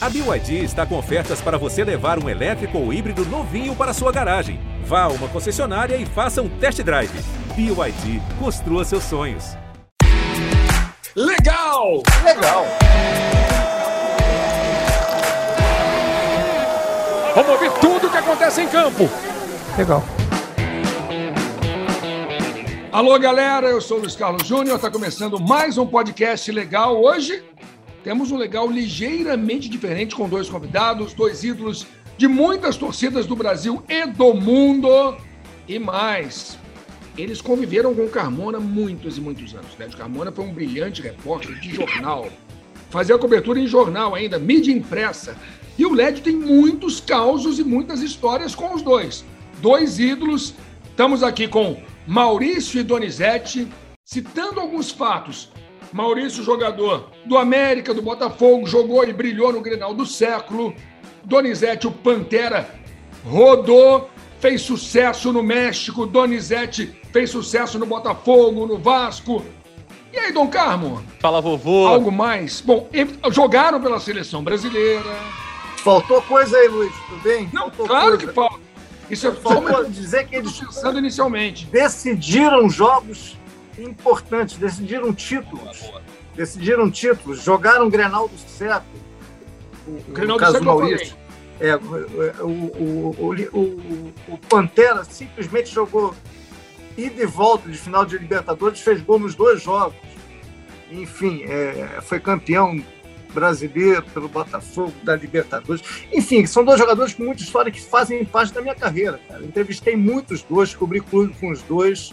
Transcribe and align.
A 0.00 0.08
BYD 0.08 0.62
está 0.62 0.86
com 0.86 0.96
ofertas 0.96 1.40
para 1.40 1.58
você 1.58 1.82
levar 1.82 2.22
um 2.22 2.28
elétrico 2.28 2.78
ou 2.78 2.92
híbrido 2.92 3.24
novinho 3.26 3.74
para 3.74 3.92
sua 3.92 4.12
garagem. 4.12 4.60
Vá 4.84 5.02
a 5.02 5.08
uma 5.08 5.26
concessionária 5.26 5.96
e 5.96 6.06
faça 6.06 6.40
um 6.40 6.48
test 6.48 6.80
drive. 6.82 7.10
BYD, 7.56 8.22
construa 8.38 8.84
seus 8.84 9.02
sonhos. 9.02 9.56
Legal! 11.16 12.04
Legal! 12.22 12.64
Vamos 17.34 17.50
ouvir 17.50 17.72
tudo 17.80 18.06
o 18.06 18.10
que 18.10 18.18
acontece 18.18 18.60
em 18.60 18.68
campo. 18.68 19.10
Legal. 19.76 20.04
Alô, 22.92 23.18
galera, 23.18 23.66
eu 23.66 23.80
sou 23.80 23.98
o 23.98 24.00
Luiz 24.02 24.14
Carlos 24.14 24.46
Júnior, 24.46 24.76
está 24.76 24.90
começando 24.92 25.40
mais 25.40 25.76
um 25.76 25.86
podcast 25.86 26.52
legal. 26.52 27.02
Hoje 27.02 27.42
temos 28.08 28.32
um 28.32 28.38
legal 28.38 28.70
ligeiramente 28.70 29.68
diferente 29.68 30.16
com 30.16 30.26
dois 30.26 30.48
convidados, 30.48 31.12
dois 31.12 31.44
ídolos 31.44 31.86
de 32.16 32.26
muitas 32.26 32.78
torcidas 32.78 33.26
do 33.26 33.36
Brasil 33.36 33.82
e 33.86 34.06
do 34.06 34.32
mundo 34.32 35.14
e 35.68 35.78
mais. 35.78 36.56
Eles 37.18 37.42
conviveram 37.42 37.94
com 37.94 38.08
Carmona 38.08 38.58
muitos 38.58 39.18
e 39.18 39.20
muitos 39.20 39.54
anos. 39.54 39.76
Né? 39.78 39.90
Carmona 39.94 40.32
foi 40.32 40.46
um 40.46 40.54
brilhante 40.54 41.02
repórter 41.02 41.60
de 41.60 41.74
jornal. 41.74 42.30
Fazia 42.88 43.18
cobertura 43.18 43.60
em 43.60 43.66
jornal 43.66 44.14
ainda, 44.14 44.38
mídia 44.38 44.72
impressa. 44.72 45.36
E 45.76 45.84
o 45.84 45.92
Led 45.92 46.22
tem 46.22 46.34
muitos 46.34 47.00
causos 47.00 47.58
e 47.58 47.62
muitas 47.62 48.00
histórias 48.00 48.54
com 48.54 48.74
os 48.74 48.80
dois. 48.80 49.22
Dois 49.60 49.98
ídolos. 49.98 50.54
Estamos 50.88 51.22
aqui 51.22 51.46
com 51.46 51.82
Maurício 52.06 52.80
e 52.80 52.82
Donizete, 52.82 53.68
citando 54.02 54.60
alguns 54.60 54.90
fatos. 54.90 55.50
Maurício, 55.92 56.42
jogador 56.42 57.10
do 57.24 57.38
América, 57.38 57.94
do 57.94 58.02
Botafogo, 58.02 58.66
jogou 58.66 59.04
e 59.04 59.12
brilhou 59.12 59.52
no 59.52 59.60
Grenal 59.60 59.94
do 59.94 60.04
século. 60.04 60.74
Donizete, 61.24 61.86
o 61.86 61.90
Pantera, 61.90 62.68
rodou, 63.24 64.08
fez 64.40 64.62
sucesso 64.62 65.32
no 65.32 65.42
México. 65.42 66.06
Donizete 66.06 66.94
fez 67.12 67.30
sucesso 67.30 67.78
no 67.78 67.86
Botafogo, 67.86 68.66
no 68.66 68.78
Vasco. 68.78 69.44
E 70.12 70.18
aí, 70.18 70.32
Dom 70.32 70.48
Carmo? 70.48 71.02
Fala, 71.20 71.40
vovô. 71.40 71.86
Algo 71.86 72.10
mais? 72.10 72.60
Bom, 72.60 72.88
jogaram 73.30 73.80
pela 73.80 74.00
seleção 74.00 74.42
brasileira. 74.42 75.04
Faltou 75.78 76.20
coisa 76.22 76.56
aí, 76.56 76.68
Luiz, 76.68 76.92
tudo 77.08 77.22
bem? 77.22 77.48
Não, 77.52 77.64
Faltou 77.64 77.86
claro 77.86 78.08
coisa. 78.10 78.26
que 78.26 78.32
falta. 78.32 78.58
Isso 79.10 79.26
é 79.26 79.32
Faltou 79.32 79.84
dizer 79.84 80.26
que 80.26 80.36
eles 80.36 80.52
pensando 80.58 80.98
inicialmente. 80.98 81.66
decidiram 81.66 82.68
jogos 82.68 83.37
importantes, 83.78 84.56
decidiram 84.56 85.12
títulos. 85.12 85.90
Decidiram 86.34 86.90
títulos, 86.90 87.42
jogaram 87.42 87.86
o 87.86 87.90
Grenal 87.90 88.28
do 88.28 88.38
século. 88.38 89.00
O 89.86 90.12
Grenal 90.12 90.36
do 90.36 90.40
caso 90.40 90.52
século 90.58 90.80
Maurício. 90.80 91.16
É, 91.60 91.74
o, 91.74 92.44
o, 92.44 93.16
o, 93.18 93.58
o, 93.58 94.12
o 94.28 94.38
Pantera 94.48 95.02
simplesmente 95.04 95.74
jogou 95.74 96.14
ida 96.96 97.22
e 97.22 97.26
volta 97.26 97.68
de 97.68 97.78
final 97.78 98.04
de 98.04 98.18
Libertadores, 98.18 98.80
fez 98.80 99.00
gol 99.00 99.18
nos 99.18 99.34
dois 99.34 99.62
jogos. 99.62 99.96
Enfim, 100.90 101.42
é, 101.44 102.00
foi 102.02 102.18
campeão 102.18 102.82
brasileiro 103.32 104.02
pelo 104.14 104.28
Botafogo 104.28 104.92
da 105.02 105.14
Libertadores. 105.14 105.82
Enfim, 106.12 106.46
são 106.46 106.64
dois 106.64 106.78
jogadores 106.78 107.14
com 107.14 107.24
muita 107.24 107.42
história 107.42 107.70
que 107.70 107.80
fazem 107.80 108.24
parte 108.24 108.52
da 108.52 108.60
minha 108.60 108.74
carreira. 108.74 109.20
Cara. 109.28 109.44
Entrevistei 109.44 109.96
muitos 109.96 110.42
dois, 110.42 110.74
cobri 110.74 111.00
clube 111.00 111.34
com 111.38 111.50
os 111.50 111.62
dois. 111.62 112.12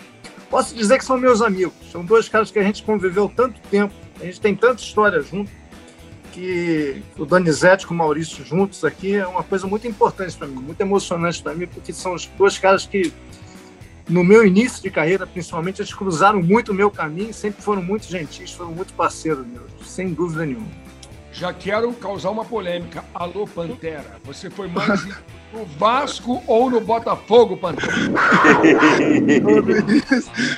Posso 0.50 0.76
dizer 0.76 0.98
que 0.98 1.06
são 1.06 1.18
meus 1.18 1.42
amigos. 1.42 1.74
São 1.92 2.04
dois 2.04 2.30
caras 2.30 2.52
que 2.52 2.60
a 2.60 2.64
gente 2.64 2.84
conviveu 2.84 3.32
tanto 3.34 3.60
tempo, 3.70 3.94
a 4.20 4.26
gente 4.26 4.40
tem 4.40 4.56
tanta 4.56 4.82
história 4.82 5.22
junto, 5.22 5.52
que 6.32 7.02
o 7.18 7.26
Donizete 7.26 7.88
com 7.88 7.94
o 7.94 7.98
Maurício 7.98 8.44
juntos 8.44 8.84
aqui 8.84 9.16
é 9.16 9.26
uma 9.26 9.42
coisa 9.42 9.66
muito 9.66 9.88
importante 9.88 10.36
para 10.36 10.48
mim, 10.48 10.56
muito 10.56 10.82
emocionante 10.82 11.42
para 11.42 11.54
mim, 11.54 11.66
porque 11.66 11.94
são 11.94 12.14
os 12.14 12.26
dois 12.38 12.58
caras 12.58 12.86
que, 12.86 13.14
no 14.10 14.22
meu 14.22 14.46
início 14.46 14.84
de 14.84 14.90
carreira, 14.90 15.26
principalmente, 15.26 15.82
eles 15.82 15.94
cruzaram 15.94 16.42
muito 16.42 16.74
o 16.74 16.76
meu 16.76 16.92
caminho, 16.92 17.34
sempre 17.34 17.62
foram 17.62 17.82
muito 17.82 18.06
gentis, 18.06 18.52
foram 18.52 18.72
muito 18.72 18.94
parceiros 18.94 19.48
meus, 19.48 19.90
sem 19.90 20.14
dúvida 20.14 20.46
nenhuma. 20.46 20.85
Já 21.36 21.52
quero 21.52 21.92
causar 21.94 22.30
uma 22.30 22.46
polêmica. 22.46 23.04
Alô, 23.14 23.46
Pantera, 23.46 24.06
você 24.24 24.50
foi 24.50 24.70
mais 24.70 25.06
no 25.52 25.66
Vasco 25.78 26.42
ou 26.48 26.70
no 26.70 26.80
Botafogo, 26.80 27.58
Pantera? 27.58 27.92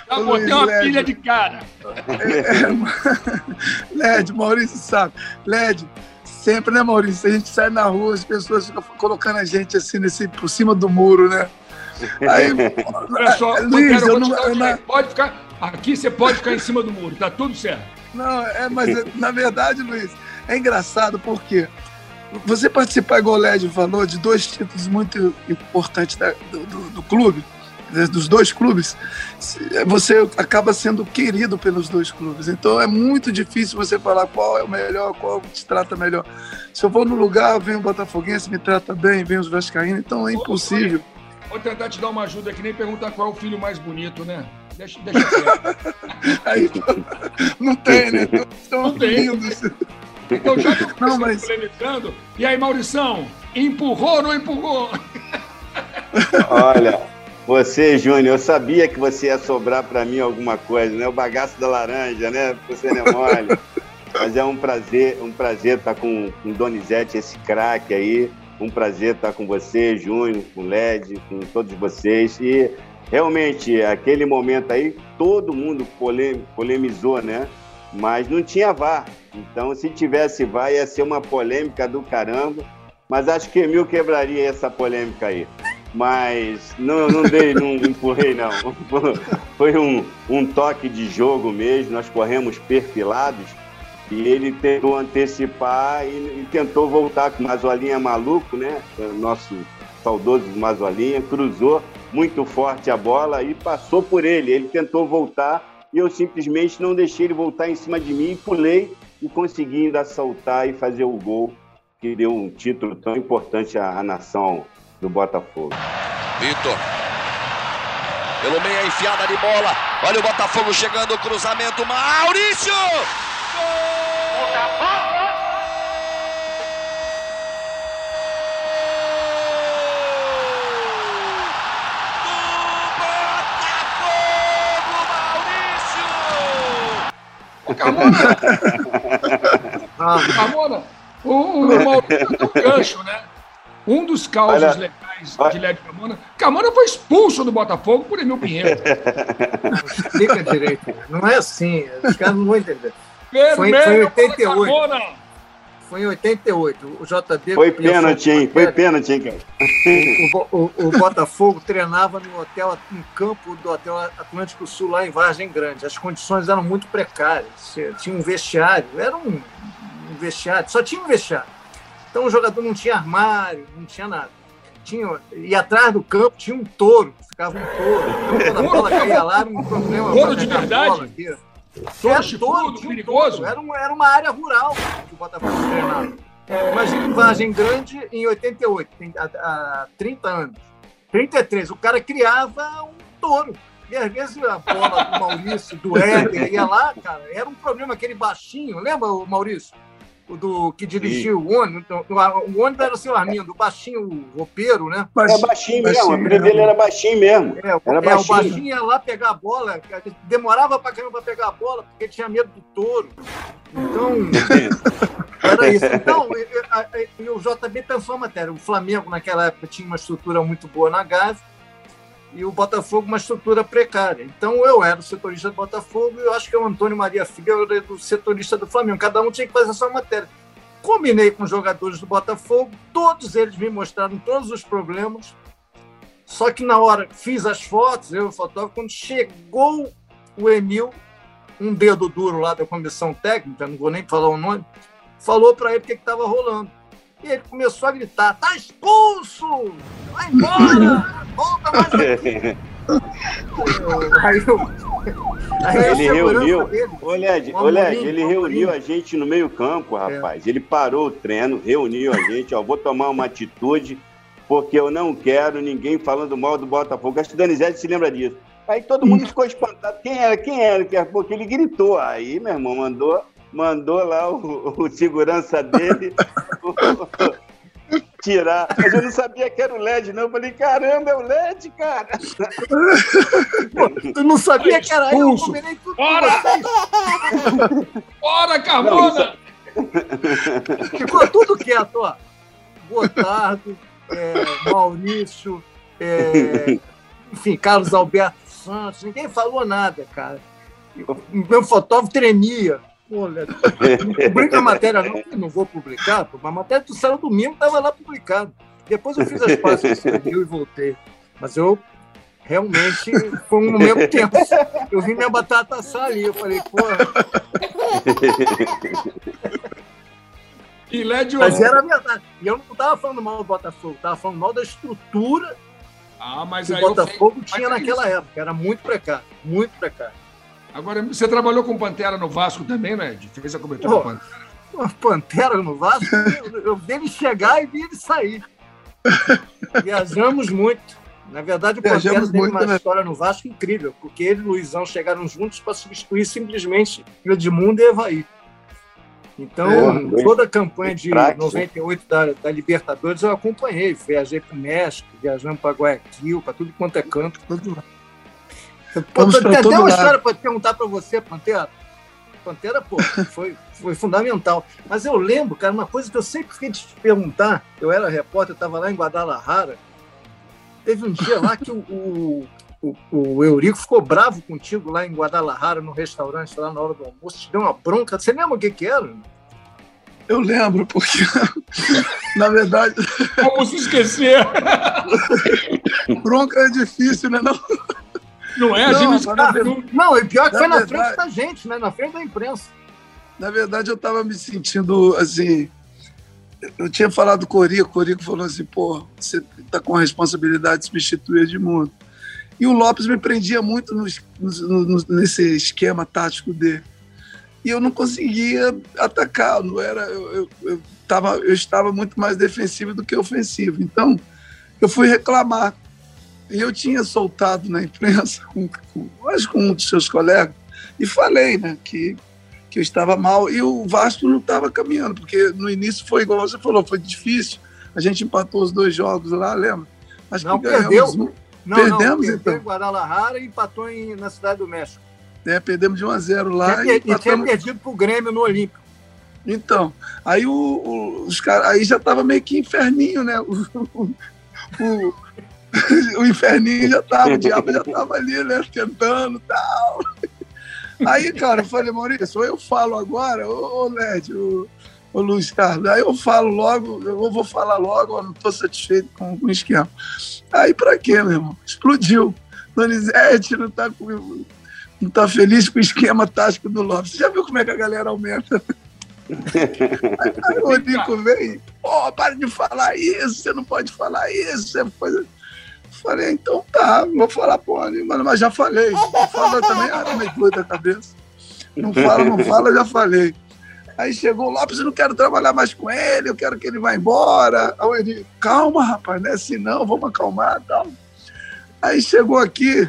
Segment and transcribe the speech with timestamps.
[0.08, 0.86] Já botei uma Led.
[0.86, 1.62] pilha de cara.
[2.08, 2.62] É,
[4.06, 5.14] é, Led, Maurício sabe.
[5.48, 5.84] Led,
[6.24, 7.28] sempre, né, Maurício?
[7.28, 10.76] A gente sai na rua, as pessoas ficam colocando a gente assim nesse, por cima
[10.76, 11.50] do muro, né?
[12.22, 12.52] Aí,
[13.12, 14.84] Olha só, Luiz, Pantera, eu vou te não, dar um eu não, direito.
[14.84, 15.48] Pode ficar.
[15.60, 17.82] Aqui você pode ficar em cima do muro, tá tudo certo.
[18.14, 20.12] não, é, mas na verdade, Luiz,
[20.48, 21.68] é engraçado porque
[22.46, 27.04] você participar, igual o Led falou, de dois títulos muito importantes da- do, do- do
[27.04, 27.44] clube,
[27.92, 28.98] né, dos dois clubes,
[29.86, 32.48] você acaba sendo querido pelos dois clubes.
[32.50, 36.26] Então é muito difícil você falar qual é o melhor, qual te trata melhor.
[36.74, 40.28] Se eu vou no lugar, vem o Botafoguense, me trata bem, vem os Vascaínos, então
[40.28, 41.00] é impossível.
[41.50, 44.26] Vou tentar te dar uma ajuda que nem perguntar qual é o filho mais bonito,
[44.26, 44.46] né?
[44.78, 45.20] Deixa, deixa.
[46.46, 46.70] Aí,
[47.58, 48.28] não tem, né?
[48.62, 49.30] Estão Não tem.
[50.30, 54.90] Então já Não, mas- polemizando, e aí, Maurição, empurrou ou não empurrou?
[56.50, 57.00] Olha,
[57.46, 61.08] você, Júnior, eu sabia que você ia sobrar para mim alguma coisa, né?
[61.08, 62.56] O bagaço da laranja, né?
[62.70, 63.60] Você não é mole.
[64.14, 68.32] Mas é um prazer, um prazer estar com, com o Donizete, esse craque aí.
[68.60, 72.40] Um prazer estar com você, Júnior, com o Led, com todos vocês.
[72.42, 72.72] E
[73.12, 77.48] realmente, aquele momento aí, todo mundo polem- polemizou, né?
[77.94, 79.06] Mas não tinha VAR.
[79.34, 82.64] Então, se tivesse VAR, ia ser uma polêmica do caramba.
[83.10, 85.48] Mas acho que Emil quebraria essa polêmica aí.
[85.94, 88.50] Mas não, não dei, não empurrei, não.
[89.58, 93.48] Foi um, um toque de jogo mesmo, nós corremos perfilados
[94.12, 96.10] e ele tentou antecipar e,
[96.42, 98.82] e tentou voltar com o Mazolinha maluco, né?
[99.20, 99.56] Nosso
[100.04, 101.82] saudoso Mazolinha, cruzou
[102.14, 104.52] muito forte a bola e passou por ele.
[104.52, 108.36] Ele tentou voltar e eu simplesmente não deixei ele voltar em cima de mim e
[108.36, 111.54] pulei e consegui ainda saltar e fazer o gol
[112.00, 114.66] que deu um título tão importante à, à nação
[115.02, 115.74] do Botafogo.
[116.40, 116.78] Vitor.
[118.42, 119.76] Pelo meio a enfiada de bola.
[120.04, 121.84] Olha o Botafogo chegando, o cruzamento.
[121.86, 122.74] Maurício!
[123.56, 125.17] Ô,
[137.76, 138.18] Carmona,
[140.00, 140.84] Ah, Carmona,
[141.24, 143.22] o, o Maurício deu um gancho, né?
[143.88, 146.20] Um dos causos Olha, legais olha- de Led Carmona.
[146.38, 148.70] Carmona foi expulso do Botafogo por Emil Pinheiro.
[149.86, 150.94] explica direito.
[151.10, 152.92] Não é assim, os caras não vão entender.
[153.32, 154.66] Vermelho Foi- foi em para 88.
[154.66, 155.02] Carmona.
[155.90, 156.98] Foi em 88.
[157.00, 157.56] O JB.
[157.56, 158.50] Foi pênalti, hein?
[158.52, 159.38] Foi pênalti, hein, cara?
[160.34, 165.12] O, o, o, Botafogo treinava no hotel, no campo do Hotel Atlântico Sul, lá em
[165.12, 165.86] Vargem Grande.
[165.86, 167.78] As condições eram muito precárias.
[168.00, 169.42] Tinha um vestiário, era um,
[170.12, 171.50] um vestiário, só tinha um vestiário.
[172.12, 174.30] Então o jogador não tinha armário, não tinha nada.
[174.84, 178.42] Tinha, e atrás do campo tinha um touro, ficava um touro.
[178.42, 180.12] Então quando a bola caía lá, era um problema.
[180.12, 181.12] Touro de verdade?
[181.26, 181.38] Era
[182.40, 183.46] todo, perigoso.
[183.46, 184.76] Era, um, era uma área rural
[185.08, 186.14] que o Botafogo treinava.
[186.72, 190.58] Imagina em Vargem Grande em 88, há, há 30 anos.
[191.12, 193.54] 33, o cara criava um touro.
[193.90, 197.94] E às vezes a bola do Maurício, do Éder, ia lá, cara, era um problema,
[197.94, 198.80] aquele baixinho.
[198.80, 199.76] Lembra, o Maurício?
[200.28, 201.84] O do que dirigiu o ônibus.
[201.86, 205.08] Então, o ônibus era o seu Armindo, o baixinho o roupeiro, né?
[205.18, 207.58] É baixinho mesmo, a dele era baixinho mesmo.
[207.64, 208.10] É, era baixinho.
[208.10, 209.82] É, o baixinho ia lá pegar a bola,
[210.24, 213.10] demorava pra caramba pra pegar a bola, porque tinha medo do touro.
[213.72, 214.12] Então,
[215.44, 215.86] era isso.
[215.86, 218.52] Então, e, e o JB pensou a matéria.
[218.52, 221.38] O Flamengo, naquela época, tinha uma estrutura muito boa na Gávea
[222.34, 224.24] e o Botafogo uma estrutura precária.
[224.24, 227.64] Então eu era o setorista do Botafogo e eu acho que o Antônio Maria Filho
[227.64, 229.00] era o setorista do Flamengo.
[229.00, 230.30] Cada um tinha que fazer a sua matéria.
[230.82, 235.36] Combinei com os jogadores do Botafogo, todos eles me mostraram todos os problemas.
[236.26, 239.92] Só que na hora fiz as fotos, eu, o fotógrafo, quando chegou
[240.38, 240.92] o Emil,
[241.60, 244.64] um dedo duro lá da comissão técnica, não vou nem falar o nome,
[245.18, 246.70] falou para ele o que estava rolando.
[247.24, 249.74] E ele começou a gritar: tá expulso!
[250.12, 251.26] Vai embora!
[251.36, 252.58] Volta mais aqui!
[254.24, 254.60] aí eu,
[255.66, 256.70] aí ele reuniu,
[257.02, 260.16] olha, olha, ele reuniu a gente no meio campo, é.
[260.16, 260.46] rapaz.
[260.46, 260.50] É.
[260.50, 263.98] Ele parou o treino, reuniu a gente, ó, vou tomar uma atitude,
[264.48, 267.20] porque eu não quero ninguém falando mal do Botafogo.
[267.20, 268.38] Acho que o Danizete se lembra disso.
[268.68, 269.98] Aí todo mundo ficou espantado.
[270.04, 270.36] Quem era?
[270.38, 271.06] Quem era?
[271.06, 271.98] Porque ele gritou.
[271.98, 276.14] Aí, meu irmão, mandou mandou lá o, o segurança dele
[278.22, 278.68] tirar.
[278.78, 280.24] Mas eu não sabia que era o LED, não.
[280.24, 282.20] Eu falei, caramba, é o LED, cara.
[283.74, 286.28] Pô, tu não sabia que era eu, eu combinei tudo Bora!
[288.20, 289.36] Bora, Carmona!
[290.98, 292.16] Ficou tudo quieto, ó.
[292.90, 293.78] Gotardo,
[294.10, 294.34] é,
[294.72, 295.62] Maurício,
[296.00, 296.80] é,
[297.32, 300.40] enfim, Carlos Alberto Santos, ninguém falou nada, cara.
[301.08, 301.16] O
[301.50, 302.80] meu fotógrafo tremia.
[303.12, 306.28] Olha, não publica a matéria, não, não vou publicar.
[306.44, 308.54] A matéria do Sala Domingo estava lá publicado.
[308.88, 310.96] Depois eu fiz as pastas e voltei.
[311.40, 311.78] Mas eu
[312.44, 313.12] realmente
[313.48, 314.56] foi um momento tenso.
[314.92, 316.98] Eu vi minha batata assar ali, eu falei, porra.
[320.90, 322.24] E LED Mas era verdade.
[322.42, 325.56] E eu não estava falando mal do Botafogo, estava falando mal da estrutura
[326.20, 328.42] ah, mas que o Botafogo tinha naquela época.
[328.42, 330.14] Era muito precário, muito precário.
[330.78, 333.18] Agora, você trabalhou com Pantera no Vasco também, né?
[333.34, 334.90] Fez a cobertura oh, Pantera.
[335.02, 336.16] Pantera no Vasco?
[336.64, 338.44] eu vi ele chegar e vi ele sair.
[339.84, 340.96] Viajamos muito.
[341.32, 342.76] Na verdade, o Pantera teve uma né?
[342.76, 347.82] história no Vasco incrível, porque ele e o Luizão chegaram juntos para substituir simplesmente Edmundo
[347.82, 348.26] e Evaí.
[349.40, 353.96] Então, é, toda a campanha de 98 da, da, Libertadores eu acompanhei.
[353.96, 357.40] Viajei para o México, viajando para Guayaquil, para tudo quanto é canto.
[357.48, 357.84] Tudo
[359.02, 361.70] Pô, tem até uma história para perguntar para você, Pantera.
[362.44, 362.98] Pantera, pô,
[363.32, 364.66] foi, foi fundamental.
[364.90, 367.64] Mas eu lembro, cara, uma coisa que eu sempre fiquei de te perguntar.
[367.80, 369.78] Eu era repórter, eu estava lá em Guadalajara.
[370.86, 372.48] Teve um dia lá que o, o,
[372.82, 377.04] o, o, Eurico ficou bravo contigo lá em Guadalajara, no restaurante, lá na hora do
[377.04, 377.40] almoço.
[377.40, 378.18] Te deu uma bronca.
[378.18, 379.14] Você lembra o que, que era?
[380.28, 381.20] Eu lembro, porque,
[382.36, 382.96] na verdade.
[383.36, 384.40] Como se esquecer?
[386.24, 387.40] bronca é difícil, né?
[387.42, 387.58] Não?
[388.58, 388.92] Não é?
[388.92, 389.26] Não, gente...
[389.26, 391.78] não, não, e pior que foi na verdade, frente da gente, né?
[391.78, 392.70] Na frente da imprensa.
[393.40, 395.70] Na verdade, eu estava me sentindo assim.
[396.78, 400.02] Eu tinha falado com o Corico, o Corico falou assim: pô, você está com a
[400.02, 401.92] responsabilidade de substituir Edmundo.
[402.60, 404.06] E o Lopes me prendia muito no,
[404.40, 406.84] no, no, nesse esquema tático dele.
[407.64, 412.36] E eu não conseguia atacar, não era, eu, eu, eu, tava, eu estava muito mais
[412.38, 413.84] defensivo do que ofensivo.
[413.84, 414.20] Então,
[414.82, 415.76] eu fui reclamar
[416.50, 420.56] eu tinha soltado na imprensa, com, com, acho com um dos seus colegas,
[421.00, 422.16] e falei né, que,
[422.70, 423.50] que eu estava mal.
[423.50, 427.60] E o Vasco não estava caminhando, porque no início foi igual você falou, foi difícil.
[427.96, 429.88] A gente empatou os dois jogos lá, lembra?
[430.30, 431.06] Mas não, perdeu.
[431.08, 431.30] Um.
[431.66, 432.54] Não, perdemos, não, então.
[432.56, 435.02] em Guadalajara e empatou em, na Cidade do México.
[435.46, 436.86] É, perdemos de 1 a 0 lá.
[436.86, 437.22] E, e, empatamos...
[437.22, 438.80] tinha perdido para o Grêmio no Olímpico.
[439.46, 439.94] Então,
[440.26, 443.40] aí o, o, os caras, aí já estava meio que inferninho, né?
[444.80, 445.16] O, o,
[446.18, 448.62] o inferninho já tava, o diabo já tava ali, né?
[448.72, 450.00] Tentando tal.
[451.06, 454.34] Aí, cara, eu falei, Maurício, ou eu falo agora, ô, Led,
[455.14, 459.10] Ô Luiz Carlos, aí eu falo logo, eu vou falar logo, eu não estou satisfeito
[459.18, 459.90] com, com o esquema.
[460.52, 461.58] Aí para quê, meu irmão?
[461.66, 462.36] Explodiu.
[462.76, 463.90] Donizete não está
[465.02, 467.12] não tá feliz com o esquema tático do Lopes.
[467.12, 468.62] Você já viu como é que a galera aumenta?
[470.20, 474.68] aí, aí o Nico vem, pô, para de falar isso, você não pode falar isso,
[474.68, 475.26] você pode...
[476.02, 478.92] Falei, então tá, vou falar porra nenhuma, mas já falei.
[478.92, 481.16] Não fala também, ah, meio doido da cabeça.
[481.76, 483.34] Não fala, não fala, já falei.
[483.98, 486.78] Aí chegou o Lopes, eu não quero trabalhar mais com ele, eu quero que ele
[486.78, 487.76] vá embora.
[487.80, 490.88] Aí ele, calma, rapaz, não é assim não, vamos acalmar tal.
[491.82, 492.88] Aí chegou aqui,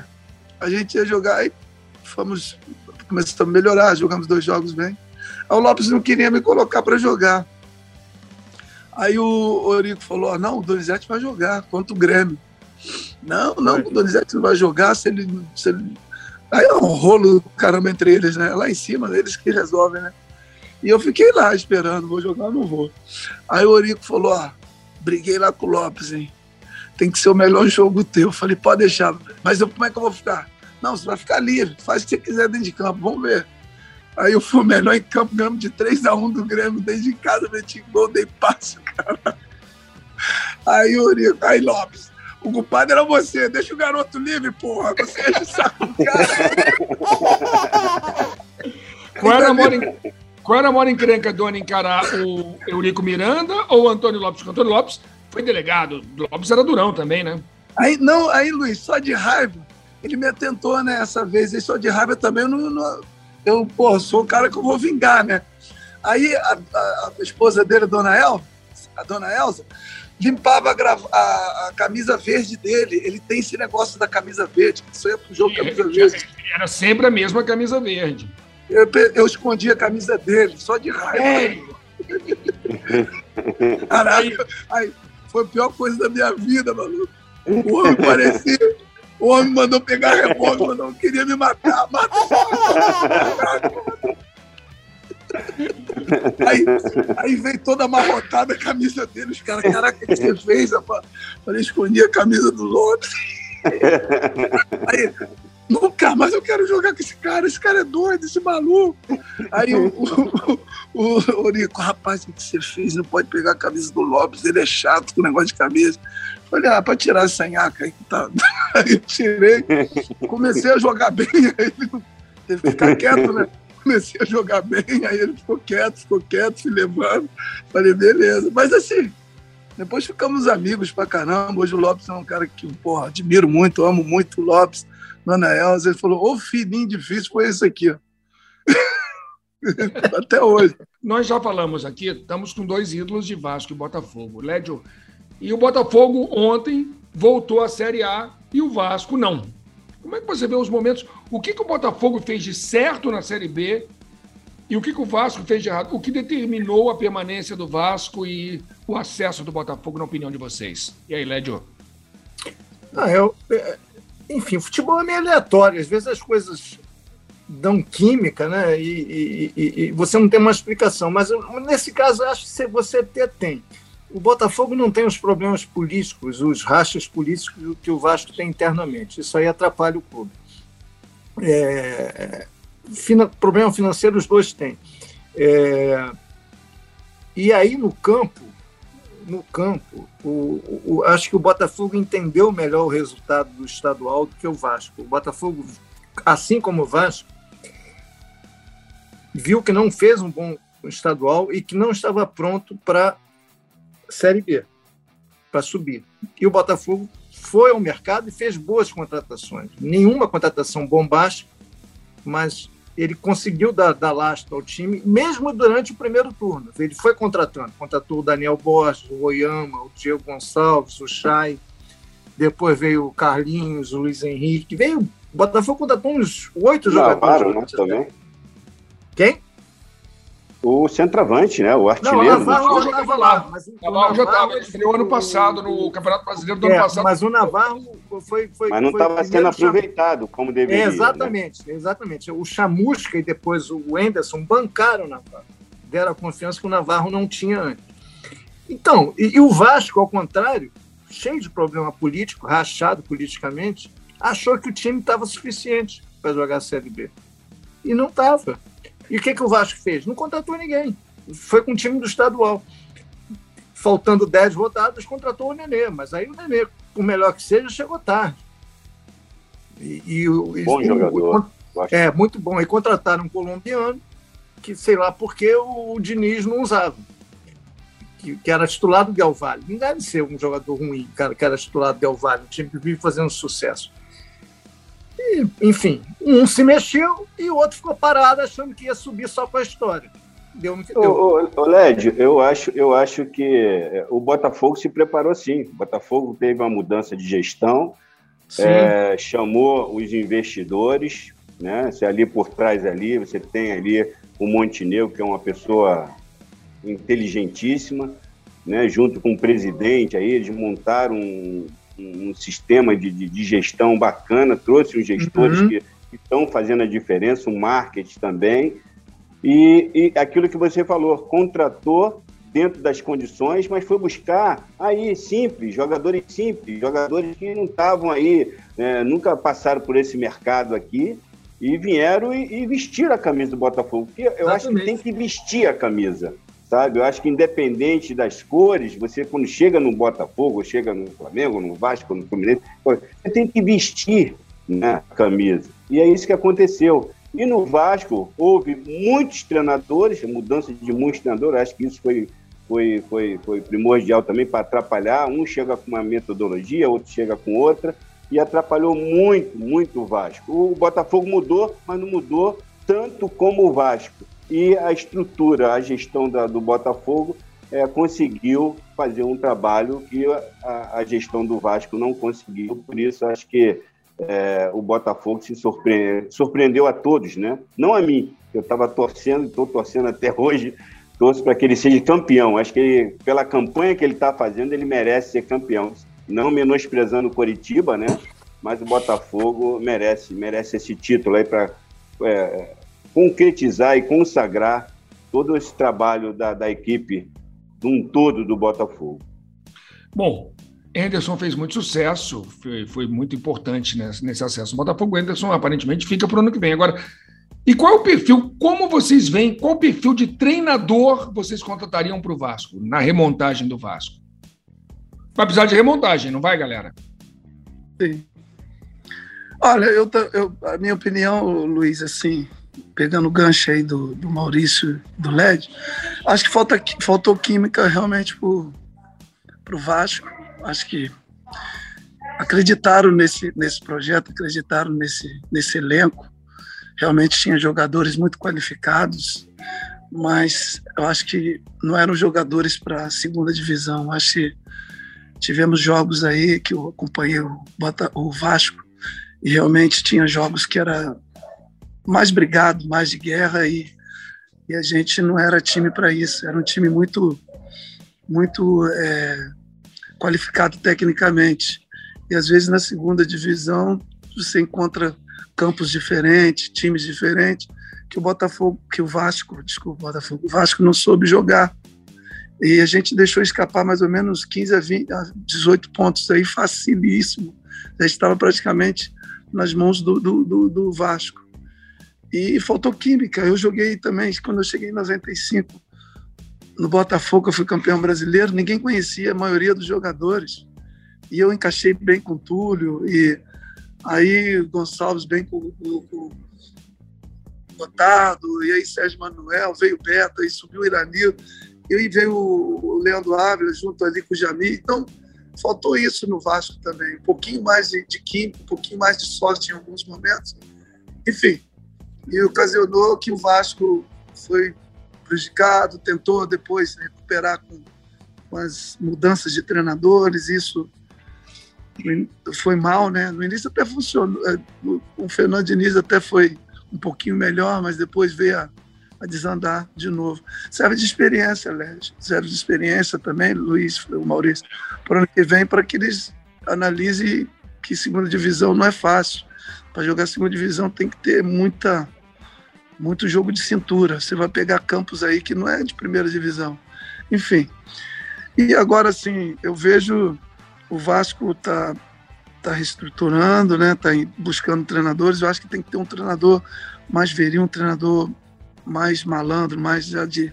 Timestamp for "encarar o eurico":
51.56-53.02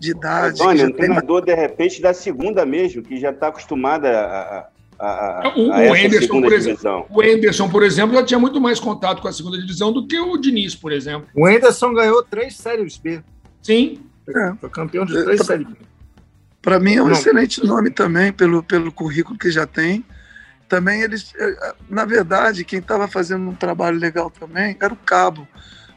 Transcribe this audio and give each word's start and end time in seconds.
de 0.00 0.12
idade. 0.12 0.56
Tony, 0.56 0.82
um 0.82 0.92
treinador, 0.92 1.44
tem... 1.44 1.54
de 1.54 1.60
repente, 1.60 2.00
da 2.00 2.14
segunda 2.14 2.64
mesmo, 2.64 3.02
que 3.02 3.20
já 3.20 3.30
está 3.30 3.48
acostumado 3.48 4.06
a, 4.06 4.70
a, 5.00 5.48
a, 5.48 5.58
o, 5.58 5.72
a 5.72 5.78
Anderson, 5.78 6.42
por 6.42 6.52
exemplo, 6.52 7.06
o 7.08 7.22
Anderson, 7.22 7.68
por 7.70 7.82
exemplo, 7.82 8.14
já 8.16 8.22
tinha 8.22 8.38
muito 8.38 8.60
mais 8.60 8.78
contato 8.78 9.22
com 9.22 9.28
a 9.28 9.32
segunda 9.32 9.58
divisão 9.58 9.90
do 9.92 10.06
que 10.06 10.18
o 10.18 10.36
Diniz, 10.36 10.74
por 10.74 10.92
exemplo. 10.92 11.26
O 11.34 11.46
Anderson 11.46 11.94
ganhou 11.94 12.22
três 12.22 12.54
séries 12.56 12.98
B. 12.98 13.22
Sim. 13.62 14.00
É. 14.28 14.52
Foi 14.60 14.68
campeão 14.68 15.06
de 15.06 15.24
três 15.24 15.40
séries 15.40 15.66
B. 15.66 15.74
Para 16.60 16.78
mim 16.78 16.96
é 16.96 17.02
um 17.02 17.06
Não. 17.06 17.12
excelente 17.12 17.64
nome 17.64 17.90
também, 17.90 18.30
pelo, 18.30 18.62
pelo 18.62 18.92
currículo 18.92 19.38
que 19.38 19.50
já 19.50 19.66
tem. 19.66 20.04
Também 20.68 21.00
eles, 21.00 21.32
é, 21.34 21.74
na 21.88 22.04
verdade, 22.04 22.64
quem 22.64 22.78
estava 22.78 23.08
fazendo 23.08 23.48
um 23.48 23.54
trabalho 23.54 23.98
legal 23.98 24.30
também 24.30 24.76
era 24.78 24.92
o 24.92 24.96
Cabo. 24.96 25.48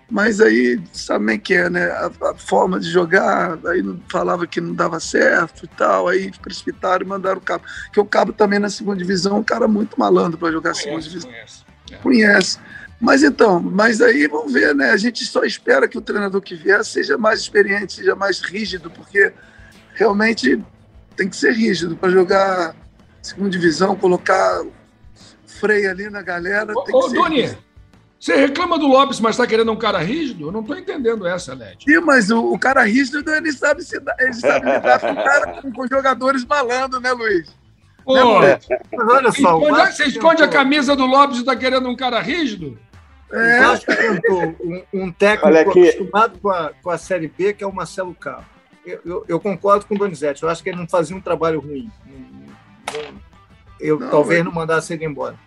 Mas 0.09 0.39
aí, 0.39 0.81
sabe 0.91 1.25
bem 1.25 1.39
que 1.39 1.53
é, 1.53 1.69
né? 1.69 1.85
A, 1.85 2.11
a, 2.29 2.35
forma 2.35 2.79
de 2.79 2.89
jogar, 2.89 3.57
aí 3.65 3.83
falava 4.09 4.45
que 4.45 4.61
não 4.61 4.73
dava 4.73 4.99
certo 4.99 5.65
e 5.65 5.67
tal, 5.67 6.07
aí 6.07 6.31
precipitaram 6.41 7.05
e 7.05 7.09
mandaram 7.09 7.37
o 7.37 7.41
Cabo. 7.41 7.63
Que 7.91 7.99
o 7.99 8.05
Cabo 8.05 8.33
também 8.33 8.59
na 8.59 8.69
segunda 8.69 8.97
divisão, 8.97 9.39
um 9.39 9.43
cara 9.43 9.67
muito 9.67 9.99
malandro 9.99 10.37
para 10.37 10.51
jogar 10.51 10.71
conhece, 10.71 10.83
segunda 10.83 11.01
divisão. 11.01 11.31
Conhece. 11.31 11.63
É. 11.91 11.95
conhece. 11.97 12.59
Mas 12.99 13.23
então, 13.23 13.59
mas 13.59 14.01
aí 14.01 14.27
vamos 14.27 14.53
ver, 14.53 14.73
né? 14.73 14.91
A 14.91 14.97
gente 14.97 15.25
só 15.25 15.43
espera 15.43 15.87
que 15.87 15.97
o 15.97 16.01
treinador 16.01 16.41
que 16.41 16.55
vier 16.55 16.83
seja 16.85 17.17
mais 17.17 17.41
experiente, 17.41 17.95
seja 17.95 18.15
mais 18.15 18.39
rígido, 18.39 18.89
porque 18.89 19.33
realmente 19.93 20.63
tem 21.15 21.27
que 21.27 21.35
ser 21.35 21.53
rígido 21.53 21.95
para 21.97 22.09
jogar 22.09 22.75
segunda 23.21 23.49
divisão, 23.49 23.95
colocar 23.95 24.63
freio 25.45 25.89
ali 25.89 26.09
na 26.09 26.21
galera. 26.21 26.73
Ô, 26.73 26.97
ô 26.97 27.07
Doni, 27.09 27.55
você 28.23 28.35
reclama 28.37 28.79
do 28.79 28.87
Lopes, 28.87 29.19
mas 29.19 29.31
está 29.31 29.45
querendo 29.45 29.71
um 29.71 29.75
cara 29.75 29.97
rígido? 29.97 30.47
Eu 30.47 30.51
não 30.51 30.61
estou 30.61 30.77
entendendo 30.77 31.27
essa, 31.27 31.53
Led. 31.53 31.83
Sim, 31.83 31.99
mas 31.99 32.31
o, 32.31 32.53
o, 32.53 32.57
cara 32.57 32.83
rígido, 32.83 33.29
ele 33.29 33.51
sabe, 33.51 33.83
se, 33.83 34.01
ele 34.19 34.33
sabe 34.33 34.71
lidar 34.71 34.99
com, 34.99 35.15
cara, 35.15 35.61
com, 35.61 35.71
com 35.73 35.87
jogadores 35.87 36.45
malandro, 36.45 37.01
né, 37.01 37.11
Luiz? 37.11 37.53
Pô, 38.05 38.39
né, 38.39 38.59
mas 38.93 39.07
olha 39.09 39.31
só. 39.31 39.59
Esconde, 39.59 39.95
você 39.95 40.03
esconde 40.05 40.37
tentou... 40.37 40.45
a 40.45 40.63
camisa 40.63 40.95
do 40.95 41.05
Lopes 41.05 41.37
e 41.37 41.39
está 41.41 41.55
querendo 41.55 41.89
um 41.89 41.95
cara 41.95 42.21
rígido? 42.21 42.79
É. 43.29 43.59
O 43.59 43.63
Vasco 43.63 43.95
tentou 43.95 44.55
um, 44.61 44.83
um 44.93 45.11
técnico 45.11 45.69
acostumado 45.71 46.39
com 46.39 46.49
a, 46.49 46.71
com 46.81 46.89
a 46.89 46.97
Série 46.97 47.27
B, 47.27 47.53
que 47.53 47.63
é 47.63 47.67
o 47.67 47.73
Marcelo 47.73 48.15
Carlos 48.15 48.53
eu, 48.85 49.01
eu, 49.05 49.25
eu, 49.27 49.39
concordo 49.39 49.85
com 49.85 49.95
o 49.95 49.97
Donizete. 49.97 50.43
Eu 50.43 50.49
acho 50.49 50.61
que 50.61 50.69
ele 50.69 50.77
não 50.77 50.87
fazia 50.87 51.15
um 51.15 51.21
trabalho 51.21 51.59
ruim. 51.59 51.89
Eu 53.79 53.99
não, 53.99 54.09
talvez 54.09 54.41
é... 54.41 54.43
não 54.43 54.51
mandasse 54.51 54.93
ele 54.93 55.05
embora. 55.05 55.37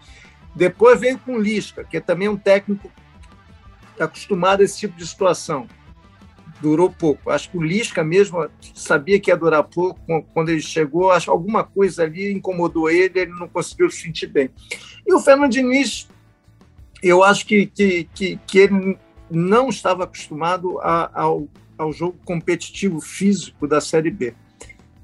Depois 0.56 0.98
veio 0.98 1.18
com 1.18 1.38
Lisca, 1.38 1.84
que 1.84 1.98
é 1.98 2.00
também 2.00 2.28
um 2.28 2.36
técnico 2.36 2.90
acostumado 4.00 4.62
a 4.62 4.64
esse 4.64 4.78
tipo 4.78 4.96
de 4.96 5.06
situação. 5.06 5.68
Durou 6.60 6.90
pouco. 6.90 7.30
Acho 7.30 7.50
que 7.50 7.58
o 7.58 7.62
Lisca 7.62 8.02
mesmo 8.02 8.48
sabia 8.74 9.20
que 9.20 9.30
ia 9.30 9.36
durar 9.36 9.62
pouco. 9.62 10.00
Quando 10.32 10.48
ele 10.48 10.62
chegou, 10.62 11.10
acho 11.10 11.30
alguma 11.30 11.62
coisa 11.62 12.02
ali 12.02 12.32
incomodou 12.32 12.90
ele, 12.90 13.20
ele 13.20 13.32
não 13.32 13.46
conseguiu 13.46 13.90
se 13.90 14.02
sentir 14.02 14.26
bem. 14.26 14.50
E 15.06 15.12
o 15.12 15.20
Fernando 15.20 15.52
Diniz, 15.52 16.08
eu 17.02 17.22
acho 17.22 17.46
que, 17.46 17.66
que, 17.66 18.08
que, 18.14 18.40
que 18.46 18.58
ele 18.58 18.98
não 19.30 19.68
estava 19.68 20.04
acostumado 20.04 20.80
a, 20.80 21.10
ao 21.12 21.46
ao 21.78 21.92
jogo 21.92 22.18
competitivo 22.24 23.00
físico 23.00 23.66
da 23.66 23.80
Série 23.80 24.10
B. 24.10 24.34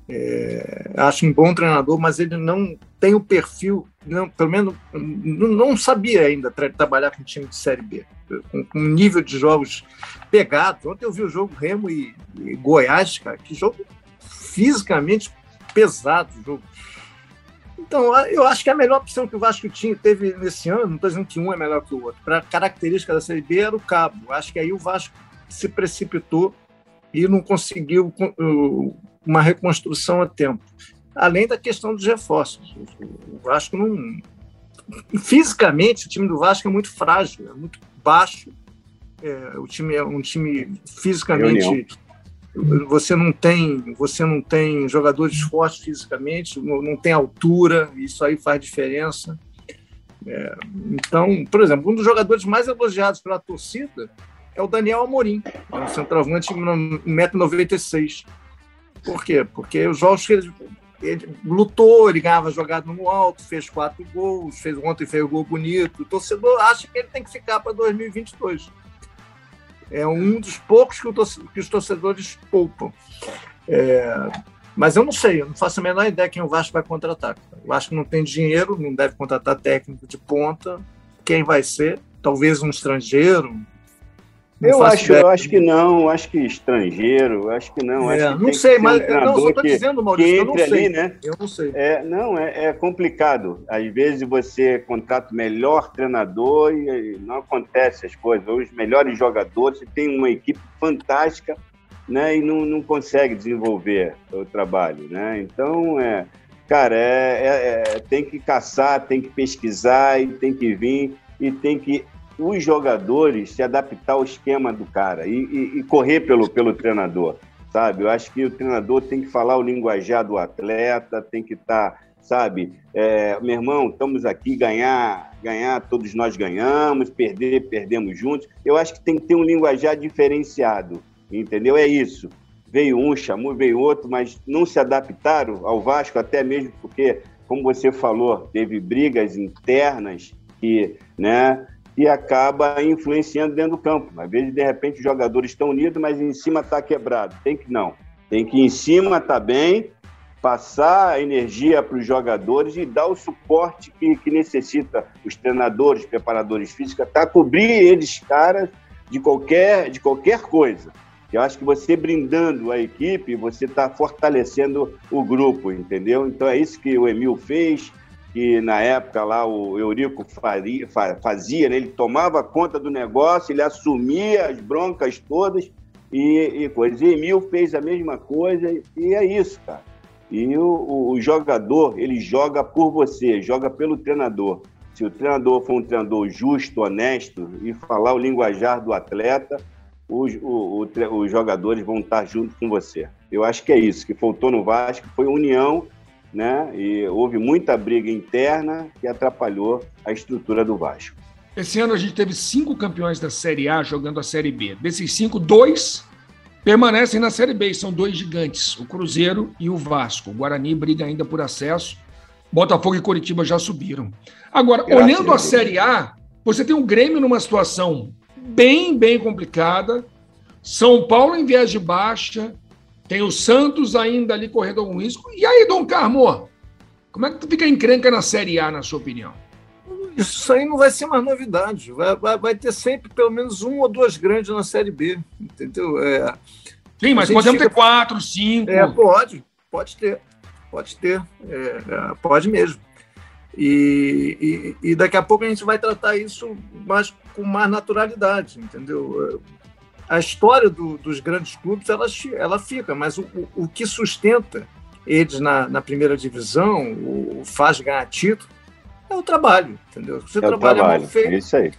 É, 0.09 0.93
acho 0.97 1.27
um 1.27 1.33
bom 1.33 1.55
treinador, 1.55 1.99
mas 1.99 2.19
ele 2.19 2.37
não 2.37 2.77
tem 2.99 3.15
o 3.15 3.21
perfil, 3.21 3.87
não, 4.07 4.29
pelo 4.29 4.51
menos 4.51 4.75
não, 4.93 5.77
sabia 5.77 6.23
ainda 6.23 6.51
tra 6.51 6.71
trabalhar 6.71 7.11
com 7.11 7.23
time 7.23 7.47
de 7.47 7.57
Série 7.57 7.83
B, 7.83 8.05
com, 8.51 8.79
nível 8.79 9.23
de 9.23 9.38
jogos 9.38 9.85
pegado. 10.31 10.91
Ontem 10.91 11.05
eu 11.05 11.12
vi 11.12 11.23
o 11.23 11.29
jogo 11.29 11.55
Remo 11.55 11.88
e, 11.88 12.15
e 12.38 12.55
Goiás, 12.57 13.19
cara, 13.19 13.38
que 13.38 13.55
jogo 13.55 13.77
fisicamente 14.21 15.31
pesado 15.73 16.31
jogo. 16.45 16.62
Então, 17.79 18.17
eu 18.27 18.47
acho 18.47 18.62
que 18.62 18.71
a 18.71 18.75
melhor 18.75 18.99
opção 18.99 19.27
que 19.27 19.35
o 19.35 19.38
Vasco 19.38 19.69
tinha, 19.69 19.97
teve 19.97 20.35
nesse 20.37 20.69
ano, 20.69 20.87
não 20.87 20.95
estou 20.97 21.11
dizendo 21.11 21.27
que 21.27 21.41
um 21.41 21.53
é 21.53 21.57
melhor 21.57 21.83
que 21.83 21.95
o 21.95 22.05
outro, 22.05 22.21
para 22.25 22.41
característica 22.41 23.12
da 23.12 23.21
Série 23.21 23.43
B 23.43 23.59
era 23.59 23.75
o 23.75 23.81
cabo. 23.81 24.33
Acho 24.33 24.53
que 24.53 24.59
aí 24.59 24.73
o 24.73 24.79
Vasco 24.79 25.15
se 25.49 25.69
precipitou 25.69 26.55
e 27.12 27.27
não 27.27 27.43
conseguiu 27.43 28.12
uma 29.27 29.43
reconstrução 29.43 30.23
a 30.23 30.27
tempo. 30.27 30.65
Além 31.14 31.46
da 31.46 31.59
questão 31.59 31.94
dos 31.94 32.07
reforços. 32.07 32.75
O 33.01 33.38
Vasco 33.44 33.77
não. 33.77 34.20
Fisicamente, 35.18 36.07
o 36.07 36.09
time 36.09 36.27
do 36.27 36.38
Vasco 36.38 36.66
é 36.68 36.70
muito 36.70 36.90
frágil, 36.90 37.51
é 37.51 37.55
muito 37.55 37.79
baixo. 38.03 38.51
É, 39.22 39.59
o 39.59 39.66
time 39.66 39.94
é 39.94 40.03
um 40.03 40.20
time 40.20 40.72
fisicamente. 40.87 41.87
Você 42.88 43.16
não 43.16 43.33
tem, 43.33 43.94
você 43.94 44.25
não 44.25 44.42
tem 44.42 44.87
jogadores 44.88 45.40
fortes 45.40 45.81
fisicamente, 45.81 46.61
não, 46.61 46.83
não 46.83 46.96
tem 46.96 47.12
altura, 47.12 47.90
isso 47.96 48.22
aí 48.25 48.37
faz 48.37 48.61
diferença. 48.61 49.38
É, 50.27 50.55
então, 50.90 51.44
por 51.46 51.62
exemplo, 51.62 51.90
um 51.90 51.94
dos 51.94 52.05
jogadores 52.05 52.44
mais 52.44 52.68
elogiados 52.68 53.20
pela 53.20 53.38
torcida 53.38 54.11
é 54.55 54.61
o 54.61 54.66
Daniel 54.66 55.03
Amorim, 55.03 55.42
é 55.72 55.77
um 55.79 55.88
centroavante 55.88 56.53
1,96m. 56.53 58.27
Por 59.03 59.25
quê? 59.25 59.44
Porque 59.44 59.87
os 59.87 59.98
jogos 59.98 60.27
que 60.27 60.35
ele, 60.35 60.53
ele 61.03 61.37
lutou, 61.45 62.09
ele 62.09 62.21
ganhava 62.21 62.51
jogado 62.51 62.93
no 62.93 63.09
alto, 63.09 63.43
fez 63.43 63.69
quatro 63.69 64.05
gols, 64.15 64.59
fez 64.59 64.79
ontem 64.79 65.05
fez 65.05 65.25
um 65.25 65.29
gol 65.29 65.45
bonito. 65.45 66.03
O 66.03 66.05
torcedor 66.05 66.61
acha 66.61 66.87
que 66.87 66.99
ele 66.99 67.09
tem 67.09 67.25
que 67.25 67.31
ficar 67.31 67.61
para 67.61 67.73
2022. 67.73 68.71
É 69.91 70.07
um 70.07 70.41
dos 70.41 70.57
poucos 70.59 71.01
que, 71.01 71.12
que 71.53 71.61
os 71.61 71.69
torcedores 71.69 72.38
poupam. 72.51 72.93
É, 73.69 74.15
mas 74.75 74.97
eu 74.97 75.05
não 75.05 75.12
sei, 75.12 75.43
eu 75.43 75.47
não 75.47 75.55
faço 75.55 75.81
a 75.81 75.83
menor 75.83 76.07
ideia 76.07 76.29
quem 76.29 76.43
o 76.43 76.49
Vasco 76.49 76.73
vai 76.73 76.83
contratar. 76.83 77.37
O 77.62 77.69
Vasco 77.69 77.95
não 77.95 78.05
tem 78.05 78.25
dinheiro, 78.25 78.81
não 78.81 78.95
deve 78.95 79.15
contratar 79.17 79.57
técnico 79.57 80.07
de 80.07 80.17
ponta. 80.17 80.81
Quem 81.25 81.43
vai 81.43 81.62
ser? 81.62 82.01
Talvez 82.23 82.62
um 82.62 82.71
estrangeiro, 82.71 83.55
eu 84.62 84.83
acho, 84.83 85.12
eu 85.12 85.29
acho 85.29 85.48
que 85.48 85.59
não, 85.59 86.09
acho 86.09 86.31
que 86.31 86.38
estrangeiro, 86.38 87.51
acho 87.51 87.75
que 87.75 87.85
não. 87.85 88.11
É, 88.11 88.35
não 88.37 88.53
sei, 88.53 88.79
mas 88.79 89.03
um 89.03 89.20
não, 89.20 89.35
só 89.38 89.48
estou 89.48 89.62
dizendo, 89.62 90.03
Maurício, 90.03 90.33
que 90.33 90.40
eu 90.40 90.44
não 90.44 90.57
sei. 90.57 90.87
Ali, 90.87 90.88
né? 90.88 91.16
Eu 91.22 91.35
não 91.38 91.48
sei. 91.48 91.70
É, 91.75 92.05
não, 92.05 92.38
é, 92.38 92.66
é, 92.66 92.72
complicado. 92.72 93.64
Às 93.68 93.87
vezes 93.92 94.29
você 94.29 94.79
contrata 94.79 95.33
o 95.33 95.37
melhor 95.37 95.90
treinador 95.92 96.72
e 96.72 97.18
não 97.18 97.37
acontece 97.38 98.07
as 98.07 98.14
coisas. 98.14 98.46
Os 98.48 98.70
melhores 98.72 99.18
jogadores, 99.18 99.81
você 99.81 99.87
tem 99.87 100.16
uma 100.16 100.31
equipe 100.31 100.61
fantástica 100.79 101.57
né, 102.09 102.37
e 102.37 102.40
não, 102.40 102.64
não 102.64 102.83
consegue 102.83 103.35
desenvolver 103.35 104.14
o 104.33 104.44
trabalho. 104.44 105.09
Né? 105.09 105.40
Então, 105.40 105.98
é, 105.98 106.27
cara, 106.68 106.94
é, 106.94 107.46
é, 107.46 107.83
é 107.96 107.98
tem 107.98 108.25
que 108.25 108.38
caçar, 108.38 109.07
tem 109.07 109.20
que 109.20 109.29
pesquisar 109.29 110.20
e 110.20 110.27
tem 110.29 110.53
que 110.55 110.75
vir 110.75 111.16
e 111.40 111.51
tem 111.51 111.79
que 111.79 112.05
os 112.38 112.62
jogadores 112.62 113.53
se 113.53 113.62
adaptar 113.62 114.14
ao 114.14 114.25
esquema 114.25 114.73
do 114.73 114.85
cara 114.85 115.27
e, 115.27 115.35
e, 115.35 115.79
e, 115.79 115.83
correr 115.83 116.21
pelo, 116.21 116.49
pelo 116.49 116.75
treinador, 116.75 117.37
sabe? 117.71 118.03
Eu 118.03 118.11
acho 118.11 118.33
que 118.33 118.45
o 118.45 118.51
treinador 118.51 119.03
tem 119.03 119.21
que 119.21 119.29
falar 119.29 119.57
o 119.57 119.62
linguajar 119.62 120.27
do 120.27 120.38
atleta, 120.38 121.23
tem 121.23 121.42
que 121.42 121.55
estar, 121.55 121.90
tá, 121.90 121.99
sabe? 122.21 122.73
É, 122.95 123.38
meu 123.40 123.55
irmão, 123.55 123.88
estamos 123.88 124.25
aqui, 124.25 124.57
ganhar, 124.57 125.33
ganhar, 125.42 125.81
todos 125.81 126.14
nós 126.14 126.37
ganhamos, 126.37 127.11
perder, 127.11 127.68
perdemos 127.68 128.18
juntos. 128.18 128.49
Eu 128.64 128.77
acho 128.77 128.95
que 128.95 129.01
tem 129.01 129.16
que 129.16 129.27
ter 129.27 129.35
um 129.35 129.42
linguajar 129.42 129.97
diferenciado, 129.97 131.03
entendeu? 131.31 131.77
É 131.77 131.87
isso. 131.87 132.29
Veio 132.66 132.97
um, 132.99 133.14
chamou, 133.14 133.55
veio 133.55 133.79
outro, 133.79 134.09
mas 134.09 134.40
não 134.47 134.64
se 134.64 134.79
adaptaram 134.79 135.66
ao 135.66 135.81
Vasco, 135.81 136.18
até 136.18 136.42
mesmo 136.42 136.73
porque, 136.81 137.21
como 137.47 137.62
você 137.62 137.92
falou, 137.92 138.49
teve 138.53 138.81
brigas 138.81 139.37
internas 139.37 140.35
que, 140.59 140.97
né, 141.18 141.66
e 141.97 142.09
acaba 142.09 142.83
influenciando 142.83 143.55
dentro 143.55 143.73
do 143.73 143.79
campo. 143.79 144.13
Às 144.21 144.31
vezes, 144.31 144.55
de 144.55 144.63
repente, 144.63 144.97
os 144.97 145.03
jogadores 145.03 145.51
estão 145.51 145.71
unidos, 145.71 146.01
mas 146.01 146.21
em 146.21 146.33
cima 146.33 146.61
está 146.61 146.81
quebrado. 146.81 147.37
Tem 147.45 147.57
que 147.57 147.71
não. 147.71 147.95
Tem 148.31 148.45
que 148.45 148.61
em 148.61 148.69
cima 148.69 149.19
estar 149.19 149.35
tá 149.35 149.41
bem, 149.41 149.91
passar 150.41 151.11
a 151.11 151.21
energia 151.21 151.83
para 151.83 151.99
os 151.99 152.07
jogadores 152.07 152.77
e 152.77 152.87
dar 152.87 153.07
o 153.07 153.15
suporte 153.15 153.93
que, 153.99 154.17
que 154.17 154.31
necessita 154.31 155.07
os 155.25 155.37
treinadores, 155.37 156.07
preparadores 156.07 156.73
físicos, 156.73 157.07
para 157.09 157.27
cobrir 157.27 157.71
eles, 157.71 158.19
caras, 158.21 158.71
de 159.11 159.21
qualquer, 159.21 159.91
de 159.91 160.01
qualquer 160.01 160.41
coisa. 160.41 160.91
Eu 161.33 161.41
acho 161.41 161.59
que 161.59 161.65
você 161.65 161.97
brindando 161.97 162.73
a 162.73 162.79
equipe, 162.79 163.37
você 163.37 163.65
está 163.65 163.89
fortalecendo 163.89 164.99
o 165.11 165.23
grupo, 165.23 165.73
entendeu? 165.73 166.27
Então 166.27 166.47
é 166.47 166.59
isso 166.59 166.79
que 166.79 166.99
o 166.99 167.09
Emil 167.09 167.37
fez, 167.37 167.93
que 168.33 168.61
na 168.61 168.81
época 168.81 169.23
lá 169.25 169.45
o 169.45 169.79
Eurico 169.79 170.25
faria, 170.25 170.88
fazia, 171.21 171.68
né? 171.68 171.77
ele 171.77 171.88
tomava 171.88 172.42
conta 172.42 172.79
do 172.81 172.90
negócio, 172.90 173.53
ele 173.53 173.62
assumia 173.62 174.47
as 174.47 174.59
broncas 174.59 175.18
todas 175.18 175.71
e, 176.11 176.66
e. 176.66 176.73
E 177.01 177.05
Emil 177.12 177.40
fez 177.42 177.75
a 177.75 177.81
mesma 177.81 178.16
coisa 178.16 178.81
e 178.97 179.14
é 179.14 179.25
isso, 179.25 179.61
cara. 179.66 179.83
E 180.31 180.57
o, 180.57 181.11
o, 181.11 181.21
jogador, 181.21 181.99
ele 181.99 182.18
joga 182.18 182.64
por 182.64 182.90
você, 182.90 183.42
joga 183.42 183.68
pelo 183.68 183.99
treinador. 183.99 184.62
Se 184.95 185.05
o 185.05 185.11
treinador 185.11 185.61
for 185.61 185.75
um 185.75 185.83
treinador 185.83 186.29
justo, 186.31 186.81
honesto 186.81 187.51
e 187.62 187.75
falar 187.75 188.14
o 188.14 188.18
linguajar 188.18 188.83
do 188.83 188.95
atleta, 188.95 189.59
os, 190.09 190.35
o, 190.42 190.87
o, 190.87 191.18
os 191.18 191.31
jogadores 191.31 191.85
vão 191.85 191.99
estar 191.99 192.25
junto 192.25 192.55
com 192.59 192.66
você. 192.66 193.09
Eu 193.31 193.45
acho 193.45 193.62
que 193.62 193.73
é 193.73 193.79
isso 193.79 194.07
que 194.07 194.14
faltou 194.14 194.51
no 194.51 194.64
Vasco, 194.64 195.07
foi 195.14 195.27
união, 195.27 195.87
né? 196.33 196.71
E 196.75 197.07
houve 197.09 197.38
muita 197.38 197.77
briga 197.77 198.11
interna 198.11 198.88
que 199.01 199.07
atrapalhou 199.07 199.85
a 200.05 200.12
estrutura 200.12 200.64
do 200.64 200.77
Vasco. 200.77 201.16
Esse 201.57 201.81
ano 201.81 201.92
a 201.92 201.99
gente 201.99 202.14
teve 202.14 202.33
cinco 202.33 202.75
campeões 202.75 203.21
da 203.21 203.29
Série 203.29 203.68
A 203.68 203.83
jogando 203.83 204.18
a 204.18 204.23
Série 204.23 204.51
B. 204.51 204.75
Desses 204.81 205.12
cinco, 205.12 205.38
dois 205.38 206.05
permanecem 206.64 207.21
na 207.21 207.31
Série 207.31 207.53
B. 207.53 207.75
São 207.75 207.92
dois 207.92 208.16
gigantes, 208.16 208.79
o 208.79 208.87
Cruzeiro 208.87 209.51
e 209.61 209.68
o 209.68 209.77
Vasco. 209.77 210.31
O 210.31 210.35
Guarani 210.35 210.75
briga 210.75 211.05
ainda 211.05 211.25
por 211.25 211.40
acesso. 211.40 211.99
Botafogo 212.51 212.97
e 212.97 213.01
Coritiba 213.01 213.45
já 213.45 213.59
subiram. 213.59 214.11
Agora, 214.53 214.85
Graças 214.85 215.05
olhando 215.05 215.31
a, 215.31 215.37
a 215.37 215.38
Série 215.38 215.79
A, 215.79 216.14
você 216.45 216.64
tem 216.64 216.75
o 216.75 216.85
Grêmio 216.85 217.21
numa 217.21 217.38
situação 217.38 218.14
bem, 218.37 218.97
bem 218.97 219.18
complicada. 219.18 220.05
São 220.62 221.07
Paulo 221.07 221.35
em 221.35 221.45
viés 221.45 221.71
de 221.71 221.79
baixa. 221.79 222.55
Tem 223.12 223.20
o 223.20 223.31
Santos 223.31 223.94
ainda 223.94 224.33
ali 224.33 224.48
correndo 224.48 224.81
algum 224.81 224.96
risco. 224.96 225.31
E 225.37 225.44
aí, 225.44 225.66
Dom 225.68 225.85
Carmo? 225.85 226.48
Como 227.11 227.27
é 227.27 227.31
que 227.31 227.37
tu 227.37 227.46
fica 227.46 227.68
encrenca 227.68 228.11
na 228.11 228.22
Série 228.22 228.59
A, 228.59 228.70
na 228.70 228.83
sua 228.83 229.01
opinião? 229.01 229.35
Isso 230.16 230.51
aí 230.51 230.64
não 230.64 230.79
vai 230.79 230.90
ser 230.90 231.05
mais 231.05 231.22
novidade. 231.22 231.92
Vai, 231.92 232.16
vai, 232.16 232.38
vai 232.38 232.55
ter 232.55 232.72
sempre 232.72 233.12
pelo 233.12 233.31
menos 233.31 233.62
um 233.62 233.81
ou 233.81 233.88
duas 233.90 234.16
grandes 234.16 234.48
na 234.48 234.64
Série 234.64 234.90
B. 234.90 235.18
Entendeu? 235.38 236.03
É, 236.03 236.33
Sim, 236.98 237.12
mas 237.12 237.31
podemos 237.31 237.61
fica... 237.61 237.68
ter 237.68 237.75
quatro, 237.75 238.18
cinco. 238.18 238.70
É, 238.70 238.88
pode, 238.90 239.44
pode 239.70 239.94
ter. 239.98 240.18
Pode 240.70 240.96
ter. 240.96 241.22
É, 241.46 241.55
é, 241.55 242.14
pode 242.22 242.48
mesmo. 242.48 242.81
E, 243.55 244.75
e, 244.83 244.92
e, 244.92 244.94
daqui 244.94 245.18
a 245.18 245.22
pouco 245.22 245.44
a 245.44 245.48
gente 245.51 245.64
vai 245.64 245.79
tratar 245.79 246.16
isso 246.16 246.57
mais, 246.87 247.12
com 247.35 247.42
mais 247.42 247.70
naturalidade, 247.70 248.59
entendeu? 248.59 249.42
A 250.12 250.18
história 250.18 250.68
do, 250.68 250.98
dos 250.98 251.20
grandes 251.20 251.57
clubes 251.57 251.88
ela, 251.88 252.05
ela 252.35 252.59
fica, 252.59 252.94
mas 252.94 253.16
o, 253.16 253.27
o, 253.57 253.66
que 253.66 253.87
sustenta 253.87 254.68
eles 255.07 255.40
na, 255.40 255.66
na, 255.66 255.81
primeira 255.81 256.18
divisão, 256.18 256.92
o, 256.92 257.40
faz 257.46 257.81
ganhar 257.81 258.05
título, 258.05 258.51
é 259.09 259.14
o 259.14 259.22
trabalho, 259.22 259.79
entendeu? 259.88 260.20
Se 260.29 260.38
o 260.38 260.44
é 260.44 260.46
trabalho, 260.46 260.77
trabalho, 260.77 260.96
é 260.96 260.98
mal 260.98 261.09
feito, 261.09 261.31
é 261.31 261.38
isso 261.38 261.57
aí. 261.57 261.72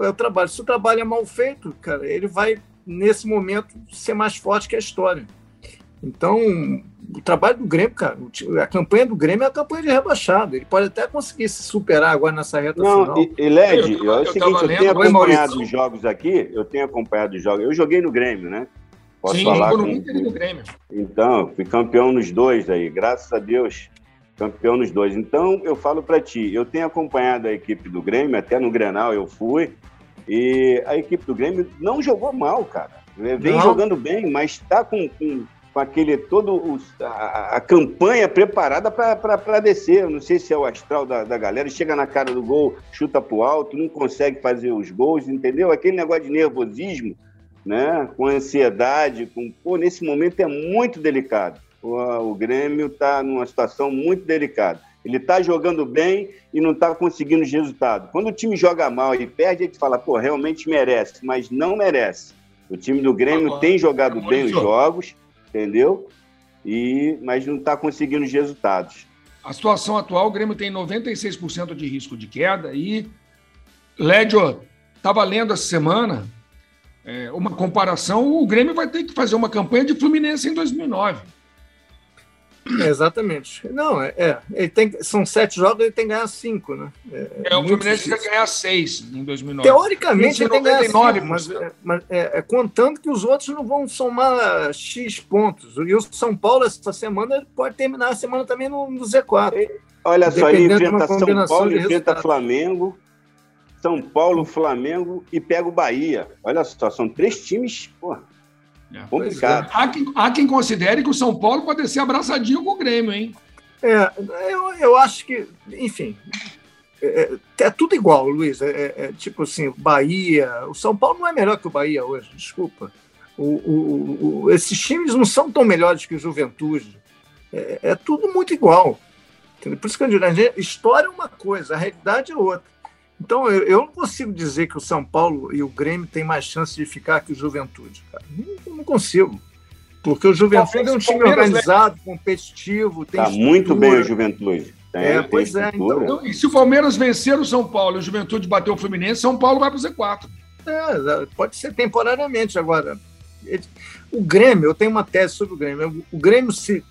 É 0.00 0.08
o 0.08 0.12
trabalho. 0.12 0.48
Se 0.48 0.60
o 0.60 0.64
trabalho 0.64 1.00
é 1.00 1.04
mal 1.04 1.24
feito, 1.24 1.72
cara, 1.80 2.04
ele 2.04 2.26
vai 2.26 2.60
nesse 2.84 3.28
momento 3.28 3.72
ser 3.92 4.14
mais 4.14 4.36
forte 4.36 4.68
que 4.68 4.74
a 4.74 4.80
história. 4.80 5.24
Então, 6.02 6.38
o 7.14 7.20
trabalho 7.20 7.58
do 7.58 7.66
Grêmio, 7.66 7.94
cara, 7.94 8.16
a 8.62 8.66
campanha 8.66 9.04
do 9.04 9.14
Grêmio 9.14 9.44
é 9.44 9.46
a 9.46 9.50
campanha 9.50 9.82
de 9.82 9.88
rebaixado. 9.88 10.56
Ele 10.56 10.64
pode 10.64 10.86
até 10.86 11.06
conseguir 11.06 11.48
se 11.48 11.62
superar 11.62 12.12
agora 12.12 12.34
nessa 12.34 12.60
reta 12.60 12.82
Não, 12.82 13.02
final. 13.02 13.18
E, 13.18 13.34
e 13.38 13.48
Led, 13.48 13.92
eu, 13.92 14.12
é 14.12 14.20
o 14.20 14.26
seguinte, 14.26 14.62
eu 14.62 14.68
tenho 14.68 14.90
acompanhado 14.90 15.60
os 15.60 15.68
jogos 15.68 16.04
aqui, 16.04 16.50
eu 16.52 16.64
tenho 16.64 16.84
acompanhado 16.84 17.36
os 17.36 17.42
jogos. 17.42 17.64
Eu 17.64 17.74
joguei 17.74 18.00
no 18.00 18.10
Grêmio, 18.10 18.48
né? 18.48 18.66
Posso 19.20 19.36
Sim, 19.36 19.44
falar 19.44 19.72
com... 19.72 19.86
Inter 19.86 20.16
e 20.16 20.22
no 20.22 20.30
Grêmio. 20.30 20.62
Então, 20.90 21.52
fui 21.54 21.64
campeão 21.64 22.10
nos 22.10 22.30
dois 22.30 22.70
aí, 22.70 22.88
graças 22.88 23.30
a 23.32 23.38
Deus, 23.38 23.90
campeão 24.38 24.78
nos 24.78 24.90
dois. 24.90 25.14
Então, 25.14 25.60
eu 25.62 25.76
falo 25.76 26.02
para 26.02 26.18
ti, 26.20 26.54
eu 26.54 26.64
tenho 26.64 26.86
acompanhado 26.86 27.46
a 27.46 27.52
equipe 27.52 27.90
do 27.90 28.00
Grêmio, 28.00 28.38
até 28.38 28.58
no 28.58 28.70
Grenal 28.70 29.12
eu 29.12 29.26
fui, 29.26 29.74
e 30.26 30.82
a 30.86 30.96
equipe 30.96 31.26
do 31.26 31.34
Grêmio 31.34 31.68
não 31.78 32.00
jogou 32.00 32.32
mal, 32.32 32.64
cara. 32.64 33.00
Vem 33.16 33.52
não. 33.52 33.60
jogando 33.60 33.96
bem, 33.96 34.30
mas 34.30 34.52
está 34.52 34.82
com, 34.82 35.06
com 35.06 35.44
com 35.72 35.80
aquele 35.80 36.16
todo 36.16 36.54
os, 36.54 36.82
a, 37.00 37.56
a, 37.56 37.60
campanha 37.60 38.28
preparada 38.28 38.90
para 38.90 39.60
descer. 39.60 40.02
Eu 40.02 40.10
não 40.10 40.20
sei 40.20 40.38
se 40.38 40.52
é 40.52 40.56
o 40.56 40.64
astral 40.64 41.06
da, 41.06 41.24
da 41.24 41.38
galera, 41.38 41.68
chega 41.68 41.94
na 41.94 42.06
cara 42.06 42.32
do 42.32 42.42
gol, 42.42 42.76
chuta 42.92 43.20
pro 43.20 43.42
alto, 43.42 43.76
não 43.76 43.88
consegue 43.88 44.40
fazer 44.40 44.72
os 44.72 44.90
gols, 44.90 45.28
entendeu? 45.28 45.70
Aquele 45.70 45.96
negócio 45.96 46.24
de 46.24 46.30
nervosismo, 46.30 47.16
né? 47.64 48.08
Com 48.16 48.26
ansiedade, 48.26 49.26
com 49.26 49.52
pô, 49.62 49.76
nesse 49.76 50.04
momento 50.04 50.40
é 50.40 50.46
muito 50.46 51.00
delicado. 51.00 51.60
O, 51.82 51.96
o 51.96 52.34
Grêmio 52.34 52.86
está 52.86 53.22
numa 53.22 53.46
situação 53.46 53.90
muito 53.90 54.24
delicada. 54.24 54.80
Ele 55.04 55.16
está 55.16 55.40
jogando 55.40 55.86
bem 55.86 56.30
e 56.52 56.60
não 56.60 56.72
está 56.72 56.94
conseguindo 56.94 57.42
os 57.42 57.50
resultados. 57.50 58.10
Quando 58.10 58.28
o 58.28 58.32
time 58.32 58.56
joga 58.56 58.90
mal 58.90 59.14
e 59.14 59.26
perde, 59.26 59.62
a 59.62 59.66
gente 59.66 59.78
fala, 59.78 59.98
pô, 59.98 60.18
realmente 60.18 60.68
merece, 60.68 61.24
mas 61.24 61.50
não 61.50 61.76
merece. 61.76 62.34
O 62.68 62.76
time 62.76 63.00
do 63.00 63.14
Grêmio 63.14 63.58
tem 63.58 63.78
jogado 63.78 64.20
bem 64.20 64.44
os 64.44 64.50
jogos, 64.50 65.16
entendeu? 65.50 66.08
E, 66.64 67.18
mas 67.22 67.46
não 67.46 67.56
está 67.56 67.76
conseguindo 67.76 68.24
os 68.24 68.32
resultados. 68.32 69.06
A 69.42 69.52
situação 69.52 69.96
atual, 69.96 70.26
o 70.26 70.30
Grêmio 70.30 70.54
tem 70.54 70.70
96% 70.70 71.74
de 71.74 71.86
risco 71.86 72.16
de 72.16 72.26
queda 72.26 72.72
e 72.74 73.08
Lédio, 73.98 74.60
estava 74.96 75.22
lendo 75.24 75.52
essa 75.52 75.62
semana 75.62 76.26
é, 77.04 77.30
uma 77.32 77.50
comparação, 77.50 78.32
o 78.32 78.46
Grêmio 78.46 78.74
vai 78.74 78.88
ter 78.88 79.04
que 79.04 79.14
fazer 79.14 79.34
uma 79.34 79.48
campanha 79.48 79.84
de 79.84 79.94
Fluminense 79.94 80.48
em 80.48 80.54
2009. 80.54 81.22
É, 82.80 82.88
exatamente. 82.88 83.66
Não, 83.72 84.02
é, 84.02 84.14
é, 84.16 84.38
ele 84.52 84.68
tem, 84.68 85.02
são 85.02 85.24
sete 85.24 85.56
jogos, 85.56 85.80
ele 85.80 85.92
tem 85.92 86.04
que 86.06 86.12
ganhar 86.12 86.26
cinco, 86.26 86.74
né? 86.74 86.92
É, 87.10 87.30
é 87.44 87.56
o 87.56 87.66
Fluminense 87.66 88.08
tem 88.08 88.18
que 88.18 88.28
ganhar 88.28 88.46
seis 88.46 89.00
em 89.12 89.24
2009. 89.24 89.68
Teoricamente, 89.68 90.42
ele 90.42 90.50
tem 90.50 90.62
que 90.62 90.68
ganhar 90.68 90.84
cinco, 90.84 91.26
mas, 91.26 91.50
é, 91.50 91.72
mas 91.82 92.02
é, 92.10 92.38
é, 92.38 92.42
contando 92.42 93.00
que 93.00 93.10
os 93.10 93.24
outros 93.24 93.48
não 93.48 93.64
vão 93.64 93.88
somar 93.88 94.72
X 94.72 95.20
pontos. 95.20 95.76
E 95.76 95.94
o 95.94 96.00
São 96.00 96.36
Paulo, 96.36 96.64
essa 96.64 96.92
semana, 96.92 97.46
pode 97.56 97.74
terminar 97.76 98.10
a 98.10 98.14
semana 98.14 98.44
também 98.44 98.68
no, 98.68 98.90
no 98.90 99.00
Z4. 99.00 99.68
Olha 100.04 100.30
só, 100.30 100.50
ele 100.50 100.72
enfrenta 100.72 101.06
São 101.06 101.46
Paulo, 101.46 101.76
enfrenta 101.76 102.16
Flamengo, 102.16 102.98
São 103.80 104.00
Paulo, 104.00 104.44
Flamengo 104.44 105.24
e 105.32 105.40
pega 105.40 105.68
o 105.68 105.72
Bahia. 105.72 106.28
Olha 106.42 106.62
só, 106.64 106.90
são 106.90 107.08
três 107.08 107.44
times, 107.44 107.90
porra 108.00 108.29
é. 108.94 109.00
Complicado. 109.08 109.66
É. 109.66 109.70
Há, 109.72 109.88
quem, 109.88 110.12
há 110.14 110.30
quem 110.30 110.46
considere 110.46 111.02
que 111.02 111.10
o 111.10 111.14
São 111.14 111.34
Paulo 111.34 111.62
pode 111.62 111.86
ser 111.88 112.00
abraçadinho 112.00 112.64
com 112.64 112.70
o 112.70 112.78
Grêmio, 112.78 113.12
hein? 113.12 113.34
É, 113.82 114.10
eu, 114.50 114.74
eu 114.74 114.96
acho 114.96 115.24
que, 115.24 115.46
enfim, 115.72 116.16
é, 117.02 117.06
é, 117.58 117.64
é 117.64 117.70
tudo 117.70 117.94
igual, 117.94 118.28
Luiz. 118.28 118.60
É, 118.60 118.70
é, 118.70 118.94
é, 118.96 119.12
tipo 119.12 119.42
assim, 119.42 119.72
Bahia. 119.76 120.50
O 120.68 120.74
São 120.74 120.96
Paulo 120.96 121.20
não 121.20 121.28
é 121.28 121.32
melhor 121.32 121.56
que 121.56 121.66
o 121.66 121.70
Bahia 121.70 122.04
hoje, 122.04 122.30
desculpa. 122.34 122.92
O, 123.38 123.44
o, 123.44 124.42
o, 124.44 124.50
esses 124.50 124.78
times 124.78 125.14
não 125.14 125.24
são 125.24 125.50
tão 125.50 125.64
melhores 125.64 126.04
que 126.04 126.14
o 126.14 126.18
Juventude. 126.18 126.98
É, 127.52 127.80
é 127.82 127.94
tudo 127.94 128.32
muito 128.32 128.52
igual. 128.52 128.98
Entendeu? 129.58 129.78
Por 129.78 129.88
isso 129.88 129.96
que 129.96 130.04
eu 130.04 130.08
digo, 130.08 130.24
história 130.56 131.06
é 131.06 131.10
uma 131.10 131.28
coisa, 131.28 131.74
a 131.74 131.76
realidade 131.76 132.32
é 132.32 132.36
outra. 132.36 132.62
Então, 133.20 133.48
eu, 133.48 133.62
eu, 133.64 133.78
não 133.78 133.88
consigo 133.88 134.32
dizer 134.32 134.66
que 134.66 134.78
o 134.78 134.80
São 134.80 135.04
Paulo 135.04 135.54
e 135.54 135.62
o 135.62 135.68
Grêmio 135.68 136.06
têm 136.06 136.24
mais 136.24 136.44
chance 136.44 136.74
de 136.74 136.86
ficar 136.86 137.20
que 137.20 137.32
o 137.32 137.34
Juventude, 137.34 138.02
cara. 138.10 138.24
Não, 138.30 138.76
não 138.76 138.84
consigo. 138.84 139.40
Porque 140.02 140.26
o 140.26 140.32
Juventude 140.32 140.88
é 140.88 140.92
um 140.92 140.98
time 140.98 141.22
organizado, 141.22 142.00
competitivo, 142.02 143.04
tem 143.04 143.22
Tá 143.22 143.28
muito 143.28 143.74
bem 143.74 143.92
o 143.92 144.02
Juventude. 144.02 144.74
Tem, 144.90 145.02
é, 145.02 145.22
pois 145.22 145.54
é. 145.54 145.70
Então... 145.74 146.24
E 146.24 146.32
se 146.32 146.46
o 146.46 146.50
Palmeiras 146.50 146.96
vencer 146.96 147.38
o 147.38 147.44
São 147.44 147.62
Paulo 147.68 147.96
e 147.96 147.98
o 147.98 148.02
Juventude 148.02 148.48
bater 148.48 148.70
o 148.70 148.76
Fluminense, 148.76 149.20
São 149.20 149.38
Paulo 149.38 149.60
vai 149.60 149.70
para 149.70 149.78
o 149.78 149.82
Z4. 149.82 150.26
É, 150.66 151.26
pode 151.36 151.56
ser 151.56 151.74
temporariamente 151.74 152.58
agora. 152.58 152.98
O 154.10 154.22
Grêmio, 154.22 154.64
eu 154.64 154.74
tenho 154.74 154.90
uma 154.90 155.04
tese 155.04 155.34
sobre 155.34 155.54
o 155.54 155.56
Grêmio. 155.56 156.04
O 156.10 156.18
Grêmio 156.18 156.52
se. 156.52 156.82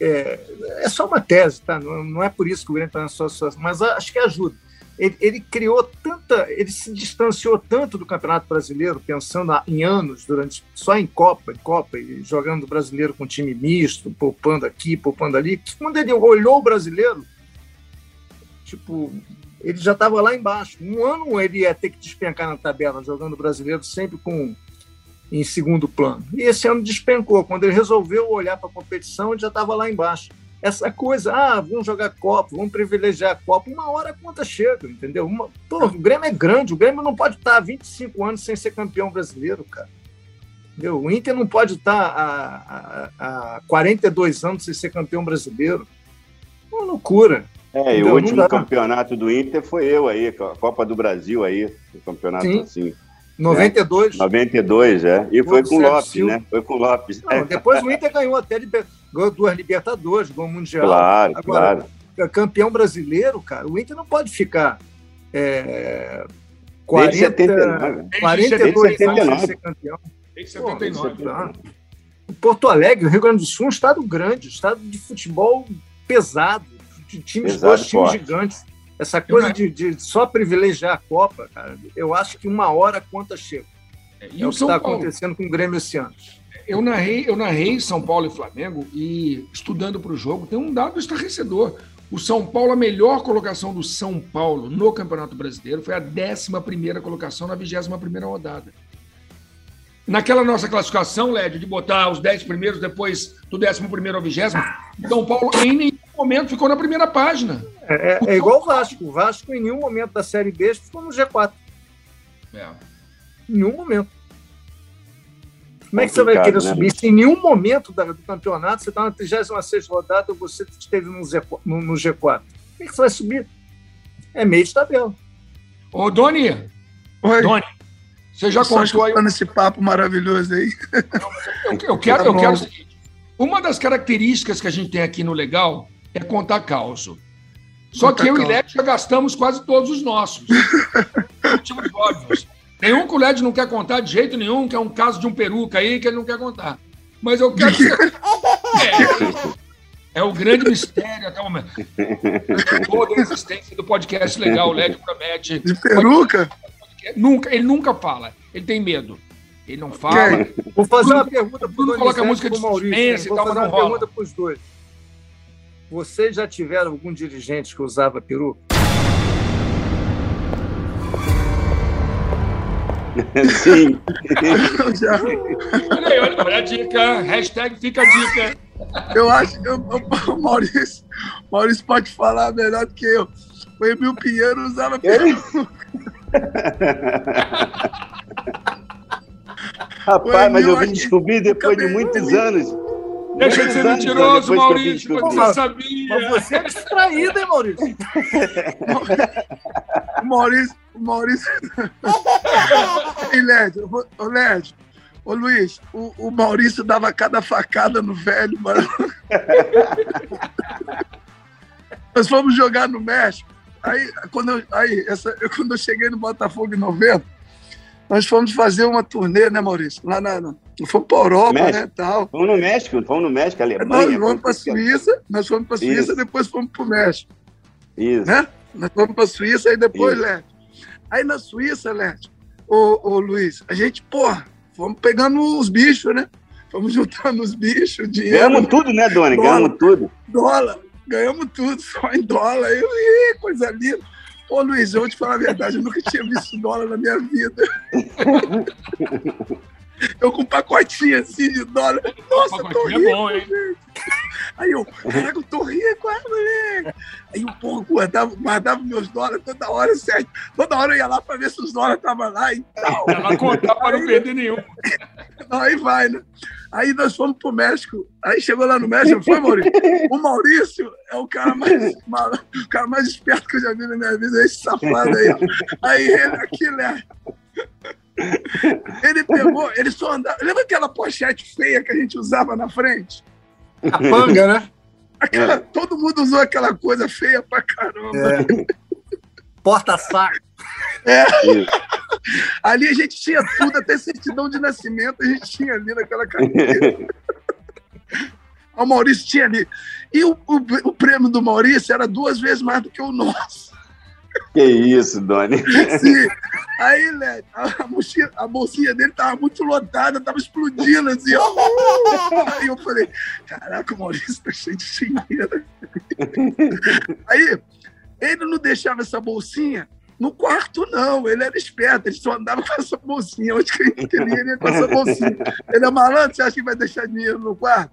É, 0.00 0.40
é 0.78 0.88
só 0.88 1.06
uma 1.06 1.20
tese, 1.20 1.60
tá? 1.60 1.78
Não, 1.78 2.02
não 2.02 2.22
é 2.22 2.28
por 2.28 2.48
isso 2.48 2.64
que 2.64 2.70
o 2.70 2.74
Grêmio 2.74 2.88
está 2.88 3.00
na 3.00 3.08
sua 3.08 3.28
situação, 3.28 3.60
mas 3.60 3.82
acho 3.82 4.12
que 4.12 4.18
ajuda 4.18 4.56
ele, 4.98 5.16
ele, 5.20 5.40
criou 5.40 5.82
tanta, 5.82 6.46
ele 6.50 6.70
se 6.70 6.92
distanciou 6.92 7.58
tanto 7.58 7.96
do 7.96 8.06
Campeonato 8.06 8.46
Brasileiro, 8.46 9.00
pensando 9.00 9.52
em 9.66 9.82
anos, 9.82 10.24
durante 10.24 10.62
só 10.74 10.96
em 10.96 11.06
Copa, 11.06 11.52
em 11.52 11.56
Copa, 11.56 11.98
e 11.98 12.22
jogando 12.22 12.64
o 12.64 12.66
brasileiro 12.66 13.14
com 13.14 13.26
time 13.26 13.54
misto, 13.54 14.10
poupando 14.10 14.66
aqui, 14.66 14.96
poupando 14.96 15.36
ali, 15.36 15.56
que 15.56 15.76
quando 15.76 15.96
ele 15.96 16.12
olhou 16.12 16.58
o 16.58 16.62
brasileiro, 16.62 17.24
tipo, 18.64 19.12
ele 19.60 19.78
já 19.78 19.92
estava 19.92 20.20
lá 20.20 20.34
embaixo. 20.34 20.78
Um 20.80 21.04
ano 21.04 21.40
ele 21.40 21.60
ia 21.60 21.74
ter 21.74 21.90
que 21.90 21.98
despencar 21.98 22.48
na 22.48 22.56
tabela, 22.56 23.02
jogando 23.02 23.32
o 23.32 23.36
brasileiro 23.36 23.82
sempre 23.82 24.18
com 24.18 24.54
em 25.30 25.42
segundo 25.42 25.88
plano. 25.88 26.22
E 26.34 26.42
esse 26.42 26.68
ano 26.68 26.82
despencou. 26.82 27.42
Quando 27.42 27.64
ele 27.64 27.72
resolveu 27.72 28.30
olhar 28.30 28.58
para 28.58 28.68
a 28.68 28.72
competição, 28.72 29.32
ele 29.32 29.40
já 29.40 29.48
estava 29.48 29.74
lá 29.74 29.90
embaixo 29.90 30.28
essa 30.62 30.92
coisa, 30.92 31.34
ah, 31.34 31.60
vamos 31.60 31.84
jogar 31.84 32.10
Copa, 32.10 32.50
vamos 32.52 32.70
privilegiar 32.70 33.32
a 33.32 33.34
Copa, 33.34 33.68
uma 33.68 33.90
hora 33.90 34.10
a 34.10 34.14
conta 34.14 34.44
chega, 34.44 34.86
entendeu? 34.86 35.26
Uma, 35.26 35.48
pô, 35.68 35.84
o 35.84 35.88
Grêmio 35.90 36.24
é 36.24 36.30
grande, 36.30 36.72
o 36.72 36.76
Grêmio 36.76 37.02
não 37.02 37.16
pode 37.16 37.36
estar 37.36 37.56
há 37.56 37.60
25 37.60 38.24
anos 38.24 38.44
sem 38.44 38.54
ser 38.54 38.70
campeão 38.70 39.10
brasileiro, 39.10 39.64
cara. 39.64 39.88
Entendeu? 40.72 41.02
O 41.02 41.10
Inter 41.10 41.34
não 41.34 41.46
pode 41.46 41.74
estar 41.74 41.92
há, 41.92 43.10
há, 43.18 43.56
há 43.56 43.62
42 43.66 44.44
anos 44.44 44.64
sem 44.64 44.72
ser 44.72 44.90
campeão 44.90 45.24
brasileiro. 45.24 45.86
Uma 46.72 46.84
loucura. 46.84 47.44
É, 47.74 47.98
e 47.98 48.04
o 48.04 48.14
último 48.14 48.46
campeonato 48.48 49.16
do 49.16 49.30
Inter 49.30 49.62
foi 49.62 49.86
eu 49.86 50.06
aí, 50.06 50.28
a 50.28 50.32
Copa 50.32 50.86
do 50.86 50.94
Brasil 50.94 51.44
aí, 51.44 51.64
o 51.92 52.00
campeonato 52.04 52.46
Sim. 52.46 52.60
assim. 52.60 52.94
92. 53.36 54.14
É, 54.14 54.18
92, 54.18 55.04
é. 55.04 55.28
E 55.32 55.42
foi 55.42 55.64
com 55.64 55.76
o 55.76 55.80
Lopes, 55.80 56.26
né? 56.26 56.42
Foi 56.48 56.62
com 56.62 56.74
o 56.74 56.76
Lopes. 56.76 57.20
Não, 57.22 57.44
depois 57.44 57.82
o 57.82 57.90
Inter 57.90 58.12
ganhou 58.12 58.36
até 58.36 58.60
ganhou 59.12 59.30
duas 59.30 59.56
Libertadores, 59.56 60.30
ganhou 60.30 60.50
o 60.50 60.52
Mundial. 60.52 60.86
Claro, 60.86 61.32
Agora, 61.36 61.86
claro. 62.16 62.30
campeão 62.30 62.70
brasileiro, 62.70 63.40
cara, 63.42 63.66
o 63.70 63.78
Inter 63.78 63.96
não 63.96 64.06
pode 64.06 64.30
ficar 64.30 64.78
é, 65.32 66.26
40, 66.86 67.16
79. 67.16 68.20
42 68.20 69.00
anos 69.00 69.40
de 69.40 69.46
ser 69.46 69.56
campeão. 69.56 69.98
Desde 70.34 70.52
79. 70.52 71.52
Pô, 71.54 72.32
Porto 72.40 72.68
Alegre, 72.68 73.08
Rio 73.08 73.20
Grande 73.20 73.38
do 73.38 73.46
Sul, 73.46 73.64
é 73.64 73.66
um 73.66 73.70
estado 73.70 74.02
grande, 74.02 74.48
um 74.48 74.50
estado 74.50 74.80
de 74.80 74.98
futebol 74.98 75.66
pesado, 76.08 76.64
de 77.08 77.20
times 77.20 77.52
Pesado, 77.52 77.72
bons, 77.76 77.86
times 77.86 77.90
forte. 78.08 78.18
gigantes. 78.18 78.64
Essa 78.98 79.20
coisa 79.20 79.48
Eu- 79.48 79.52
de, 79.52 79.68
de 79.70 80.02
só 80.02 80.26
privilegiar 80.26 80.94
a 80.94 80.96
Copa, 80.96 81.48
cara, 81.54 81.76
eu 81.96 82.14
acho 82.14 82.38
que 82.38 82.46
uma 82.48 82.70
hora 82.72 82.98
a 82.98 83.00
conta 83.00 83.36
chega. 83.36 83.64
E 84.32 84.42
é 84.42 84.46
o 84.46 84.48
o 84.48 84.52
que 84.52 84.56
está 84.62 84.76
acontecendo 84.76 85.34
com 85.34 85.44
o 85.44 85.50
Grêmio 85.50 85.76
esse 85.76 85.96
ano. 85.98 86.14
Eu 86.66 86.80
narrei, 86.80 87.24
eu 87.28 87.36
narrei 87.36 87.80
São 87.80 88.00
Paulo 88.00 88.26
e 88.26 88.30
Flamengo 88.30 88.86
e 88.92 89.48
estudando 89.52 89.98
para 89.98 90.12
o 90.12 90.16
jogo, 90.16 90.46
tem 90.46 90.58
um 90.58 90.72
dado 90.72 90.98
estarrecedor. 90.98 91.76
O 92.10 92.18
São 92.18 92.44
Paulo, 92.44 92.72
a 92.72 92.76
melhor 92.76 93.22
colocação 93.22 93.72
do 93.72 93.82
São 93.82 94.20
Paulo 94.20 94.68
no 94.68 94.92
Campeonato 94.92 95.34
Brasileiro 95.34 95.82
foi 95.82 95.94
a 95.94 95.98
11 95.98 97.00
colocação 97.00 97.48
na 97.48 97.54
21 97.54 98.20
rodada. 98.28 98.72
Naquela 100.06 100.44
nossa 100.44 100.68
classificação, 100.68 101.30
Lédio, 101.30 101.60
de 101.60 101.66
botar 101.66 102.10
os 102.10 102.20
10 102.20 102.42
primeiros 102.42 102.80
depois 102.80 103.34
do 103.48 103.56
11 103.56 103.82
ao 104.14 104.20
20, 104.20 105.08
São 105.08 105.24
Paulo 105.24 105.50
em 105.64 105.72
nenhum 105.72 105.98
momento 106.16 106.50
ficou 106.50 106.68
na 106.68 106.76
primeira 106.76 107.06
página. 107.06 107.64
É, 107.82 108.18
é- 108.24 108.32
é 108.32 108.36
igual 108.36 108.60
o 108.60 108.66
Vasco. 108.66 109.04
O 109.06 109.12
Vasco, 109.12 109.54
em 109.54 109.60
nenhum 109.62 109.78
momento 109.78 110.12
da 110.12 110.22
Série 110.22 110.52
B, 110.52 110.74
ficou 110.74 111.00
no 111.02 111.10
G4. 111.10 111.52
É. 112.52 112.66
Em 113.48 113.52
nenhum 113.54 113.76
momento. 113.76 114.08
Como 115.92 116.00
é 116.00 116.06
que 116.06 116.12
você 116.14 116.24
vai 116.24 116.42
querer 116.42 116.54
né? 116.54 116.60
subir 116.60 116.90
se 116.96 117.06
em 117.06 117.12
nenhum 117.12 117.38
momento 117.38 117.92
do 117.92 118.14
campeonato 118.26 118.82
você 118.82 118.88
está 118.88 119.04
na 119.04 119.10
36 119.10 119.86
rodada 119.86 120.32
e 120.32 120.34
você 120.34 120.64
esteve 120.80 121.04
no, 121.04 121.22
Z- 121.22 121.42
no- 121.66 121.82
no 121.82 121.92
G4? 121.92 122.14
Como 122.18 122.40
é 122.80 122.84
que 122.86 122.90
você 122.92 123.02
vai 123.02 123.10
subir? 123.10 123.46
É 124.32 124.42
meio 124.46 124.64
de 124.64 124.72
tabela. 124.72 125.14
Ô, 125.92 126.10
Doni, 126.10 126.48
Oi, 127.22 127.42
Doni, 127.42 127.62
você 128.32 128.50
já 128.50 128.64
só 128.64 128.78
contou 128.80 129.02
aí 129.04 129.10
escutando 129.10 129.28
esse 129.28 129.44
papo 129.44 129.82
maravilhoso 129.82 130.54
aí. 130.54 130.72
Eu, 131.64 131.78
eu 131.90 131.98
quero, 131.98 132.22
Tá 132.22 132.28
eu 132.30 132.32
bom. 132.32 132.40
quero 132.40 132.52
o 132.54 132.56
seguinte: 132.56 132.98
uma 133.38 133.60
das 133.60 133.78
características 133.78 134.62
que 134.62 134.66
a 134.66 134.70
gente 134.70 134.90
tem 134.90 135.02
aqui 135.02 135.22
no 135.22 135.34
Legal 135.34 135.90
é 136.14 136.20
contar 136.20 136.60
causo. 136.60 137.18
Só 137.92 138.08
Contar 138.08 138.22
que 138.22 138.30
eu 138.30 138.34
e 138.36 138.38
causo. 138.38 138.50
Led 138.50 138.72
já 138.72 138.82
gastamos 138.82 139.34
quase 139.36 139.62
todos 139.66 139.90
os 139.90 140.02
nossos. 140.02 140.46
Motivos 141.44 141.90
óbvios. 141.92 142.48
Tem 142.82 142.92
um 142.92 143.06
que 143.06 143.14
o 143.14 143.16
Led 143.16 143.40
não 143.44 143.52
quer 143.52 143.68
contar 143.68 144.00
de 144.00 144.10
jeito 144.10 144.36
nenhum, 144.36 144.66
que 144.66 144.74
é 144.74 144.78
um 144.78 144.88
caso 144.88 145.20
de 145.20 145.26
um 145.28 145.32
peruca 145.32 145.78
aí 145.78 146.00
que 146.00 146.08
ele 146.08 146.16
não 146.16 146.24
quer 146.24 146.36
contar. 146.36 146.80
Mas 147.22 147.40
eu 147.40 147.54
quero. 147.54 147.72
É, 150.14 150.18
é 150.20 150.22
o 150.22 150.32
grande 150.32 150.68
mistério 150.68 151.28
até 151.28 151.40
o 151.40 151.44
momento. 151.44 151.68
Toda 152.90 153.14
a 153.14 153.20
existência 153.20 153.76
do 153.76 153.84
podcast 153.84 154.40
legal, 154.40 154.70
o 154.70 154.72
Led 154.72 154.96
promete. 154.96 155.58
De 155.60 155.78
peruca? 155.78 156.50
Nunca, 157.14 157.54
ele 157.54 157.62
nunca 157.62 157.94
fala. 157.94 158.32
Ele 158.52 158.64
tem 158.64 158.80
medo. 158.80 159.20
Ele 159.68 159.76
não 159.76 159.92
fala. 159.92 160.48
Vou 160.74 160.86
fazer 160.86 161.12
uma 161.12 161.24
pergunta 161.26 161.68
para 161.68 161.84
o 161.84 161.98
coloca 161.98 162.24
música 162.24 162.48
de 162.50 162.56
suspense 162.56 163.26
e 163.26 163.28
Vou 163.28 163.36
tal, 163.36 163.46
fazer 163.46 163.60
mas 163.60 163.68
uma 163.68 163.70
não 163.70 163.70
rola. 163.70 163.82
pergunta 163.90 164.06
para 164.12 164.22
os 164.24 164.32
dois. 164.32 164.58
Vocês 165.90 166.34
já 166.34 166.48
tiveram 166.48 166.92
algum 166.92 167.12
dirigente 167.12 167.76
que 167.76 167.82
usava 167.82 168.20
peruca? 168.20 168.72
Sim. 173.62 174.00
Já. 174.98 175.20
Olha 175.22 176.08
aí, 176.08 176.20
olha, 176.20 176.44
olha 176.44 176.56
a 176.56 176.60
dica. 176.60 177.20
Hashtag 177.20 177.78
fica 177.78 178.02
a 178.02 178.04
dica. 178.04 178.56
Eu 179.14 179.30
acho 179.30 179.60
que 179.62 179.68
o 180.30 180.40
Maurício, 180.40 181.04
Maurício 181.50 181.84
pode 181.84 182.10
falar 182.10 182.52
melhor 182.52 182.86
do 182.86 182.94
que 182.94 183.06
eu. 183.06 183.28
O 183.80 183.86
Emil 183.86 184.14
Pinheiro 184.14 184.60
usava 184.66 184.98
peruca. 184.98 185.68
Rapaz, 190.04 190.52
mas 190.52 190.66
eu 190.66 190.76
vim 190.78 190.92
descobrir 190.92 191.40
depois 191.42 191.76
de 191.76 191.86
muitos 191.88 192.32
anos. 192.32 192.74
Deixa 193.36 193.66
de 193.66 193.72
ser 193.72 193.84
mentiroso, 193.84 194.54
Maurício. 194.54 195.20
Você 195.20 195.54
sabia. 195.54 196.08
Mas 196.08 196.28
você 196.28 196.56
é 196.56 196.62
distraído, 196.64 197.38
hein, 197.38 197.46
Maurício? 197.46 197.96
Maurício. 200.24 200.81
O 200.94 200.98
Maurício. 201.00 201.50
Ei, 203.32 203.40
Led, 203.40 203.78
ô 204.18 204.24
Led, 204.24 204.74
ô 205.24 205.34
Luiz, 205.34 205.80
o, 205.92 206.12
o 206.18 206.30
Maurício 206.30 206.84
dava 206.84 207.12
cada 207.12 207.40
facada 207.40 208.02
no 208.02 208.14
velho, 208.14 208.58
mano. 208.60 208.86
Nós 212.14 212.28
fomos 212.28 212.54
jogar 212.54 212.88
no 212.88 213.00
México. 213.00 213.48
Aí, 213.82 214.12
quando 214.30 214.50
eu, 214.52 214.62
aí, 214.72 215.04
essa, 215.08 215.34
eu- 215.40 215.50
quando 215.50 215.72
eu 215.72 215.78
cheguei 215.78 216.08
no 216.10 216.16
Botafogo 216.16 216.74
em 216.74 216.78
novembro, 216.78 217.26
nós 218.08 218.26
fomos 218.26 218.52
fazer 218.52 218.84
uma 218.84 219.02
turnê, 219.02 219.48
né, 219.48 219.60
Maurício? 219.60 220.02
Lá 220.04 220.20
na. 220.20 220.40
na 220.40 220.54
fomos 220.86 221.06
para 221.08 221.16
Europa, 221.18 221.52
México. 221.54 221.78
né? 221.78 221.90
Tal. 221.96 222.28
Fomos 222.28 222.46
no 222.48 222.56
México, 222.58 223.02
fomos 223.04 223.22
no 223.22 223.30
México, 223.30 223.62
Nós 223.62 223.72
Alemanha. 223.72 224.18
fomos 224.20 224.40
para 224.42 224.50
a 224.50 224.54
Suíça, 224.54 225.22
nós 225.28 225.48
fomos 225.48 225.66
para 225.66 225.74
a 225.76 225.78
Suíça, 225.78 226.00
Isso. 226.02 226.16
depois 226.16 226.46
fomos 226.46 226.70
para 226.70 226.82
o 226.82 226.86
México. 226.86 227.32
Isso. 227.96 228.26
né? 228.26 228.46
Nós 228.74 228.90
fomos 228.94 229.14
para 229.14 229.24
a 229.24 229.26
Suíça 229.26 229.70
e 229.72 229.76
depois, 229.76 230.18
Isso. 230.18 230.44
Aí 231.12 231.22
na 231.22 231.38
Suíça, 231.38 231.92
Led, 231.92 232.32
ô, 232.66 232.98
ô 233.02 233.20
Luiz, 233.20 233.62
a 233.68 233.74
gente, 233.74 234.02
porra, 234.04 234.46
fomos 234.72 234.98
pegando 234.98 235.38
os 235.58 235.68
bichos, 235.68 236.14
né? 236.14 236.26
Fomos 236.70 236.94
juntando 236.94 237.42
os 237.42 237.54
bichos, 237.54 238.10
dinheiro, 238.10 238.38
Ganhamos 238.38 238.66
tudo, 238.70 238.90
né, 238.94 239.10
Dona? 239.10 239.36
Dólar. 239.36 239.58
Ganhamos 239.58 239.78
tudo. 239.78 240.10
dólar, 240.26 240.78
ganhamos 241.06 241.46
tudo, 241.52 241.82
só 241.82 242.10
em 242.14 242.22
dólar. 242.22 242.70
Eu, 242.70 242.88
ih, 242.88 243.38
coisa 243.38 243.70
linda. 243.72 244.00
Ô 244.48 244.62
Luiz, 244.62 244.94
eu 244.94 245.00
vou 245.00 245.08
te 245.10 245.18
falar 245.18 245.34
a 245.34 245.38
verdade, 245.38 245.76
eu 245.76 245.82
nunca 245.82 246.00
tinha 246.00 246.24
visto 246.24 246.58
dólar 246.62 246.88
na 246.88 246.96
minha 246.96 247.18
vida. 247.18 247.62
Eu 250.20 250.32
com 250.32 250.42
um 250.42 250.46
pacotinho 250.46 251.20
assim 251.20 251.52
de 251.52 251.64
dólar. 251.64 252.02
Nossa, 252.30 252.56
tô 252.56 252.62
Pacotinho 252.62 252.98
rico. 252.98 253.08
é 253.08 253.14
bom, 253.14 253.30
hein? 253.30 253.76
Aí 254.56 254.70
eu, 254.70 254.84
caraca, 254.84 255.38
eu 255.38 255.42
tô 255.42 255.62
rico, 255.62 256.08
ah, 256.08 256.20
moleque. 256.28 256.98
Aí 257.34 257.42
eu, 257.42 257.52
porra, 257.60 257.84
guardava, 257.84 258.34
guardava 258.34 258.82
meus 258.82 259.08
dólares 259.08 259.42
toda 259.44 259.70
hora, 259.70 259.94
certo? 259.94 260.30
Toda 260.56 260.76
hora 260.76 260.92
eu 260.92 260.98
ia 260.98 261.06
lá 261.06 261.20
pra 261.20 261.36
ver 261.36 261.50
se 261.50 261.60
os 261.60 261.72
dólares 261.72 261.96
estavam 261.96 262.30
lá 262.30 262.52
e 262.52 262.62
tal. 262.74 263.06
Ela 263.08 263.36
contar 263.36 263.74
para 263.76 263.98
não 263.98 264.06
perder 264.06 264.34
nenhum. 264.34 264.56
Aí 265.50 265.76
vai, 265.76 266.08
né? 266.08 266.22
Aí 266.72 266.94
nós 266.94 267.14
fomos 267.14 267.36
pro 267.38 267.52
México. 267.52 268.08
Aí 268.24 268.40
chegou 268.40 268.66
lá 268.66 268.78
no 268.78 268.88
México, 268.88 269.22
foi, 269.22 269.38
Maurício? 269.38 269.72
O 270.10 270.18
Maurício 270.18 270.90
é 271.10 271.16
o 271.16 271.28
cara 271.28 271.54
mais, 271.54 271.94
o 271.94 272.68
cara 272.68 272.86
mais 272.86 273.06
esperto 273.06 273.46
que 273.46 273.56
eu 273.56 273.60
já 273.60 273.74
vi 273.74 273.86
na 273.86 273.96
minha 273.96 274.16
vida, 274.16 274.42
esse 274.42 274.62
safado 274.62 275.16
aí. 275.16 275.34
Aí 275.82 276.06
ele 276.06 276.36
aqui, 276.36 276.70
né? 276.70 277.02
Ele 279.02 279.24
pegou, 279.24 279.70
ele 279.74 279.90
só 279.90 280.12
andava. 280.12 280.36
Lembra 280.42 280.62
aquela 280.62 280.88
pochete 280.88 281.54
feia 281.54 281.82
que 281.82 281.92
a 281.92 281.96
gente 281.96 282.18
usava 282.18 282.54
na 282.54 282.68
frente? 282.68 283.24
A 283.90 283.98
panga, 283.98 284.46
né? 284.46 284.68
Aquela- 285.18 285.58
Todo 285.58 285.96
mundo 285.98 286.22
usou 286.22 286.40
aquela 286.40 286.74
coisa 286.74 287.08
feia 287.08 287.42
pra 287.42 287.62
caramba. 287.62 288.18
É. 288.18 288.66
Porta-saco. 289.62 290.36
Isso. 291.44 291.66
Ali 292.62 292.88
a 292.88 292.92
gente 292.94 293.20
tinha 293.20 293.42
tudo, 293.56 293.78
até 293.78 293.96
certidão 293.98 294.48
de 294.48 294.58
nascimento 294.58 295.16
a 295.22 295.24
gente 295.24 295.50
tinha 295.50 295.74
ali 295.74 295.94
naquela 295.94 296.26
carteira. 296.26 297.06
O 298.76 298.86
Maurício 298.86 299.26
tinha 299.26 299.44
ali. 299.44 299.66
E 300.12 300.24
o, 300.24 300.32
o, 300.46 300.56
o 300.88 300.92
prêmio 300.92 301.28
do 301.28 301.42
Maurício 301.42 301.92
era 301.92 302.06
duas 302.08 302.40
vezes 302.40 302.62
mais 302.62 302.82
do 302.82 302.90
que 302.90 303.02
o 303.02 303.12
nosso. 303.12 303.72
Que 304.54 304.64
isso, 304.64 305.20
Doni. 305.20 305.58
Sim. 305.98 306.28
Aí, 306.82 307.12
né, 307.12 307.42
a, 307.54 307.86
mochila, 307.86 308.30
a 308.36 308.46
bolsinha 308.48 308.92
dele 308.92 309.12
tava 309.12 309.40
muito 309.40 309.62
lotada, 309.62 310.20
tava 310.20 310.38
explodindo 310.38 311.10
assim. 311.10 311.34
Ó. 311.36 311.54
Aí 312.58 312.66
eu 312.66 312.76
falei, 312.78 313.08
caraca, 313.46 313.94
o 313.94 313.98
Maurício 313.98 314.42
tá 314.42 314.50
cheio 314.50 314.76
de 314.76 314.84
dinheiro. 314.84 315.64
Aí, 317.28 317.58
ele 318.20 318.44
não 318.46 318.58
deixava 318.58 319.00
essa 319.00 319.20
bolsinha 319.20 319.88
no 320.18 320.32
quarto, 320.32 320.84
não. 320.90 321.28
Ele 321.28 321.44
era 321.44 321.56
esperto, 321.56 322.08
ele 322.08 322.16
só 322.16 322.32
andava 322.32 322.62
com 322.62 322.74
essa 322.80 322.96
bolsinha. 322.96 323.54
Onde 323.54 323.72
que 323.72 323.82
ele 323.82 324.30
ia, 324.30 324.40
ele 324.40 324.50
ia 324.50 324.58
com 324.58 324.68
essa 324.68 324.88
bolsinha. 324.88 325.36
Ele 325.72 325.86
é 325.86 325.90
malandro, 325.90 326.34
você 326.34 326.42
acha 326.42 326.54
que 326.54 326.62
vai 326.64 326.74
deixar 326.74 327.06
dinheiro 327.06 327.38
no 327.38 327.54
quarto? 327.54 327.92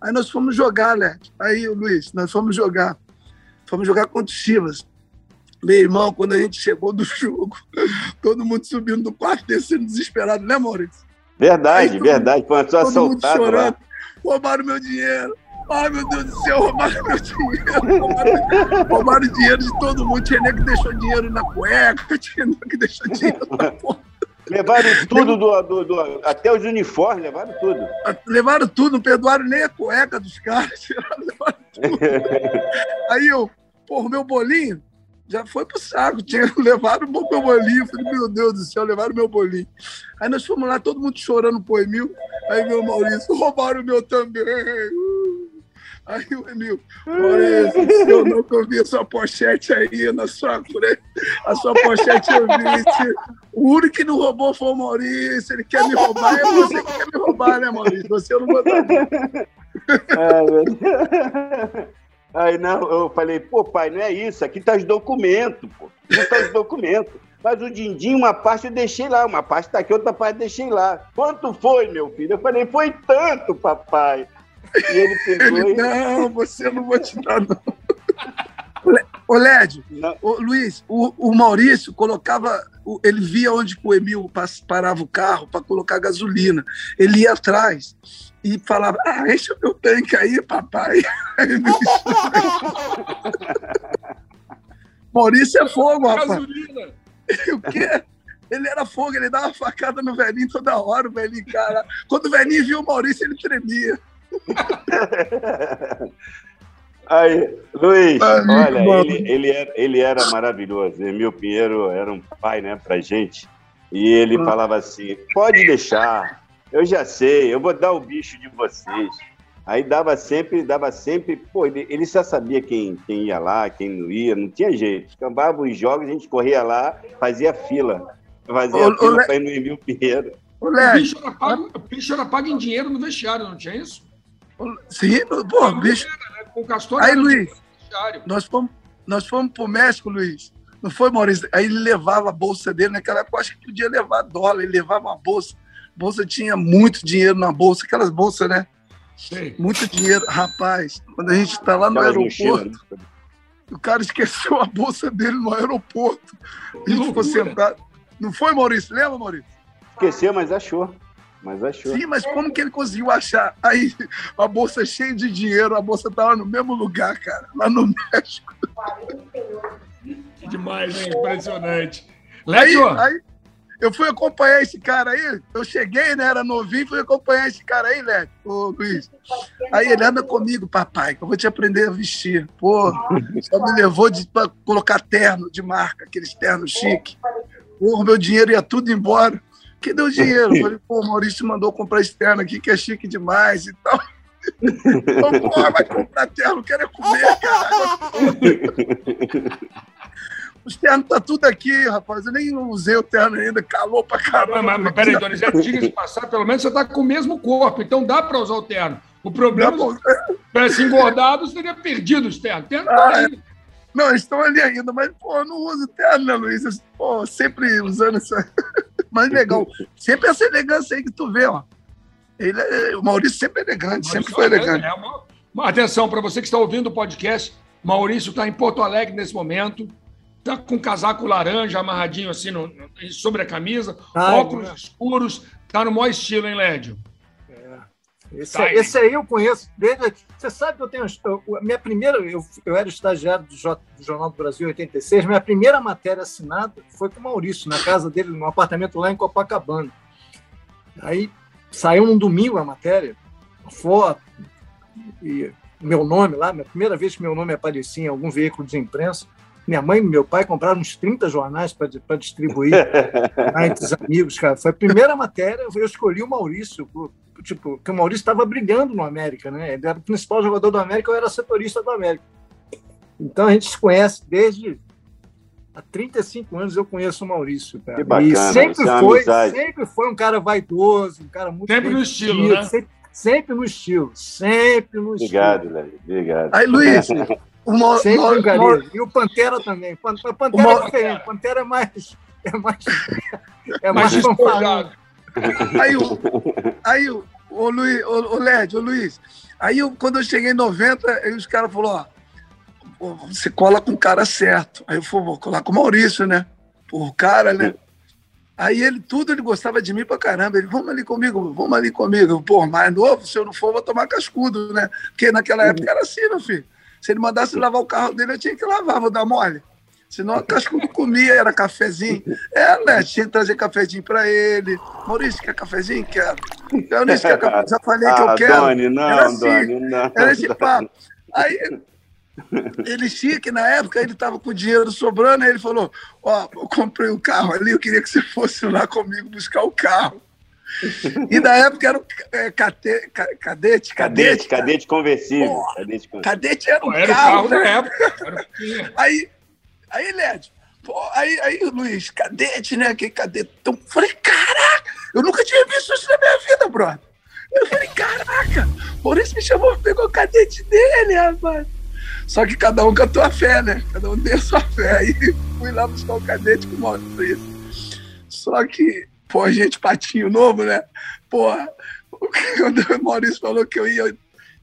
Aí 0.00 0.12
nós 0.12 0.30
fomos 0.30 0.56
jogar, 0.56 0.96
né? 0.96 1.18
Aí, 1.38 1.68
Luiz, 1.68 2.12
nós 2.14 2.32
fomos 2.32 2.56
jogar. 2.56 2.96
Fomos 3.66 3.86
jogar 3.86 4.06
contra 4.06 4.32
o 4.32 4.36
Chivas. 4.36 4.86
Meu 5.62 5.76
irmão, 5.78 6.12
quando 6.12 6.32
a 6.32 6.38
gente 6.38 6.60
chegou 6.60 6.92
do 6.92 7.04
jogo, 7.04 7.56
todo 8.22 8.44
mundo 8.44 8.64
subindo 8.64 9.02
do 9.02 9.12
quarto, 9.12 9.46
descendo 9.46 9.84
desesperado, 9.84 10.44
né, 10.44 10.58
Maurício? 10.58 11.04
Verdade, 11.38 11.94
Aí 11.94 12.00
verdade. 12.00 12.44
Foi 12.46 12.68
só 12.68 12.84
Todo 12.84 12.94
mundo 13.00 13.18
assaltado 13.18 13.44
chorando. 13.44 13.64
lá. 13.72 13.76
Roubaram 14.24 14.64
meu 14.64 14.80
dinheiro. 14.80 15.36
Ai, 15.70 15.88
meu 15.88 16.06
Deus 16.08 16.24
do 16.24 16.36
céu, 16.42 16.58
roubaram 16.58 17.04
meu 17.04 17.18
dinheiro. 17.18 17.72
Roubaram, 18.00 18.88
roubaram 18.88 19.26
o 19.26 19.32
dinheiro 19.32 19.58
de 19.58 19.78
todo 19.78 20.06
mundo. 20.06 20.22
Tinha 20.22 20.40
nego 20.40 20.58
que 20.58 20.64
deixou 20.64 20.92
dinheiro 20.94 21.30
na 21.30 21.42
cueca, 21.52 22.18
tinha 22.18 22.44
nego 22.46 22.60
que 22.60 22.76
deixou 22.76 23.06
dinheiro 23.08 23.46
na 23.58 23.70
porta. 23.80 24.10
Levaram 24.50 24.88
tudo, 25.08 25.36
do, 25.36 25.62
do- 25.62 25.84
do- 25.84 26.20
até 26.24 26.52
os 26.52 26.64
uniformes, 26.64 27.22
levaram 27.22 27.52
tudo. 27.60 27.86
Levaram 28.26 28.66
tudo, 28.66 28.92
não 28.94 29.00
perdoaram 29.00 29.44
nem 29.44 29.62
a 29.62 29.68
cueca 29.68 30.18
dos 30.18 30.38
caras. 30.40 30.88
Levaram 31.18 31.56
tudo. 31.72 31.98
Aí 33.10 33.28
eu, 33.28 33.48
porra, 33.86 34.06
o 34.06 34.10
meu 34.10 34.24
bolinho, 34.24 34.82
já 35.30 35.46
foi 35.46 35.64
pro 35.64 35.78
saco. 35.78 36.20
Tinha 36.20 36.52
levado 36.58 37.04
o 37.04 37.10
meu 37.10 37.24
bolinho. 37.28 37.86
Falei, 37.86 38.12
meu 38.12 38.28
Deus 38.28 38.52
do 38.52 38.64
céu, 38.64 38.82
levaram 38.82 39.14
meu 39.14 39.28
bolinho. 39.28 39.66
Aí 40.20 40.28
nós 40.28 40.44
fomos 40.44 40.68
lá, 40.68 40.80
todo 40.80 41.00
mundo 41.00 41.18
chorando 41.18 41.60
pro 41.60 41.78
Emil. 41.78 42.12
Aí 42.50 42.66
meu 42.66 42.82
Maurício, 42.82 43.34
roubaram 43.36 43.80
o 43.80 43.84
meu 43.84 44.02
também. 44.02 44.44
Aí 46.06 46.26
o 46.32 46.48
Emil, 46.48 46.80
Maurício, 47.06 47.86
eu 48.10 48.24
não 48.24 48.44
vi 48.68 48.80
a 48.80 48.84
sua 48.84 49.04
pochete 49.04 49.72
aí 49.72 50.10
na 50.12 50.26
sua 50.26 50.60
frente. 50.64 51.02
A 51.46 51.54
sua 51.54 51.72
pochete 51.72 52.32
eu 52.32 52.46
vi. 52.46 53.14
O 53.52 53.74
único 53.76 53.94
que 53.94 54.02
não 54.02 54.16
roubou 54.16 54.52
foi 54.52 54.72
o 54.72 54.74
Maurício. 54.74 55.54
Ele 55.54 55.62
quer 55.62 55.86
me 55.86 55.94
roubar, 55.94 56.34
é 56.34 56.42
você 56.42 56.82
que 56.82 56.92
quer 56.98 57.06
me 57.06 57.16
roubar, 57.16 57.60
né, 57.60 57.70
Maurício? 57.70 58.08
Você 58.08 58.34
não 58.34 58.46
botou. 58.46 58.74
É, 60.08 61.86
Aí 62.32 62.58
não, 62.58 62.80
eu 62.90 63.10
falei, 63.10 63.40
pô, 63.40 63.64
pai, 63.64 63.90
não 63.90 64.00
é 64.00 64.12
isso, 64.12 64.44
aqui 64.44 64.60
tá 64.60 64.76
os 64.76 64.84
documentos, 64.84 65.68
pô. 65.78 65.90
Não 66.10 66.24
tá 66.26 66.38
os 66.38 66.52
documentos. 66.52 67.12
Mas 67.42 67.60
o 67.62 67.70
din-din, 67.70 68.14
uma 68.14 68.34
parte 68.34 68.66
eu 68.66 68.72
deixei 68.72 69.08
lá, 69.08 69.24
uma 69.24 69.42
parte 69.42 69.70
tá 69.70 69.78
aqui, 69.78 69.92
outra 69.92 70.12
parte 70.12 70.34
eu 70.34 70.40
deixei 70.40 70.68
lá. 70.68 71.08
Quanto 71.14 71.52
foi, 71.54 71.88
meu 71.88 72.10
filho? 72.10 72.34
Eu 72.34 72.38
falei, 72.38 72.66
foi 72.66 72.92
tanto, 73.06 73.54
papai. 73.54 74.28
E 74.74 74.96
ele 74.96 75.18
pegou 75.24 75.58
ele, 75.58 75.72
e... 75.72 75.76
Não, 75.76 76.28
você 76.28 76.70
não 76.70 76.84
vou 76.84 76.98
te 76.98 77.20
dar, 77.20 77.40
não. 77.40 77.60
Ô, 79.28 79.36
ô, 80.22 80.40
Luiz, 80.40 80.82
o, 80.88 81.12
o, 81.16 81.34
Maurício 81.34 81.92
colocava, 81.92 82.66
ele 83.04 83.20
via 83.20 83.52
onde 83.52 83.78
o 83.84 83.94
Emil 83.94 84.28
parava 84.66 85.02
o 85.02 85.06
carro 85.06 85.46
para 85.46 85.60
colocar 85.60 86.00
gasolina. 86.00 86.64
Ele 86.98 87.20
ia 87.20 87.32
atrás 87.32 87.94
e 88.42 88.58
falava: 88.58 88.98
Ah, 89.06 89.22
enche 89.28 89.52
o 89.52 89.58
meu 89.62 89.74
tanque 89.74 90.16
aí, 90.16 90.42
papai. 90.42 91.00
Maurício 95.12 95.62
é 95.62 95.68
fogo, 95.68 96.08
rapaz. 96.08 96.28
Gasolina. 96.28 97.00
o 97.54 97.60
quê? 97.70 98.02
Ele 98.50 98.68
era 98.68 98.84
fogo, 98.84 99.16
ele 99.16 99.30
dava 99.30 99.54
facada 99.54 100.02
no 100.02 100.16
velhinho 100.16 100.48
toda 100.48 100.76
hora, 100.76 101.08
o 101.08 101.12
velhinho, 101.12 101.46
cara. 101.46 101.84
Quando 102.08 102.26
o 102.26 102.30
velhinho 102.30 102.66
viu 102.66 102.80
o 102.80 102.86
Maurício, 102.86 103.24
ele 103.24 103.36
tremia. 103.36 103.96
Aí, 107.06 107.56
Luiz, 107.74 108.20
olha, 108.22 109.00
ele, 109.00 109.28
ele, 109.28 109.50
era, 109.50 109.72
ele 109.74 110.00
era 110.00 110.30
maravilhoso. 110.30 111.02
Emil 111.02 111.32
Pinheiro 111.32 111.90
era 111.90 112.12
um 112.12 112.20
pai, 112.40 112.60
né, 112.60 112.76
pra 112.76 113.00
gente. 113.00 113.48
E 113.90 114.12
ele 114.12 114.40
ah. 114.40 114.44
falava 114.44 114.76
assim: 114.76 115.16
pode 115.34 115.66
deixar, 115.66 116.39
eu 116.72 116.84
já 116.84 117.04
sei, 117.04 117.52
eu 117.52 117.60
vou 117.60 117.72
dar 117.72 117.92
o 117.92 118.00
bicho 118.00 118.38
de 118.40 118.48
vocês. 118.48 119.08
Aí 119.66 119.84
dava 119.84 120.16
sempre, 120.16 120.62
dava 120.62 120.90
sempre, 120.90 121.36
pô, 121.36 121.66
ele, 121.66 121.86
ele 121.88 122.04
já 122.04 122.24
sabia 122.24 122.60
quem, 122.60 122.96
quem 123.06 123.26
ia 123.26 123.38
lá, 123.38 123.70
quem 123.70 123.88
não 123.88 124.10
ia, 124.10 124.34
não 124.34 124.50
tinha 124.50 124.76
jeito. 124.76 125.14
Acabava 125.14 125.62
os 125.62 125.76
jogos, 125.76 126.08
a 126.08 126.12
gente 126.12 126.28
corria 126.28 126.62
lá, 126.62 126.98
fazia 127.18 127.52
fila. 127.54 128.18
Fazia 128.46 128.88
ô, 128.88 128.98
fila 128.98 129.24
para 129.24 129.34
ir 129.36 129.40
no 129.40 129.50
Emil 129.50 129.78
Pinheiro. 129.78 130.32
O 130.60 130.70
bicho, 130.92 131.16
era 131.18 131.32
pago, 131.32 131.70
o 131.74 131.78
bicho 131.78 132.12
era 132.12 132.26
pago 132.26 132.48
em 132.48 132.58
dinheiro 132.58 132.90
no 132.90 132.98
vestiário, 132.98 133.48
não 133.48 133.56
tinha 133.56 133.76
isso? 133.76 134.02
Sim, 134.88 135.24
pô, 135.26 135.72
bicho. 135.80 136.06
Com 136.52 136.64
Castor 136.64 137.02
Aí, 137.02 137.14
Luiz, 137.14 137.50
nós 138.26 138.44
fomos, 138.44 138.70
nós 139.06 139.26
fomos 139.26 139.52
pro 139.52 139.68
México, 139.68 140.10
Luiz. 140.10 140.52
Não 140.82 140.90
foi, 140.90 141.10
Maurício? 141.10 141.48
Aí 141.52 141.66
ele 141.66 141.78
levava 141.78 142.30
a 142.30 142.32
bolsa 142.32 142.72
dele, 142.72 142.94
naquela 142.94 143.20
época 143.20 143.36
eu 143.36 143.40
acho 143.40 143.58
que 143.58 143.66
podia 143.66 143.88
levar 143.88 144.22
dólar, 144.22 144.62
ele 144.62 144.72
levava 144.72 145.08
uma 145.08 145.16
bolsa. 145.16 145.54
A 146.00 146.02
bolsa 146.02 146.24
tinha 146.24 146.56
muito 146.56 147.04
dinheiro 147.04 147.38
na 147.38 147.52
bolsa, 147.52 147.84
aquelas 147.84 148.08
bolsas, 148.08 148.48
né? 148.48 148.66
Sim. 149.18 149.54
Muito 149.58 149.86
dinheiro. 149.86 150.24
Rapaz, 150.26 151.02
quando 151.14 151.30
a 151.30 151.34
gente 151.34 151.52
está 151.52 151.76
lá 151.76 151.90
no 151.90 152.00
aeroporto, 152.00 152.86
né? 152.90 152.98
o 153.70 153.78
cara 153.78 154.00
esqueceu 154.00 154.58
a 154.62 154.64
bolsa 154.64 155.10
dele 155.10 155.36
no 155.36 155.52
aeroporto. 155.52 156.34
A 156.74 156.90
gente 156.90 157.04
ficou 157.04 157.22
sentado. 157.22 157.82
Não 158.18 158.32
foi, 158.32 158.54
Maurício? 158.54 158.94
Lembra, 158.94 159.18
Maurício? 159.18 159.44
Esqueceu, 159.92 160.32
mas 160.32 160.50
achou. 160.50 160.94
Mas 161.42 161.62
achou. 161.62 161.94
Sim, 161.94 162.06
mas 162.06 162.24
como 162.24 162.50
que 162.50 162.62
ele 162.62 162.70
conseguiu 162.70 163.10
achar? 163.10 163.54
Aí, 163.62 163.94
a 164.38 164.48
bolsa 164.48 164.86
cheia 164.86 165.14
de 165.14 165.30
dinheiro, 165.30 165.76
a 165.76 165.82
bolsa 165.82 166.08
estava 166.08 166.34
no 166.34 166.46
mesmo 166.46 166.72
lugar, 166.72 167.20
cara, 167.20 167.46
lá 167.54 167.68
no 167.68 167.92
México. 168.10 168.54
Que 170.02 170.48
demais, 170.48 170.98
hein? 170.98 171.12
Impressionante. 171.14 172.08
Lédio! 172.46 172.88
Aí, 172.88 173.12
aí, 173.12 173.20
eu 173.80 173.92
fui 173.92 174.08
acompanhar 174.08 174.62
esse 174.62 174.78
cara 174.78 175.10
aí, 175.12 175.40
eu 175.54 175.64
cheguei, 175.64 176.14
né? 176.14 176.24
Era 176.24 176.44
novinho, 176.44 176.86
fui 176.86 177.00
acompanhar 177.00 177.48
esse 177.48 177.64
cara 177.64 177.88
aí, 177.88 178.02
Lédio, 178.02 178.30
ô 178.44 178.74
Luiz. 178.78 179.10
Aí 179.72 179.88
ele 179.88 180.04
anda 180.04 180.22
comigo, 180.22 180.66
papai, 180.66 181.14
que 181.14 181.22
eu 181.22 181.28
vou 181.28 181.36
te 181.36 181.46
aprender 181.46 181.88
a 181.88 181.92
vestir. 181.92 182.46
Pô, 182.58 182.92
só 183.42 183.62
me 183.62 183.72
levou 183.80 184.10
pra 184.32 184.50
colocar 184.64 185.00
terno 185.00 185.50
de 185.50 185.62
marca, 185.62 186.04
aqueles 186.04 186.34
ternos 186.34 186.70
chique. 186.70 187.16
Pô, 187.78 188.04
meu 188.04 188.18
dinheiro 188.18 188.52
ia 188.52 188.62
tudo 188.62 188.92
embora. 188.92 189.42
Que 189.80 189.94
deu 189.94 190.10
dinheiro? 190.10 190.54
Eu 190.54 190.62
falei, 190.62 190.78
pô, 190.86 191.00
o 191.00 191.06
Maurício 191.06 191.46
mandou 191.46 191.72
comprar 191.72 192.02
esse 192.02 192.14
terno 192.14 192.42
aqui, 192.42 192.60
que 192.60 192.70
é 192.70 192.76
chique 192.76 193.08
demais 193.08 193.66
e 193.66 193.72
tal. 193.82 193.98
Então, 194.62 195.40
porra, 195.40 195.70
vai 195.70 195.84
comprar 195.84 196.26
terno, 196.26 196.62
quero 196.62 196.82
é 196.82 196.86
comer, 196.86 197.40
cara. 197.40 197.98
Os 200.64 200.76
ternos 200.76 201.06
tá 201.08 201.18
tudo 201.18 201.44
aqui, 201.46 201.88
rapaz. 201.88 202.26
Eu 202.26 202.32
nem 202.32 202.54
usei 202.54 202.96
o 202.96 203.02
terno 203.02 203.36
ainda, 203.36 203.62
calor 203.62 204.04
pra 204.04 204.18
caramba. 204.18 204.62
Mas, 204.62 204.80
mas 204.80 204.92
peraí, 204.92 205.18
Donizete, 205.18 205.60
diga 205.62 205.80
de 205.80 205.88
passar, 205.90 206.26
pelo 206.26 206.44
menos 206.44 206.62
você 206.62 206.70
tá 206.70 206.84
com 206.84 207.00
o 207.00 207.04
mesmo 207.04 207.38
corpo, 207.38 207.82
então 207.82 208.04
dá 208.04 208.22
pra 208.22 208.38
usar 208.38 208.54
o 208.54 208.62
terno. 208.62 209.00
O 209.22 209.30
problema, 209.30 209.76
se 209.76 210.00
tivesse 210.52 210.82
engordado, 210.82 211.46
você 211.46 211.54
teria 211.54 211.74
perdido 211.74 212.28
os 212.28 212.38
ternos. 212.38 212.68
Terno 212.68 212.86
tá 212.86 212.94
ah, 212.94 213.16
aí. 213.16 213.40
Não, 213.94 214.14
estão 214.14 214.40
ali 214.40 214.60
ainda, 214.60 214.92
mas, 214.92 215.10
pô, 215.18 215.38
eu 215.38 215.44
não 215.44 215.56
uso 215.56 215.86
terno, 215.88 216.24
né, 216.24 216.34
Luiz? 216.34 216.82
Pô, 216.96 217.26
sempre 217.26 217.80
usando 217.80 218.16
essa 218.16 218.48
mais 219.10 219.30
legal. 219.30 219.66
Sempre 219.96 220.28
essa 220.28 220.44
elegância 220.44 220.96
aí 220.96 221.02
que 221.02 221.10
tu 221.10 221.30
vê, 221.32 221.46
ó. 221.46 221.62
Ele 222.38 222.58
é, 222.58 222.96
o 222.96 223.02
Maurício 223.02 223.38
sempre 223.38 223.60
é 223.62 223.64
elegante, 223.64 224.08
sempre 224.08 224.32
foi 224.32 224.46
elegante. 224.46 224.84
É 224.84 224.94
uma 224.94 225.68
atenção 225.68 226.08
para 226.08 226.22
você 226.22 226.40
que 226.40 226.46
está 226.46 226.56
ouvindo 226.56 226.86
o 226.86 226.92
podcast. 226.92 227.54
Maurício 227.82 228.30
está 228.30 228.46
em 228.46 228.52
Porto 228.52 228.82
Alegre 228.82 229.14
nesse 229.14 229.34
momento. 229.34 229.86
Está 230.40 230.56
com 230.56 230.78
casaco 230.78 231.26
laranja 231.26 231.78
amarradinho 231.78 232.30
assim 232.30 232.50
no, 232.50 232.72
sobre 233.10 233.42
a 233.42 233.46
camisa, 233.46 233.96
Ai, 234.14 234.40
óculos 234.40 234.68
né? 234.68 234.74
escuros. 234.74 235.46
Está 235.66 235.84
no 235.84 235.92
maior 235.92 236.08
estilo, 236.08 236.48
hein, 236.48 236.56
Lédio? 236.56 236.98
Esse, 238.32 238.52
tá, 238.52 238.72
esse, 238.72 238.96
aí 238.96 239.12
eu 239.12 239.24
conheço 239.24 239.68
desde. 239.76 240.14
Você 240.38 240.50
sabe 240.50 240.76
que 240.76 240.82
eu 240.82 240.88
tenho. 240.88 241.04
Eu, 241.24 241.42
minha 241.60 241.78
primeira. 241.78 242.18
Eu, 242.18 242.44
eu 242.64 242.76
era 242.76 242.88
estagiário 242.88 243.44
do, 243.44 243.56
J, 243.56 243.80
do 243.98 244.04
Jornal 244.04 244.30
do 244.30 244.36
Brasil 244.36 244.68
em 244.68 244.70
86. 244.70 245.24
Minha 245.24 245.40
primeira 245.40 245.80
matéria 245.80 246.22
assinada 246.22 246.74
foi 246.96 247.10
com 247.10 247.18
o 247.18 247.22
Maurício, 247.22 247.68
na 247.68 247.78
casa 247.82 248.08
dele, 248.08 248.30
num 248.30 248.46
apartamento 248.46 248.98
lá 249.00 249.10
em 249.10 249.16
Copacabana. 249.16 249.90
Aí 251.02 251.28
saiu 251.72 252.06
num 252.06 252.16
domingo 252.16 252.56
a 252.56 252.64
matéria, 252.64 253.16
a 253.64 253.70
foto, 253.70 254.20
e 255.22 255.50
meu 255.80 256.04
nome 256.04 256.36
lá, 256.36 256.52
minha 256.52 256.64
primeira 256.64 256.96
vez 256.96 257.16
que 257.16 257.22
meu 257.22 257.34
nome 257.34 257.52
aparecia 257.52 258.04
em 258.04 258.08
algum 258.08 258.30
veículo 258.30 258.66
de 258.66 258.78
imprensa. 258.78 259.26
Minha 259.66 259.82
mãe 259.82 259.98
e 259.98 260.02
meu 260.02 260.24
pai 260.24 260.44
compraram 260.44 260.80
uns 260.80 260.96
30 260.96 261.28
jornais 261.28 261.72
para 261.72 262.16
distribuir 262.16 262.74
entre 263.64 263.84
os 263.84 263.92
amigos, 263.92 264.38
cara. 264.38 264.56
Foi 264.56 264.70
a 264.70 264.74
primeira 264.74 265.14
matéria, 265.14 265.66
eu 265.74 265.84
escolhi 265.84 266.22
o 266.22 266.28
Maurício 266.28 266.88
tipo, 267.42 267.78
que 267.78 267.90
o 267.90 267.94
Maurício 267.94 268.22
estava 268.22 268.44
brilhando 268.44 268.94
no 268.94 269.02
América, 269.02 269.50
né? 269.50 269.74
Ele 269.74 269.86
era 269.86 269.98
o 269.98 270.02
principal 270.02 270.42
jogador 270.42 270.70
do 270.70 270.78
América, 270.78 271.10
eu 271.10 271.16
era 271.16 271.28
setorista 271.28 271.82
do 271.82 271.90
América. 271.90 272.24
Então 273.18 273.46
a 273.46 273.52
gente 273.52 273.68
se 273.70 273.78
conhece 273.78 274.22
desde 274.28 274.78
há 275.74 275.82
35 275.82 276.58
anos 276.58 276.76
eu 276.76 276.84
conheço 276.84 277.24
o 277.24 277.28
Maurício, 277.28 277.80
cara. 277.80 277.98
Que 277.98 278.04
bacana, 278.04 278.28
e 278.28 278.52
sempre 278.52 278.88
é 278.88 279.00
foi, 279.00 279.22
sempre 279.22 279.86
foi 279.86 280.10
um 280.10 280.14
cara 280.14 280.40
vaidoso, 280.40 281.22
um 281.22 281.28
cara 281.28 281.50
muito 281.50 281.72
sempre 281.72 281.90
no 281.90 282.02
estilo, 282.02 282.48
né? 282.48 282.62
Sempre, 282.64 282.88
sempre, 283.12 283.54
no 283.54 283.64
estilo, 283.64 284.10
sempre 284.14 285.00
no 285.00 285.12
obrigado, 285.12 285.64
estilo. 285.64 285.78
Obrigado, 285.78 286.00
obrigado. 286.04 286.54
Aí, 286.54 286.66
Luiz, 286.66 287.08
o 287.64 287.72
Mo, 287.72 287.98
sempre 287.98 288.56
Mo, 288.58 288.82
E 288.92 289.00
o 289.00 289.08
Pantera 289.08 289.60
também. 289.60 289.96
Pantera 289.96 290.34
Mo, 290.52 290.70
é 290.70 290.84
diferente. 290.84 291.24
Pantera 291.24 291.60
é 291.60 291.64
mais 291.64 292.16
é 292.44 292.56
mais 292.56 292.84
é 293.82 293.92
mais, 293.92 294.12
mais 294.14 295.00
Aí, 295.80 295.96
o, 295.96 296.18
aí 296.82 297.10
o, 297.10 297.24
o, 297.50 297.70
Luiz, 297.70 298.04
o, 298.04 298.34
o 298.34 298.38
Led, 298.38 298.76
o 298.76 298.80
Luiz, 298.80 299.20
aí 299.60 299.78
eu, 299.78 299.92
quando 299.92 300.18
eu 300.18 300.24
cheguei 300.24 300.50
em 300.50 300.54
90, 300.54 301.08
aí 301.08 301.32
os 301.32 301.46
caras 301.46 301.72
falaram, 301.72 302.06
ó, 302.98 303.14
você 303.28 303.48
cola 303.48 303.80
com 303.80 303.92
o 303.92 303.98
cara 303.98 304.24
certo. 304.24 304.84
Aí 304.86 304.96
eu 304.96 305.02
falei, 305.02 305.26
vou 305.26 305.38
colar 305.38 305.62
com 305.62 305.72
o 305.72 305.74
Maurício, 305.74 306.26
né? 306.26 306.46
O 306.92 307.12
cara, 307.12 307.52
né? 307.54 307.74
Aí 308.56 308.82
ele, 308.82 309.00
tudo, 309.00 309.32
ele 309.32 309.40
gostava 309.40 309.80
de 309.80 309.94
mim 309.94 310.04
pra 310.04 310.18
caramba. 310.18 310.58
Ele, 310.58 310.66
vamos 310.66 310.88
ali 310.88 311.02
comigo, 311.02 311.54
vamos 311.54 311.78
ali 311.78 311.90
comigo. 311.90 312.42
Pô, 312.42 312.66
mais 312.66 312.92
novo, 312.92 313.26
se 313.26 313.38
eu 313.38 313.44
não 313.44 313.52
for, 313.52 313.72
vou 313.72 313.80
tomar 313.80 314.06
cascudo, 314.06 314.74
né? 314.74 314.90
Porque 315.10 315.32
naquela 315.32 315.64
época 315.64 315.90
era 315.90 316.00
assim, 316.00 316.28
meu 316.28 316.40
filho. 316.40 316.64
Se 317.00 317.12
ele 317.12 317.20
mandasse 317.20 317.56
lavar 317.56 317.80
o 317.80 317.86
carro 317.86 318.14
dele, 318.14 318.32
eu 318.32 318.38
tinha 318.38 318.56
que 318.56 318.64
lavar, 318.64 319.00
vou 319.00 319.10
dar 319.10 319.24
mole. 319.24 319.62
Senão 320.10 320.34
a 320.34 320.42
Cascudo 320.42 320.88
comia, 320.88 321.34
era 321.34 321.52
cafezinho. 321.52 322.20
É, 322.52 322.84
né? 322.84 323.02
Tinha 323.04 323.26
que 323.26 323.32
trazer 323.32 323.54
cafezinho 323.54 324.02
para 324.02 324.28
ele. 324.28 324.76
Maurício, 325.06 325.40
quer 325.40 325.54
cafezinho? 325.54 326.04
Quero. 326.04 326.36
Maurício, 326.90 327.28
quer 327.28 327.38
cafezinho? 327.38 327.68
Já 327.68 327.78
falei 327.84 328.12
que 328.12 328.20
eu 328.20 328.28
ah, 328.28 328.34
quero. 328.34 328.60
Doni, 328.60 328.88
não, 328.88 329.10
era 329.10 329.26
assim, 329.26 329.38
Doni, 329.38 329.80
não. 329.80 330.12
Era 330.16 330.32
esse 330.32 330.48
papo. 330.52 330.90
Aí, 331.32 331.80
ele 332.84 333.08
tinha 333.08 333.38
que, 333.38 333.52
na 333.52 333.66
época, 333.68 334.00
ele 334.00 334.12
estava 334.12 334.38
com 334.38 334.52
dinheiro 334.52 334.90
sobrando, 334.90 335.44
aí 335.44 335.50
ele 335.50 335.60
falou: 335.60 335.92
Ó, 336.22 336.48
eu 336.54 336.68
comprei 336.68 337.08
um 337.08 337.18
carro 337.18 337.54
ali, 337.54 337.70
eu 337.70 337.78
queria 337.78 338.02
que 338.02 338.10
você 338.10 338.20
fosse 338.20 338.66
lá 338.66 338.88
comigo 338.88 339.28
buscar 339.30 339.62
o 339.62 339.70
carro. 339.70 340.20
E 341.30 341.40
na 341.40 341.54
época 341.56 341.88
era 341.88 341.98
o 341.98 342.04
é, 342.32 342.50
cate, 342.50 343.10
ca- 343.12 343.26
cadete, 343.36 343.94
Cadete, 343.94 343.94
cadete. 343.94 344.48
cara. 344.48 344.62
cadete 344.62 344.86
conversível. 344.86 345.46
Porra. 345.48 345.74
Cadete 345.76 346.08
conversível. 346.08 346.22
Cadete 346.22 346.70
era 346.70 346.86
um 346.86 346.92
Era 346.92 347.12
o 347.12 347.14
carro, 347.16 347.48
da 347.48 347.58
né? 347.60 347.70
época. 347.78 348.46
O. 348.60 348.90
Aí, 349.00 349.28
aí, 349.90 350.12
Led, 350.12 350.52
pô, 350.84 350.94
aí, 351.14 351.40
aí, 351.40 351.58
Luiz, 351.72 352.10
cadete, 352.10 352.76
né? 352.76 352.94
Que 352.94 353.10
cadete? 353.10 353.50
Então, 353.60 353.76
falei, 353.88 354.12
caraca, 354.22 354.90
eu 355.14 355.22
nunca 355.22 355.44
tinha 355.44 355.64
visto 355.66 355.92
isso 355.94 356.08
na 356.08 356.18
minha 356.18 356.38
vida, 356.38 356.68
brother. 356.68 357.00
Eu 357.52 357.66
falei, 357.66 357.88
caraca, 357.88 358.68
Maurício 359.02 359.34
me 359.34 359.42
chamou, 359.42 359.76
pegou 359.78 360.04
o 360.06 360.10
cadete 360.10 360.62
dele, 360.64 361.14
rapaz. 361.14 361.66
Só 362.28 362.46
que 362.46 362.56
cada 362.56 362.84
um 362.86 362.94
com 362.94 363.02
a 363.02 363.06
tua 363.08 363.28
fé, 363.28 363.60
né? 363.60 363.82
Cada 363.92 364.08
um 364.08 364.16
tem 364.20 364.34
a 364.34 364.38
sua 364.38 364.60
fé. 364.60 364.98
Aí 364.98 365.12
fui 365.58 365.72
lá 365.72 365.88
buscar 365.88 366.14
o 366.14 366.20
cadete 366.24 366.64
com 366.68 366.76
o 366.76 366.78
Maurício. 366.78 367.40
Só 368.28 368.64
que, 368.68 369.08
pô, 369.30 369.50
gente 369.50 369.78
patinho 369.78 370.28
novo, 370.28 370.64
né? 370.64 370.82
Porra, 371.28 371.68
quando 372.56 372.80
o 372.94 373.02
Maurício 373.02 373.40
falou 373.40 373.64
que 373.66 373.78
eu 373.78 373.88
ia 373.88 374.16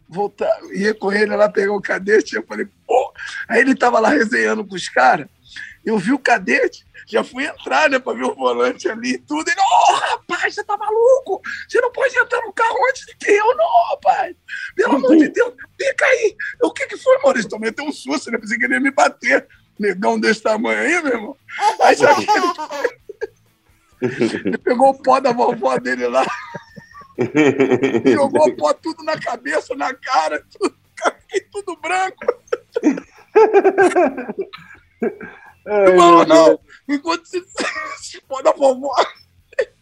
voltar, 0.08 0.52
ia 0.74 0.94
com 0.94 1.12
ele 1.12 1.36
lá 1.36 1.50
pegar 1.50 1.74
o 1.74 1.82
cadete, 1.82 2.36
eu 2.36 2.46
falei, 2.46 2.68
pô. 2.86 3.14
Aí 3.48 3.62
ele 3.62 3.76
tava 3.76 4.00
lá 4.00 4.10
resenhando 4.10 4.66
com 4.66 4.76
os 4.76 4.88
caras, 4.90 5.28
eu 5.86 5.98
vi 5.98 6.12
o 6.12 6.20
cadete, 6.20 6.86
já 7.08 7.24
fui 7.24 7.46
entrar, 7.46 7.90
né, 7.90 7.98
pra 7.98 8.14
ver 8.14 8.26
o 8.26 8.36
volante 8.36 8.90
ali 8.90 9.14
e 9.14 9.18
tudo. 9.18 9.50
Ele, 9.50 9.60
ô, 9.60 9.94
rapaz, 9.96 10.54
você 10.54 10.64
tá 10.64 10.76
maluco? 10.76 11.42
Você 11.68 11.80
não 11.80 11.92
pode 11.92 12.18
entrar 12.18 12.42
no 12.42 12.52
carro 12.52 12.78
antes 12.90 13.06
de 13.06 13.16
que 13.16 13.32
eu, 13.32 13.56
não, 13.56 13.90
rapaz. 13.92 14.36
Pelo 14.76 14.98
amor 14.98 15.16
de 15.16 15.30
Deus, 15.30 15.54
fica 15.80 16.06
aí. 16.06 16.36
Eu, 16.62 16.68
O 16.68 16.74
que 16.74 16.86
que 16.88 16.98
foi, 16.98 17.18
Maurício? 17.20 17.50
Tomei 17.50 17.70
até 17.70 17.82
um 17.82 17.94
susto, 17.94 18.30
né? 18.30 18.38
Pensei 18.38 18.58
que 18.58 18.66
ele 18.66 18.74
ia 18.74 18.80
me 18.82 18.92
bater. 18.92 19.48
Negão 19.80 20.20
desse 20.20 20.42
tamanho 20.42 20.80
aí, 20.80 21.04
meu 21.04 21.14
irmão. 21.14 21.38
Aí 21.82 21.96
só 21.96 22.14
que 22.16 22.22
ele, 22.22 22.98
ele 24.02 24.58
pegou 24.64 24.90
o 24.90 25.02
pó 25.02 25.20
da 25.20 25.32
vovó 25.32 25.78
dele 25.78 26.08
lá, 26.08 26.26
jogou 28.14 28.48
o 28.48 28.56
pó 28.56 28.74
tudo 28.74 29.04
na 29.04 29.20
cabeça, 29.20 29.76
na 29.76 29.94
cara, 29.94 30.44
tudo, 30.52 30.76
fiquei 31.22 31.42
tudo 31.52 31.76
branco. 31.78 32.26
Ai, 35.70 35.96
Não, 35.96 36.18
meu 36.18 36.26
não. 36.26 36.60
Enquanto 36.88 37.26
você 37.26 37.44
se 37.98 38.22
pó 38.22 38.42
da 38.42 38.54
vovó. 38.54 38.96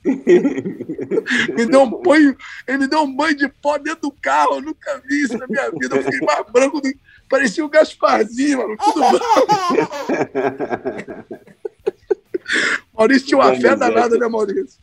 me 0.04 1.66
deu 1.66 1.84
um 1.84 2.02
banho, 2.02 2.36
ele 2.68 2.78
me 2.80 2.88
deu 2.88 3.04
um 3.04 3.16
banho 3.16 3.36
de 3.36 3.48
pó 3.48 3.78
dentro 3.78 4.10
do 4.10 4.12
carro. 4.12 4.56
Eu 4.56 4.62
nunca 4.62 5.00
vi 5.06 5.22
isso 5.22 5.38
na 5.38 5.46
minha 5.46 5.70
vida. 5.70 5.98
Eu 5.98 6.04
fiquei 6.04 6.22
mais 6.22 6.44
branco 6.52 6.82
do 6.82 6.90
Parecia 7.30 7.66
o 7.66 7.70
Gasparzinho, 7.70 8.60
mano. 8.60 8.78
Tudo 8.78 9.00
branco. 9.00 9.26
Maurício 12.98 13.28
tinha 13.28 13.38
uma 13.38 13.56
fé 13.56 13.76
danada, 13.76 14.18
né, 14.18 14.28
Maurício? 14.28 14.80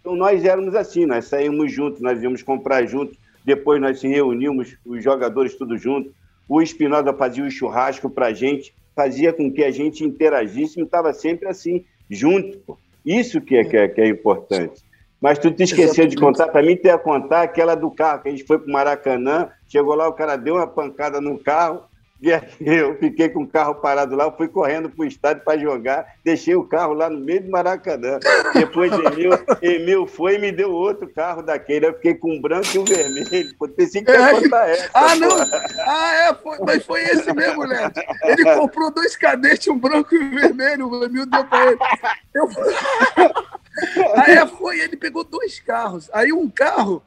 Então 0.00 0.14
nós 0.16 0.44
éramos 0.44 0.74
assim, 0.74 1.04
nós 1.04 1.26
saímos 1.26 1.72
juntos, 1.72 2.00
nós 2.00 2.22
íamos 2.22 2.42
comprar 2.42 2.86
juntos, 2.86 3.16
depois 3.44 3.80
nós 3.80 4.00
se 4.00 4.08
reunimos, 4.08 4.76
os 4.86 5.02
jogadores 5.02 5.54
tudo 5.54 5.76
juntos. 5.76 6.12
O 6.48 6.62
Espinosa 6.62 7.12
fazia 7.12 7.44
o 7.44 7.50
churrasco 7.50 8.08
pra 8.08 8.32
gente, 8.32 8.74
fazia 8.94 9.32
com 9.32 9.52
que 9.52 9.62
a 9.62 9.70
gente 9.70 10.04
interagisse 10.04 10.80
e 10.80 10.82
estava 10.82 11.12
sempre 11.12 11.48
assim, 11.48 11.84
junto. 12.08 12.78
Isso 13.04 13.40
que 13.40 13.56
é, 13.56 13.64
que 13.64 13.76
é, 13.76 13.88
que 13.88 14.00
é 14.00 14.08
importante. 14.08 14.82
Mas 15.20 15.38
tu 15.38 15.50
te 15.50 15.64
esqueceu 15.64 16.06
de 16.06 16.16
contar, 16.16 16.48
para 16.48 16.62
mim 16.62 16.76
ter 16.76 16.90
a 16.90 16.98
contar 16.98 17.42
aquela 17.42 17.74
do 17.74 17.90
carro, 17.90 18.22
que 18.22 18.28
a 18.28 18.30
gente 18.30 18.44
foi 18.44 18.58
pro 18.58 18.72
Maracanã, 18.72 19.48
chegou 19.68 19.94
lá, 19.94 20.08
o 20.08 20.12
cara 20.12 20.36
deu 20.36 20.54
uma 20.54 20.66
pancada 20.66 21.20
no 21.20 21.38
carro, 21.38 21.82
eu 22.60 22.96
fiquei 22.98 23.28
com 23.28 23.42
o 23.42 23.46
carro 23.46 23.76
parado 23.76 24.16
lá, 24.16 24.24
eu 24.24 24.36
fui 24.36 24.48
correndo 24.48 24.90
pro 24.90 25.04
estádio 25.04 25.44
para 25.44 25.58
jogar, 25.58 26.04
deixei 26.24 26.56
o 26.56 26.64
carro 26.64 26.92
lá 26.92 27.08
no 27.08 27.20
meio 27.20 27.44
do 27.44 27.50
Maracanã. 27.50 28.18
Depois 28.52 28.92
Emil, 28.92 29.30
Emil 29.62 30.06
foi 30.06 30.34
e 30.34 30.38
me 30.38 30.50
deu 30.50 30.72
outro 30.72 31.08
carro 31.08 31.42
daquele, 31.42 31.86
eu 31.86 31.94
fiquei 31.94 32.14
com 32.14 32.36
o 32.36 32.40
branco 32.40 32.68
e 32.74 32.78
o 32.78 32.84
vermelho. 32.84 33.54
Pô, 33.56 33.68
pensei 33.68 34.02
que 34.02 34.10
ia 34.10 34.40
contar 34.40 34.68
essa. 34.68 34.90
Ah, 34.92 35.10
pô. 35.10 35.16
não! 35.16 35.36
Ah, 35.86 36.14
é, 36.14 36.34
foi, 36.34 36.58
mas 36.66 36.84
foi 36.84 37.02
esse 37.04 37.32
mesmo, 37.32 37.64
Léo. 37.64 37.92
Ele 38.24 38.44
comprou 38.56 38.90
dois 38.90 39.16
cadetes, 39.16 39.68
um 39.68 39.78
branco 39.78 40.14
e 40.14 40.18
um 40.18 40.30
vermelho, 40.34 40.88
o 40.88 41.04
Emil 41.04 41.24
deu 41.26 41.44
pra 41.44 41.66
ele. 41.66 41.78
Eu... 42.34 42.48
Aí 44.16 44.44
foi, 44.58 44.80
ele 44.80 44.96
pegou 44.96 45.22
dois 45.22 45.60
carros. 45.60 46.10
Aí 46.12 46.32
um 46.32 46.50
carro, 46.50 47.00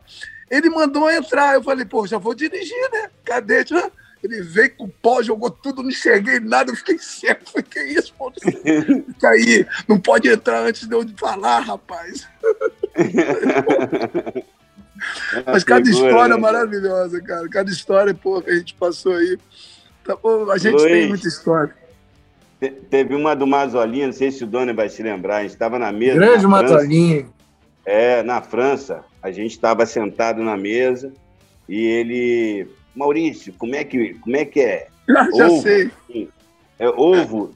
ele 0.49 0.69
mandou 0.69 1.11
entrar. 1.11 1.55
Eu 1.55 1.63
falei, 1.63 1.83
pô, 1.83 2.07
já 2.07 2.17
vou 2.17 2.33
dirigir, 2.33 2.89
né? 2.93 3.09
Cadete, 3.25 3.73
né? 3.73 3.91
Ele 4.23 4.41
veio 4.41 4.75
com 4.75 4.87
pó, 4.87 5.21
jogou 5.23 5.49
tudo, 5.49 5.81
não 5.81 5.89
enxerguei 5.89 6.39
nada, 6.39 6.71
eu 6.71 6.75
fiquei 6.75 6.99
cego. 6.99 7.39
Falei, 7.45 7.63
que 7.63 7.79
isso, 7.79 8.13
pô? 8.17 8.31
Fica 8.31 9.29
aí, 9.29 9.65
não 9.87 9.99
pode 9.99 10.29
entrar 10.29 10.61
antes 10.61 10.87
de 10.87 10.93
eu 10.93 11.03
falar, 11.17 11.59
rapaz. 11.59 12.27
Mas 15.45 15.63
cada 15.63 15.89
história 15.89 16.35
né? 16.35 16.41
maravilhosa, 16.41 17.21
cara. 17.21 17.49
Cada 17.49 17.71
história, 17.71 18.13
pô, 18.13 18.41
que 18.41 18.51
a 18.51 18.55
gente 18.55 18.73
passou 18.75 19.13
aí. 19.13 19.37
Tá, 20.03 20.15
pô, 20.15 20.49
a 20.51 20.57
gente 20.57 20.73
Luiz. 20.75 20.91
tem 20.91 21.07
muita 21.09 21.27
história. 21.27 21.75
Te- 22.59 22.69
Teve 22.69 23.15
uma 23.15 23.35
do 23.35 23.47
Mazolinha, 23.47 24.07
não 24.07 24.13
sei 24.13 24.31
se 24.31 24.43
o 24.43 24.47
Dona 24.47 24.73
vai 24.73 24.89
se 24.89 25.01
lembrar, 25.01 25.37
a 25.37 25.41
gente 25.41 25.53
estava 25.53 25.79
na 25.79 25.91
mesa. 25.91 26.19
Grande 26.19 26.45
na 26.45 26.57
França. 26.59 26.73
Matolinho. 26.75 27.33
É, 27.83 28.21
na 28.21 28.41
França, 28.41 29.03
a 29.23 29.31
gente 29.31 29.51
estava 29.51 29.85
sentado 29.87 30.43
na 30.43 30.55
mesa 30.55 31.11
e 31.67 31.83
ele, 31.83 32.67
Maurício, 32.95 33.53
como 33.57 33.75
é 33.75 33.83
que, 33.83 34.15
como 34.15 34.35
é, 34.35 34.45
que 34.45 34.61
é? 34.61 34.87
Já, 35.07 35.31
já 35.31 35.47
Ovo. 35.47 35.61
sei. 35.61 35.91
É 36.79 36.89
ovo? 36.89 37.53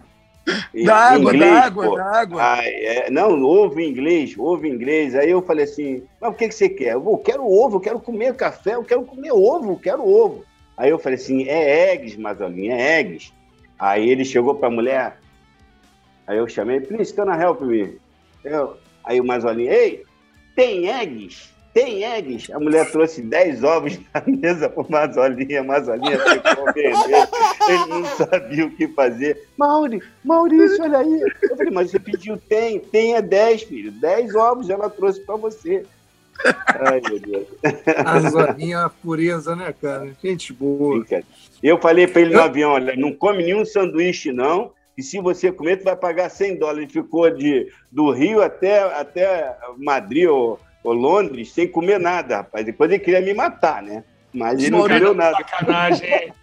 Da 0.86 0.96
água, 0.96 1.34
inglês, 1.34 1.52
da 1.52 1.60
água, 1.64 1.86
pô. 1.88 1.96
da 1.96 2.06
água. 2.06 2.42
Ah, 2.44 2.64
é, 2.64 3.10
não, 3.10 3.42
ovo 3.44 3.80
em 3.80 3.90
inglês, 3.90 4.36
ovo 4.38 4.68
em 4.68 4.72
inglês. 4.72 5.16
Aí 5.16 5.32
eu 5.32 5.42
falei 5.42 5.66
assim, 5.66 6.04
mas 6.22 6.32
o 6.32 6.34
que, 6.36 6.48
que 6.48 6.54
você 6.54 6.70
quer? 6.70 6.94
Eu 6.94 7.18
quero 7.18 7.44
ovo, 7.44 7.78
eu 7.78 7.82
quero 7.82 8.00
comer 8.00 8.36
café, 8.36 8.76
eu 8.76 8.84
quero 8.84 9.04
comer 9.04 9.32
ovo, 9.32 9.72
eu 9.72 9.80
quero 9.80 10.08
ovo. 10.08 10.46
Aí 10.78 10.92
eu 10.92 11.00
falei 11.00 11.18
assim, 11.18 11.48
é 11.48 11.92
eggs, 11.94 12.20
Mazolinha, 12.20 12.76
é 12.76 13.00
eggs. 13.00 13.34
Aí 13.80 14.08
ele 14.08 14.24
chegou 14.24 14.54
para 14.54 14.68
a 14.68 14.72
mulher, 14.72 15.18
aí 16.28 16.38
eu 16.38 16.48
chamei, 16.48 16.80
please, 16.80 17.12
can 17.12 17.26
I 17.34 17.42
help 17.42 17.62
me? 17.62 17.98
Eu, 18.44 18.78
aí 19.04 19.20
o 19.20 19.26
Mazolinha, 19.26 19.74
ei, 19.74 20.04
tem 20.56 20.88
eggs? 20.88 21.50
Tem 21.76 22.06
eggs? 22.06 22.54
A 22.54 22.58
mulher 22.58 22.90
trouxe 22.90 23.22
10 23.22 23.62
ovos 23.66 24.00
na 24.14 24.24
mesa 24.26 24.70
pro 24.70 24.90
Mazolinha, 24.90 25.62
Mazolinha 25.62 26.18
ficou 26.18 26.72
vermelho, 26.74 27.28
ele 27.68 27.86
não 27.90 28.06
sabia 28.06 28.66
o 28.66 28.72
que 28.72 28.88
fazer. 28.88 29.46
Mauri, 29.58 30.02
Maurício, 30.24 30.82
olha 30.82 31.00
aí. 31.00 31.22
Eu 31.44 31.58
falei, 31.58 31.74
mas 31.74 31.92
você 31.92 32.00
pediu 32.00 32.38
tem, 32.38 32.80
tem 32.80 33.16
é 33.16 33.22
10, 33.22 33.64
filho, 33.64 33.92
10 33.92 34.36
ovos 34.36 34.70
ela 34.70 34.90
trouxe 34.90 35.20
para 35.20 35.36
você. 35.36 35.86
Ai, 36.80 37.02
meu 37.10 37.20
Deus. 37.20 37.48
A 38.06 38.20
Zolinha 38.22 38.78
é 38.78 38.80
uma 38.80 38.90
pureza, 38.90 39.54
né, 39.54 39.76
cara? 39.82 40.16
Gente 40.24 40.54
boa. 40.54 40.96
Brincadeira. 40.96 41.26
Eu 41.62 41.78
falei 41.78 42.08
para 42.08 42.22
ele 42.22 42.34
no 42.34 42.42
avião, 42.42 42.72
olha, 42.72 42.96
não 42.96 43.12
come 43.12 43.44
nenhum 43.44 43.66
sanduíche, 43.66 44.32
não, 44.32 44.72
e 44.98 45.04
se 45.04 45.20
você 45.20 45.52
comer, 45.52 45.76
tu 45.76 45.84
vai 45.84 45.98
pagar 45.98 46.30
100 46.30 46.58
dólares. 46.58 46.84
Ele 46.84 47.04
ficou 47.04 47.30
de, 47.30 47.70
do 47.92 48.12
Rio 48.12 48.42
até, 48.42 48.80
até 48.80 49.58
Madrid 49.78 50.30
ou, 50.30 50.58
ou 50.86 50.94
Londres 50.94 51.52
sem 51.52 51.68
comer 51.68 52.00
nada, 52.00 52.38
rapaz. 52.38 52.66
Depois 52.66 52.90
ele 52.90 53.00
queria 53.00 53.22
me 53.22 53.34
matar, 53.34 53.82
né? 53.82 54.04
Mas 54.34 54.60
ele 54.60 54.70
não 54.72 54.80
Maurício, 54.80 55.02
comeu 55.02 55.16
nada. 55.16 55.38
Sacanagem? 55.38 56.34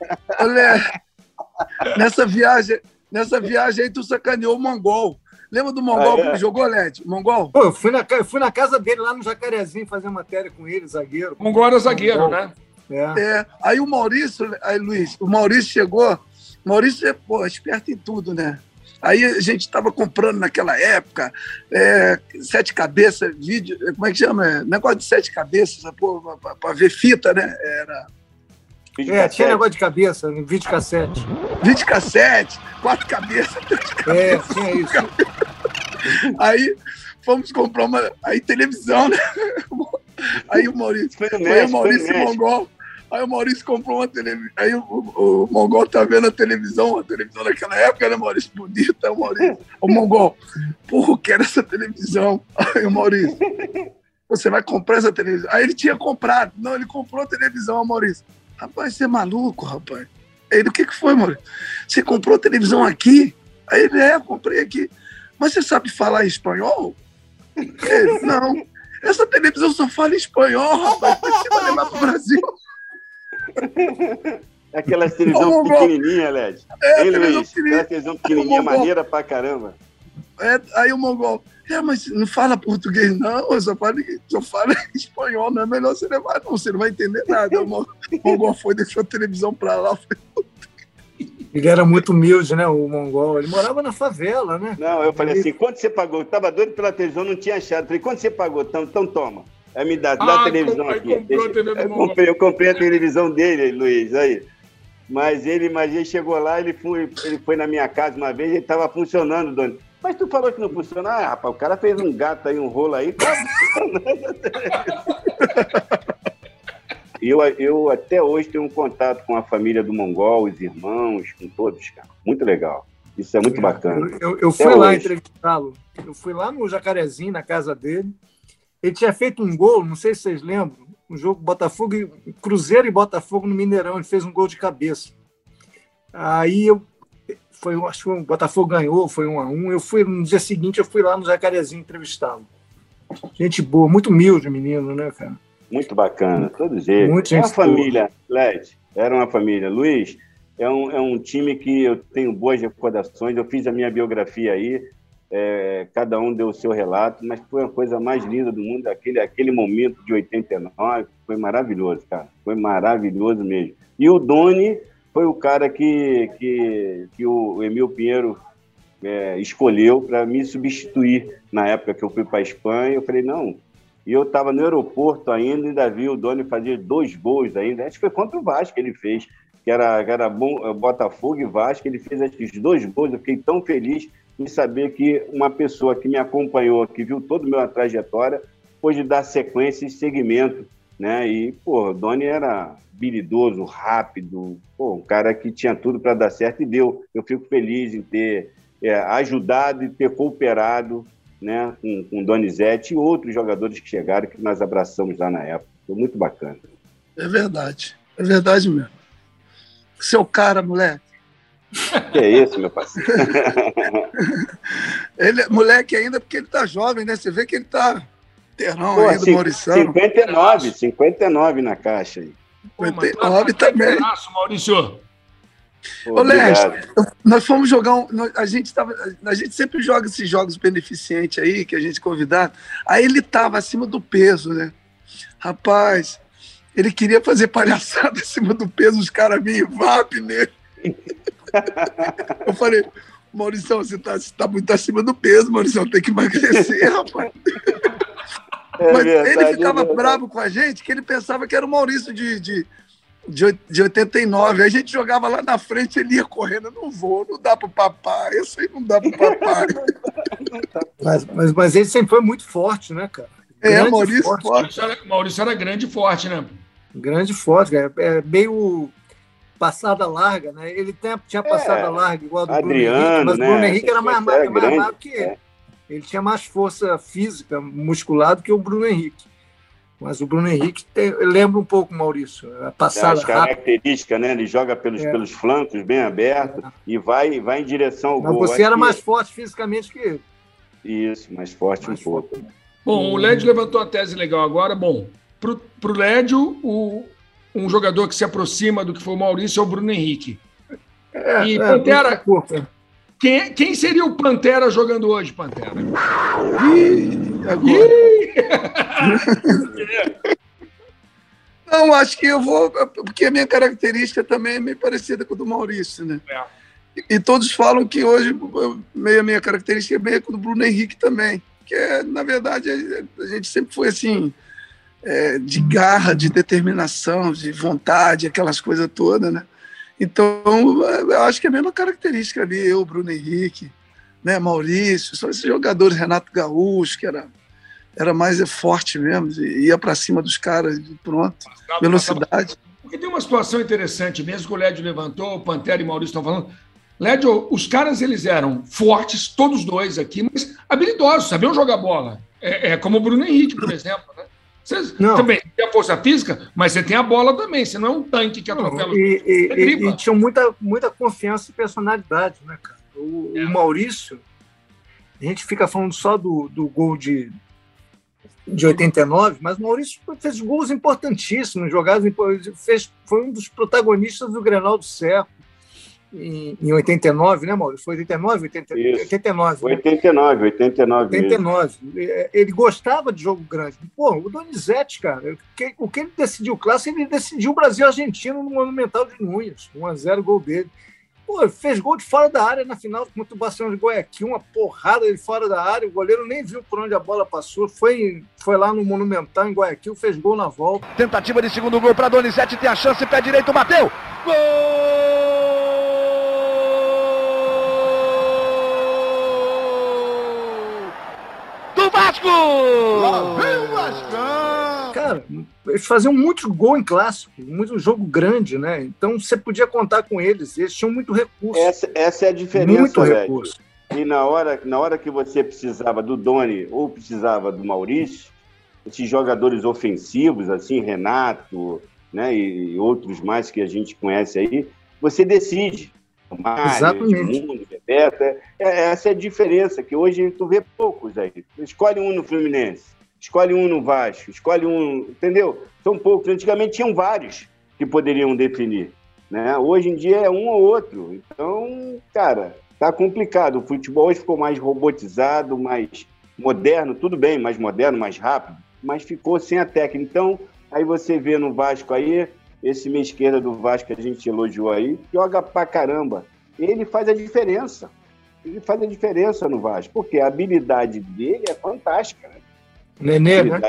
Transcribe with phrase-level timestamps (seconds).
[0.41, 0.93] Olha,
[1.97, 2.81] nessa viagem,
[3.11, 5.19] nessa viagem aí tu sacaneou o Mongol.
[5.51, 6.31] Lembra do Mongol Ah, é?
[6.33, 7.03] que jogou, Led?
[7.07, 7.51] Mongol?
[7.53, 10.67] Pô, eu fui na, eu fui na casa dele lá no Jacarezinho fazer matéria com
[10.67, 11.37] ele, zagueiro.
[11.39, 12.53] Mongol era zagueiro, né?
[12.91, 13.21] É.
[13.21, 16.19] É, aí o Maurício, aí Luiz, o Maurício chegou,
[16.65, 18.59] Maurício é pô, esperto em tudo, né?
[19.03, 21.33] Aí a gente estava comprando naquela época
[21.73, 24.47] é, sete cabeças, vídeo, como é que chama?
[24.47, 25.83] É, Negócio de sete cabeças,
[26.61, 27.53] para ver fita, né?
[27.61, 28.07] Era
[28.99, 31.21] É, tinha negócio de cabeça, vídeo cassete.
[31.65, 34.93] 20 cassete, quatro cabeças, três É, tinha isso.
[36.39, 36.77] Aí
[37.25, 39.17] fomos comprar uma aí televisão, né?
[40.51, 41.29] Aí o Maurício, Foi
[41.65, 42.19] o Maurício.
[42.19, 42.69] Mongol.
[43.13, 44.51] Aí o Maurício comprou uma televisão.
[44.57, 48.51] Aí o, o, o Mongol tá vendo a televisão, a televisão naquela época, né, Maurício?
[48.55, 49.59] Bonita, o Maurício.
[49.83, 50.35] O Mongol,
[50.89, 52.43] porra, quero essa televisão.
[52.57, 53.37] Aí o Maurício,
[54.27, 55.51] você vai comprar essa televisão?
[55.53, 56.53] Aí ele tinha comprado.
[56.57, 58.25] Não, ele comprou a televisão, Maurício.
[58.57, 60.09] Rapaz, você é maluco, rapaz.
[60.51, 61.45] Ele, o que, que foi, Maurício?
[61.87, 63.35] Você comprou televisão aqui?
[63.71, 64.91] Aí ele, é, comprei aqui.
[65.39, 66.97] Mas você sabe falar espanhol?
[67.57, 68.67] Ele, não.
[69.03, 71.19] Essa televisão só fala espanhol, rapaz.
[71.21, 72.41] Você vai levar para o Brasil.
[74.73, 76.67] Aquela televisão pequenininha, Led.
[76.83, 77.51] É, Hein, Luiz?
[77.51, 79.75] Aquela televisão pequenininha, maneira pra caramba.
[80.41, 83.97] É, aí o Mongol, é, mas não fala português, não, eu só falo,
[84.27, 87.61] só falo espanhol, não é melhor você levar, não, você não vai entender nada.
[87.63, 87.67] O
[88.25, 89.97] Mongol foi, deixou a televisão pra lá.
[91.55, 93.39] Ele era muito humilde, né, o Mongol.
[93.39, 94.75] Ele morava na favela, né?
[94.81, 96.21] Não, eu falei assim, quanto você pagou?
[96.21, 97.83] Eu tava doido pela televisão, não tinha achado.
[97.83, 98.63] Eu falei, quanto você pagou?
[98.63, 99.45] Então, então toma.
[99.75, 101.15] Aí me dá, dá ah, a televisão aqui.
[101.17, 104.43] Comprou a televisão eu, comprei, eu comprei a televisão dele, Luiz, aí.
[105.09, 108.51] Mas ele, mas ele chegou lá, ele foi, ele foi na minha casa uma vez,
[108.51, 109.79] ele estava funcionando, Doni.
[110.03, 111.09] Mas tu falou que não funciona?
[111.11, 114.37] Ah, rapaz, o cara fez um gato aí, um rolo aí, tá funcionando.
[117.23, 121.49] eu, eu até hoje tenho um contato com a família do Mongol, os irmãos, com
[121.49, 122.09] todos, cara.
[122.27, 122.87] Muito legal.
[123.17, 124.09] Isso é muito bacana.
[124.21, 125.73] Eu, eu, eu fui lá entrevistá-lo.
[126.05, 128.13] Eu fui lá no Jacarezinho, na casa dele.
[128.83, 131.95] Ele tinha feito um gol, não sei se vocês lembram, um jogo Botafogo,
[132.41, 133.97] Cruzeiro e Botafogo no Mineirão.
[133.97, 135.11] Ele fez um gol de cabeça.
[136.13, 136.83] Aí eu
[137.51, 139.71] foi, acho que o Botafogo ganhou, foi um a um.
[139.71, 142.45] Eu fui no dia seguinte, eu fui lá no Jacarezinho entrevistá-lo.
[143.35, 145.39] Gente boa, muito humilde menino, né, cara?
[145.71, 147.11] Muito bacana, todos eles.
[147.11, 149.71] Muito é uma família, Led, era uma família.
[149.71, 150.19] Luiz,
[150.59, 153.37] é um, é um time que eu tenho boas recordações.
[153.37, 154.83] Eu fiz a minha biografia aí,
[155.35, 158.87] é, cada um deu o seu relato, mas foi a coisa mais linda do mundo,
[158.87, 162.29] aquele, aquele momento de 89, foi maravilhoso, cara.
[162.45, 163.75] Foi maravilhoso mesmo.
[163.99, 164.79] E o Doni
[165.11, 168.39] foi o cara que, que, que o Emil Pinheiro
[169.03, 172.97] é, escolheu para me substituir na época que eu fui para a Espanha.
[172.97, 173.57] Eu falei, não.
[174.07, 177.87] E eu estava no aeroporto ainda, e Davi, o Doni fazia dois gols ainda.
[177.87, 179.27] Acho que foi contra o Vasco que ele fez,
[179.65, 181.89] que era, que era Botafogo e Vasco.
[181.89, 183.15] Ele fez acho que os dois gols.
[183.15, 187.45] Eu fiquei tão feliz em saber que uma pessoa que me acompanhou, que viu toda
[187.45, 188.43] a minha trajetória,
[188.81, 190.67] pôde dar sequência e seguimento.
[190.99, 191.29] Né?
[191.29, 196.63] E, pô, Doni era habilidoso, rápido, pô, um cara que tinha tudo para dar certo
[196.63, 197.05] e deu.
[197.15, 198.53] Eu fico feliz em ter
[198.83, 201.07] é, ajudado e ter cooperado
[201.41, 205.71] né, com, com Donizete e outros jogadores que chegaram que nós abraçamos lá na época.
[205.87, 206.57] Foi muito bacana.
[207.17, 208.91] É verdade, é verdade mesmo.
[210.01, 211.12] Seu cara, moleque.
[212.13, 213.09] Que é isso, meu parceiro?
[215.19, 217.17] ele é moleque ainda porque ele tá jovem, né?
[217.17, 218.03] Você vê que ele tá
[218.57, 219.75] terrão Pô, ainda, Maurição.
[219.75, 222.33] 59, 59 na caixa aí.
[222.79, 223.99] 59 também.
[224.33, 225.01] Maurício.
[226.07, 226.65] Ô, Leste,
[227.25, 228.07] nós fomos jogar um,
[228.37, 228.95] a gente tava,
[229.25, 232.53] a gente sempre joga esses jogos beneficentes aí que a gente convidado.
[232.87, 234.73] Aí ele tava acima do peso, né?
[235.39, 236.21] Rapaz,
[236.77, 240.53] ele queria fazer palhaçada acima do peso, os caras vinham VAP nele.
[242.47, 242.85] Eu falei,
[243.33, 247.33] Maurício, você tá, você tá muito acima do peso, Maurício, tem que emagrecer, rapaz.
[248.79, 251.65] É Mas verdade, ele ficava é bravo com a gente, que ele pensava que era
[251.65, 252.67] o Maurício de, de,
[253.29, 254.63] de, de 89.
[254.63, 258.35] A gente jogava lá na frente, ele ia correndo, não vou, não dá pro papai,
[258.39, 259.67] isso aí não dá pro papai.
[261.03, 263.29] mas, mas, mas ele sempre foi muito forte, né, cara?
[263.61, 264.43] É, grande é, Maurício forte.
[264.43, 264.55] forte.
[264.55, 266.45] Maurício, era, Maurício era grande e forte, né?
[266.95, 267.93] Grande e forte, cara.
[267.99, 268.91] É meio
[269.63, 270.73] passada larga, né?
[270.73, 273.47] Ele tem, tinha passada é, larga igual a do Adriano, Bruno Henrique, mas né?
[273.47, 275.23] o Bruno Henrique era mais, mais, mais rápido que ele.
[275.23, 275.37] É.
[275.89, 279.25] Ele tinha mais força física, muscular do que o Bruno Henrique.
[280.01, 282.51] Mas o Bruno Henrique tem, lembra um pouco o Maurício.
[282.67, 284.33] A passada As características, né?
[284.33, 285.13] Ele joga pelos, é.
[285.13, 286.73] pelos flancos, bem aberto, é.
[286.85, 288.49] e vai, vai em direção ao Mas gol.
[288.49, 290.21] Você era mais forte fisicamente que ele.
[290.85, 292.31] Isso, mais forte mais um forte.
[292.31, 292.47] pouco.
[292.85, 294.75] Bom, o Led levantou a tese legal agora.
[294.75, 295.07] Bom,
[295.39, 297.05] para o Led, o,
[297.55, 300.39] um jogador que se aproxima do que foi o Maurício é o Bruno Henrique.
[301.13, 302.23] É, e é, Pantera,
[303.21, 305.75] quem, quem seria o Pantera jogando hoje, Pantera?
[306.75, 307.93] Ih, agora.
[311.71, 312.71] Não, acho que eu vou.
[312.71, 316.21] Porque a minha característica também é meio parecida com a do Maurício, né?
[316.29, 316.43] É.
[316.97, 318.37] E, e todos falam que hoje
[318.95, 321.43] meio a minha característica é meio com a do Bruno Henrique também.
[321.65, 324.35] Que, é, na verdade, a gente sempre foi assim,
[325.03, 329.45] é, de garra, de determinação, de vontade, aquelas coisas todas, né?
[329.99, 330.43] Então,
[331.09, 333.71] eu acho que é a mesma característica ali, eu, Bruno Henrique,
[334.23, 337.27] né, Maurício, são esses jogadores, Renato Gaúcho, que era,
[337.97, 341.37] era mais forte mesmo, ia para cima dos caras, pronto,
[341.81, 342.57] velocidade.
[342.83, 346.11] Porque tem uma situação interessante, mesmo que o Lédio levantou, o Pantera e o Maurício
[346.11, 346.51] estão falando.
[346.99, 352.21] Lédio, os caras eles eram fortes, todos dois aqui, mas habilidosos, sabiam jogar bola.
[352.41, 354.05] É, é como o Bruno Henrique, por exemplo.
[354.17, 354.22] Né?
[354.65, 355.17] Você não.
[355.17, 357.65] também tem a força física, mas você tem a bola também.
[357.65, 358.95] Você não é um tanque que atropela.
[358.95, 362.79] E, e, e, tinha muita, muita confiança e personalidade, né, cara?
[362.95, 363.45] O, é.
[363.45, 364.21] o, Maurício,
[365.21, 367.33] a gente fica falando só do, do gol de,
[368.47, 372.13] de 89, mas o Maurício fez gols importantíssimos, jogadas,
[372.57, 375.27] fez, foi um dos protagonistas do Grenal do Serra
[376.15, 377.85] em, em 89, né, Maurício?
[377.85, 378.43] Foi 89?
[378.43, 379.65] 80, 89.
[379.65, 381.17] 89, 89.
[381.17, 381.79] 89.
[382.33, 383.79] Ele gostava de jogo grande.
[383.97, 385.37] Pô, o Donizete, cara,
[385.79, 389.71] o que ele decidiu clássico, ele decidiu o Brasil-Argentino no Monumental de Nunes.
[389.77, 390.69] 1x0 gol dele.
[391.27, 394.41] Pô, fez gol de fora da área na final contra o Barcelona de Guayaquil, uma
[394.41, 395.89] porrada de fora da área.
[395.89, 397.69] O goleiro nem viu por onde a bola passou.
[397.69, 400.87] Foi, foi lá no Monumental, em Guayaquil, fez gol na volta.
[400.97, 403.91] Tentativa de segundo gol para Donizete, tem a chance, pé direito, bateu!
[404.25, 405.22] Gol!
[411.93, 412.27] Vasco!
[412.27, 414.93] Lá vem o Vascão!
[414.93, 415.25] Cara,
[415.67, 418.83] eles faziam muito gol em clássico, muito jogo grande, né?
[418.83, 421.61] Então você podia contar com eles, eles tinham muito recurso.
[421.61, 423.15] Essa, essa é a diferença, Muito velho.
[423.15, 423.61] recurso.
[423.95, 428.33] E na hora, na hora que você precisava do Doni ou precisava do Maurício,
[428.87, 431.81] esses jogadores ofensivos, assim, Renato,
[432.13, 434.67] né, e outros mais que a gente conhece aí,
[435.01, 435.93] você decide.
[436.39, 437.37] Mário, Exatamente.
[437.37, 438.23] Edmundo, Bebeto.
[438.23, 441.33] É, é, essa é a diferença, que hoje tu vê poucos aí.
[441.59, 442.85] Escolhe um no Fluminense,
[443.21, 445.07] escolhe um no Vasco, escolhe um.
[445.11, 445.65] Entendeu?
[445.83, 446.29] São poucos.
[446.29, 448.93] Antigamente tinham vários que poderiam definir.
[449.31, 449.57] Né?
[449.57, 451.15] Hoje em dia é um ou outro.
[451.15, 453.59] Então, cara, tá complicado.
[453.59, 456.07] O futebol hoje ficou mais robotizado, mais
[456.39, 460.11] moderno, tudo bem, mais moderno, mais rápido, mas ficou sem a técnica.
[460.11, 460.39] Então,
[460.71, 462.29] aí você vê no Vasco aí,
[462.63, 466.25] esse meia esquerda do Vasco que a gente elogiou aí, joga pra caramba.
[466.59, 467.91] Ele faz a diferença.
[468.45, 472.29] Ele faz a diferença no Vasco, porque a habilidade dele é fantástica.
[472.29, 473.19] Né?
[473.19, 473.61] Nenê, né?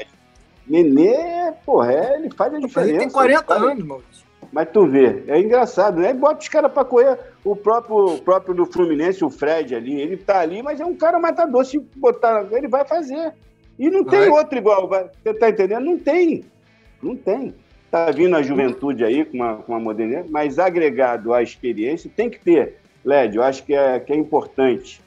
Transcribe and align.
Nenê, 0.68 1.54
porra, 1.66 1.94
é, 1.94 2.16
ele 2.16 2.32
faz 2.32 2.54
a 2.54 2.60
diferença. 2.60 2.92
Ele 2.92 3.00
tem 3.00 3.10
40 3.10 3.54
anos, 3.54 3.84
Maurício. 3.84 4.24
Mas 4.52 4.70
tu 4.72 4.88
vê, 4.88 5.24
é 5.28 5.40
engraçado, 5.40 6.00
né? 6.00 6.14
Bota 6.14 6.42
os 6.42 6.48
caras 6.48 6.72
pra 6.72 6.86
correr. 6.86 7.18
O 7.44 7.56
próprio, 7.56 8.20
próprio 8.20 8.54
do 8.54 8.66
Fluminense, 8.66 9.26
o 9.26 9.30
Fred 9.30 9.74
ali, 9.74 10.00
ele 10.00 10.16
tá 10.16 10.40
ali, 10.40 10.62
mas 10.62 10.80
é 10.80 10.86
um 10.86 10.96
cara 10.96 11.20
matador. 11.20 11.66
Se 11.66 11.80
botar, 11.96 12.46
ele 12.52 12.68
vai 12.68 12.86
fazer. 12.86 13.34
E 13.80 13.90
não 13.90 14.04
vai. 14.04 14.20
tem 14.20 14.30
outro 14.30 14.58
igual. 14.58 14.88
Você 14.88 15.34
tá 15.34 15.50
entendendo? 15.50 15.84
Não 15.84 15.98
tem. 15.98 16.46
Não 17.02 17.16
tem. 17.16 17.56
Está 17.94 18.10
vindo 18.10 18.36
a 18.36 18.42
juventude 18.42 19.06
aí 19.06 19.24
com 19.24 19.38
uma, 19.38 19.58
com 19.58 19.72
uma 19.72 19.80
modernidade, 19.80 20.28
mas 20.28 20.58
agregado 20.58 21.32
à 21.32 21.44
experiência, 21.44 22.10
tem 22.10 22.28
que 22.28 22.40
ter. 22.40 22.78
Led, 23.06 23.36
eu 23.36 23.44
acho 23.44 23.64
que 23.64 23.72
é, 23.72 24.00
que 24.00 24.12
é 24.12 24.16
importante 24.16 25.00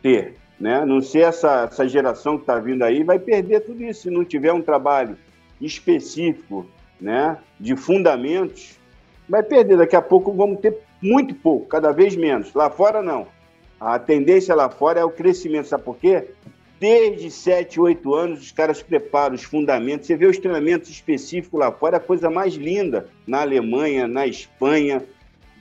ter. 0.00 0.36
Né? 0.60 0.84
Não 0.84 1.02
ser 1.02 1.22
essa, 1.22 1.64
essa 1.64 1.88
geração 1.88 2.36
que 2.36 2.44
está 2.44 2.60
vindo 2.60 2.84
aí, 2.84 3.02
vai 3.02 3.18
perder 3.18 3.62
tudo 3.62 3.82
isso. 3.82 4.02
Se 4.02 4.10
não 4.10 4.24
tiver 4.24 4.52
um 4.52 4.62
trabalho 4.62 5.18
específico 5.60 6.64
né, 7.00 7.36
de 7.58 7.74
fundamentos, 7.74 8.78
vai 9.28 9.42
perder. 9.42 9.78
Daqui 9.78 9.96
a 9.96 10.02
pouco 10.02 10.32
vamos 10.32 10.60
ter 10.60 10.78
muito 11.02 11.34
pouco, 11.34 11.66
cada 11.66 11.90
vez 11.90 12.14
menos. 12.14 12.54
Lá 12.54 12.70
fora, 12.70 13.02
não. 13.02 13.26
A 13.80 13.98
tendência 13.98 14.54
lá 14.54 14.68
fora 14.68 15.00
é 15.00 15.04
o 15.04 15.10
crescimento. 15.10 15.66
Sabe 15.66 15.82
por 15.82 15.96
quê? 15.96 16.28
Desde 16.82 17.30
7, 17.30 17.78
8 17.78 18.12
anos, 18.12 18.40
os 18.40 18.50
caras 18.50 18.82
preparam 18.82 19.36
os 19.36 19.44
fundamentos. 19.44 20.04
Você 20.04 20.16
vê 20.16 20.26
os 20.26 20.36
treinamentos 20.36 20.90
específicos 20.90 21.60
lá 21.60 21.70
fora, 21.70 21.94
é 21.94 21.98
a 21.98 22.00
coisa 22.00 22.28
mais 22.28 22.54
linda. 22.54 23.06
Na 23.24 23.42
Alemanha, 23.42 24.08
na 24.08 24.26
Espanha, 24.26 25.00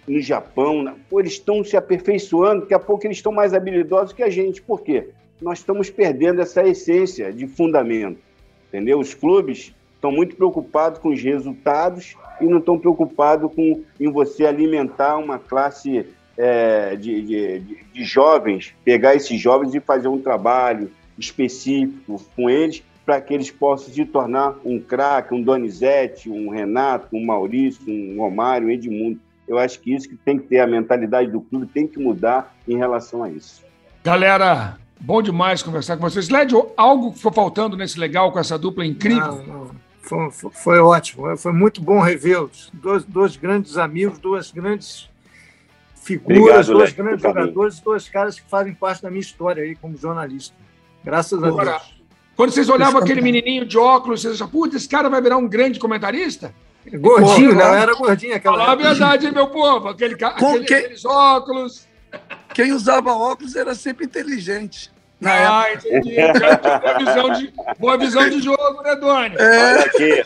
no 0.07 0.19
Japão. 0.19 0.81
Na... 0.81 0.95
Pô, 1.07 1.19
eles 1.19 1.33
estão 1.33 1.63
se 1.63 1.77
aperfeiçoando, 1.77 2.61
daqui 2.61 2.73
a 2.73 2.79
pouco 2.79 3.05
eles 3.05 3.17
estão 3.17 3.31
mais 3.31 3.53
habilidosos 3.53 4.13
que 4.13 4.23
a 4.23 4.31
gente. 4.31 4.63
Por 4.63 4.81
quê? 4.81 5.09
Nós 5.39 5.59
estamos 5.59 5.91
perdendo 5.91 6.41
essa 6.41 6.63
essência 6.67 7.31
de 7.31 7.45
fundamento. 7.45 8.17
Entendeu? 8.69 8.97
Os 8.97 9.13
clubes 9.13 9.75
estão 9.93 10.11
muito 10.11 10.35
preocupados 10.35 10.97
com 10.97 11.09
os 11.09 11.21
resultados 11.21 12.17
e 12.41 12.45
não 12.45 12.57
estão 12.57 12.79
preocupados 12.79 13.53
com 13.53 13.83
em 13.99 14.11
você 14.11 14.43
alimentar 14.43 15.17
uma 15.17 15.37
classe 15.37 16.03
é, 16.35 16.95
de, 16.95 17.21
de, 17.21 17.59
de, 17.93 18.03
jovens, 18.03 18.73
pegar 18.83 19.13
esses 19.13 19.39
jovens 19.39 19.75
e 19.75 19.79
fazer 19.79 20.07
um 20.07 20.17
trabalho, 20.17 20.89
específico 21.21 22.21
com 22.35 22.49
eles 22.49 22.83
para 23.05 23.19
que 23.19 23.33
eles 23.33 23.49
possam 23.49 23.93
se 23.93 24.05
tornar 24.05 24.55
um 24.63 24.79
craque, 24.79 25.33
um 25.33 25.41
Donizete, 25.41 26.29
um 26.29 26.49
Renato, 26.49 27.15
um 27.15 27.25
Maurício, 27.25 27.83
um 27.87 28.17
Romário, 28.19 28.67
um 28.67 28.71
Edmundo. 28.71 29.19
Eu 29.47 29.57
acho 29.57 29.79
que 29.79 29.93
isso 29.93 30.07
que 30.07 30.15
tem 30.15 30.37
que 30.37 30.47
ter 30.47 30.59
a 30.59 30.67
mentalidade 30.67 31.29
do 31.31 31.41
clube 31.41 31.65
tem 31.65 31.87
que 31.87 31.99
mudar 31.99 32.55
em 32.67 32.77
relação 32.77 33.23
a 33.23 33.29
isso. 33.29 33.63
Galera, 34.03 34.77
bom 34.99 35.21
demais 35.21 35.63
conversar 35.63 35.97
com 35.97 36.03
vocês. 36.03 36.29
Led, 36.29 36.53
algo 36.77 37.11
que 37.11 37.19
foi 37.19 37.33
faltando 37.33 37.75
nesse 37.75 37.99
legal 37.99 38.31
com 38.31 38.39
essa 38.39 38.57
dupla 38.57 38.85
incrível? 38.85 39.35
Não, 39.35 39.65
não. 39.65 39.71
Foi, 40.01 40.31
foi, 40.31 40.51
foi, 40.51 40.79
ótimo, 40.79 41.37
foi 41.37 41.53
muito 41.53 41.81
bom 41.81 41.99
revê-los. 41.99 42.69
Dois, 42.73 43.03
dois 43.03 43.35
grandes 43.35 43.77
amigos, 43.77 44.19
duas 44.19 44.51
grandes 44.51 45.09
figuras, 45.95 46.67
Obrigado, 46.69 46.73
dois 46.73 46.91
grandes 46.91 47.21
jogadores, 47.21 47.79
dois 47.79 48.09
caras 48.09 48.39
que 48.39 48.49
fazem 48.49 48.73
parte 48.73 49.03
da 49.03 49.09
minha 49.09 49.21
história 49.21 49.63
aí 49.63 49.75
como 49.75 49.95
jornalista. 49.95 50.55
Graças 51.03 51.43
a 51.43 51.49
Deus. 51.49 51.81
Quando 52.35 52.51
vocês 52.51 52.69
olhavam 52.69 53.01
aquele 53.01 53.21
menininho 53.21 53.65
de 53.65 53.77
óculos, 53.77 54.21
vocês 54.21 54.35
achavam, 54.35 54.51
puta, 54.51 54.77
esse 54.77 54.87
cara 54.87 55.09
vai 55.09 55.21
virar 55.21 55.37
um 55.37 55.47
grande 55.47 55.79
comentarista? 55.79 56.53
Gordinho, 56.93 57.53
né? 57.53 57.81
Era 57.81 57.93
gordinho 57.93 58.35
aquela 58.35 58.57
Fala 58.57 58.71
a 58.71 58.75
verdade, 58.75 59.27
hein, 59.27 59.31
meu 59.31 59.47
povo? 59.47 59.89
Aquele, 59.89 60.15
aquele, 60.15 60.63
que... 60.63 60.73
Aqueles 60.73 61.05
óculos. 61.05 61.87
Quem 62.53 62.71
usava 62.71 63.13
óculos 63.13 63.55
era 63.55 63.75
sempre 63.75 64.05
inteligente. 64.05 64.91
ah, 65.23 65.69
época. 65.69 65.87
entendi. 65.89 66.15
boa, 66.81 66.97
visão 66.97 67.29
de, 67.33 67.53
boa 67.77 67.97
visão 67.97 68.29
de 68.29 68.41
jogo, 68.41 68.81
né, 68.81 68.95
Doni? 68.95 69.35
É. 69.37 69.71
Olha 69.71 69.85
aqui, 69.85 70.23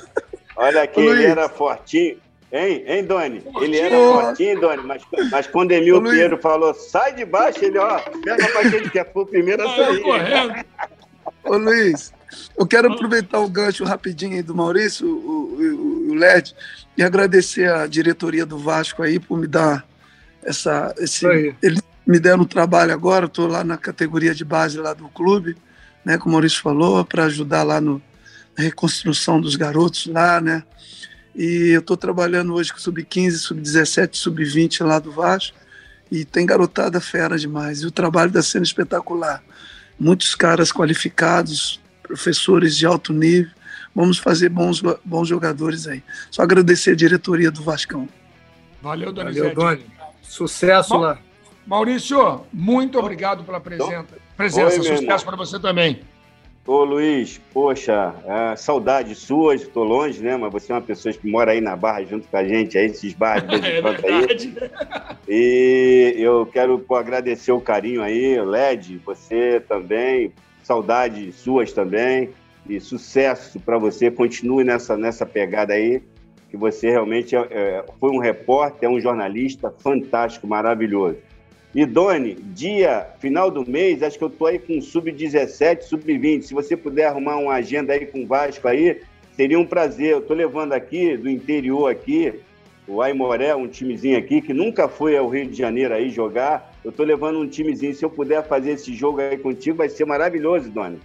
olha 0.55 0.83
aqui, 0.83 1.01
ele 1.01 1.25
era 1.25 1.49
fortinho. 1.49 2.17
Hein, 2.55 2.85
hein, 2.87 3.03
Doni? 3.03 3.43
Ele 3.59 3.77
era 3.77 3.97
fortinho, 3.97 4.61
Doni, 4.61 4.81
mas, 4.83 5.01
mas 5.29 5.45
quando 5.45 5.73
Emil 5.73 6.01
Pinheiro 6.01 6.37
falou, 6.37 6.73
sai 6.73 7.13
de 7.13 7.25
baixo, 7.25 7.65
ele, 7.65 7.77
ó, 7.77 7.99
pega 8.23 8.47
pra 8.47 8.71
quem 8.71 8.87
quer, 8.87 9.11
foi 9.11 9.23
o 9.23 9.25
primeiro 9.25 9.67
a 9.67 9.75
sair. 9.75 10.01
Correndo. 10.01 10.65
Ô, 11.43 11.57
Luiz, 11.57 12.13
eu 12.57 12.65
quero 12.65 12.93
aproveitar 12.93 13.41
o 13.41 13.49
gancho 13.49 13.83
rapidinho 13.83 14.37
aí 14.37 14.41
do 14.41 14.55
Maurício, 14.55 15.05
o, 15.05 16.09
o, 16.09 16.11
o 16.11 16.13
LED, 16.13 16.55
e 16.97 17.03
agradecer 17.03 17.69
a 17.69 17.87
diretoria 17.87 18.45
do 18.45 18.57
Vasco 18.57 19.03
aí 19.03 19.19
por 19.19 19.37
me 19.37 19.47
dar 19.47 19.85
essa. 20.41 20.95
Esse, 20.97 21.53
eles 21.61 21.81
me 22.07 22.19
deram 22.19 22.43
um 22.43 22.47
trabalho 22.47 22.93
agora, 22.93 23.25
estou 23.25 23.47
lá 23.47 23.65
na 23.65 23.75
categoria 23.75 24.33
de 24.33 24.45
base 24.45 24.77
lá 24.77 24.93
do 24.93 25.09
clube, 25.09 25.57
né, 26.05 26.17
como 26.17 26.29
o 26.29 26.31
Maurício 26.33 26.61
falou, 26.61 27.03
para 27.03 27.25
ajudar 27.25 27.63
lá 27.63 27.81
no, 27.81 28.01
na 28.57 28.63
reconstrução 28.63 29.41
dos 29.41 29.57
garotos 29.57 30.07
lá, 30.07 30.39
né? 30.39 30.63
E 31.35 31.71
eu 31.71 31.81
estou 31.81 31.97
trabalhando 31.97 32.53
hoje 32.53 32.71
com 32.71 32.79
sub-15, 32.79 33.31
sub-17, 33.31 34.15
sub-20 34.15 34.85
lá 34.85 34.99
do 34.99 35.11
Vasco. 35.11 35.57
E 36.09 36.23
tem 36.23 36.45
garotada 36.45 37.01
fera 37.01 37.37
demais. 37.37 37.81
E 37.81 37.87
o 37.87 37.91
trabalho 37.91 38.29
está 38.29 38.41
sendo 38.41 38.63
espetacular. 38.63 39.43
Muitos 39.99 40.33
caras 40.33 40.71
qualificados, 40.71 41.81
professores 42.01 42.77
de 42.77 42.85
alto 42.85 43.11
nível. 43.11 43.51
Vamos 43.93 44.17
fazer 44.17 44.49
bons, 44.49 44.81
bons 45.03 45.27
jogadores 45.27 45.87
aí. 45.87 46.03
Só 46.31 46.41
agradecer 46.41 46.91
a 46.91 46.95
diretoria 46.95 47.51
do 47.51 47.61
Vascão. 47.61 48.07
Valeu, 48.81 49.11
Donizete. 49.11 49.55
Valeu, 49.55 49.77
Doni. 49.77 49.85
Sucesso 50.21 50.93
Ma 50.93 50.99
lá. 50.99 51.19
Maurício, 51.65 52.45
muito 52.53 52.99
obrigado 52.99 53.43
pela 53.43 53.59
presença. 53.59 54.05
presença. 54.37 54.79
Oi, 54.79 54.97
Sucesso 54.97 55.25
para 55.25 55.35
você 55.35 55.59
também. 55.59 56.01
Ô 56.67 56.83
Luiz, 56.83 57.39
poxa, 57.53 58.15
é, 58.25 58.55
saudades 58.55 59.19
suas, 59.19 59.61
estou 59.61 59.83
longe, 59.83 60.23
né? 60.23 60.35
Mas 60.35 60.51
você 60.51 60.71
é 60.71 60.75
uma 60.75 60.81
pessoa 60.81 61.13
que 61.13 61.29
mora 61.29 61.51
aí 61.51 61.61
na 61.61 61.75
Barra 61.75 62.03
junto 62.03 62.27
com 62.27 62.37
a 62.37 62.43
gente, 62.43 62.75
aí, 62.75 62.87
esses 62.87 63.13
bares 63.13 63.47
de 63.47 63.59
vez 63.59 63.65
em 63.65 63.77
É 63.77 63.81
quando 63.81 64.05
aí. 64.05 64.53
E 65.27 66.15
eu 66.17 66.43
quero 66.47 66.79
pô, 66.79 66.95
agradecer 66.95 67.51
o 67.51 67.61
carinho 67.61 68.01
aí, 68.01 68.41
Led, 68.41 68.99
você 69.05 69.59
também, 69.59 70.33
saudades 70.63 71.35
suas 71.35 71.71
também, 71.71 72.31
e 72.67 72.79
sucesso 72.79 73.59
para 73.59 73.77
você, 73.77 74.09
continue 74.09 74.63
nessa, 74.63 74.97
nessa 74.97 75.23
pegada 75.23 75.73
aí, 75.73 76.01
que 76.49 76.57
você 76.57 76.89
realmente 76.89 77.35
é, 77.35 77.47
é, 77.51 77.85
foi 77.99 78.09
um 78.09 78.17
repórter, 78.17 78.89
é 78.89 78.91
um 78.91 78.99
jornalista 78.99 79.69
fantástico, 79.69 80.47
maravilhoso. 80.47 81.17
E 81.75 81.85
Doni, 81.85 82.35
dia, 82.35 83.05
final 83.19 83.51
do 83.51 83.69
mês, 83.69 84.01
acho 84.01 84.17
que 84.17 84.23
eu 84.23 84.29
tô 84.29 84.45
aí 84.45 84.57
com 84.57 84.79
sub-17, 84.79 85.81
sub-20. 85.81 86.43
Se 86.43 86.53
você 86.53 86.77
puder 86.77 87.07
arrumar 87.07 87.35
uma 87.35 87.53
agenda 87.53 87.91
aí 87.91 88.05
com 88.05 88.23
o 88.23 88.25
Vasco 88.25 88.65
aí, 88.65 89.01
seria 89.35 89.59
um 89.59 89.65
prazer. 89.65 90.11
Eu 90.11 90.21
tô 90.21 90.33
levando 90.33 90.71
aqui, 90.71 91.17
do 91.17 91.29
interior 91.29 91.91
aqui, 91.91 92.39
o 92.87 93.01
Aimoré, 93.01 93.53
um 93.53 93.67
timezinho 93.67 94.17
aqui, 94.17 94.41
que 94.41 94.53
nunca 94.53 94.87
foi 94.87 95.17
ao 95.17 95.27
Rio 95.27 95.47
de 95.47 95.57
Janeiro 95.57 95.93
aí 95.93 96.09
jogar. 96.09 96.73
Eu 96.81 96.93
tô 96.93 97.03
levando 97.03 97.39
um 97.39 97.47
timezinho. 97.47 97.93
Se 97.93 98.05
eu 98.05 98.09
puder 98.09 98.47
fazer 98.47 98.71
esse 98.71 98.95
jogo 98.95 99.19
aí 99.19 99.37
contigo, 99.37 99.79
vai 99.79 99.89
ser 99.89 100.05
maravilhoso, 100.05 100.69
Doni. 100.69 101.01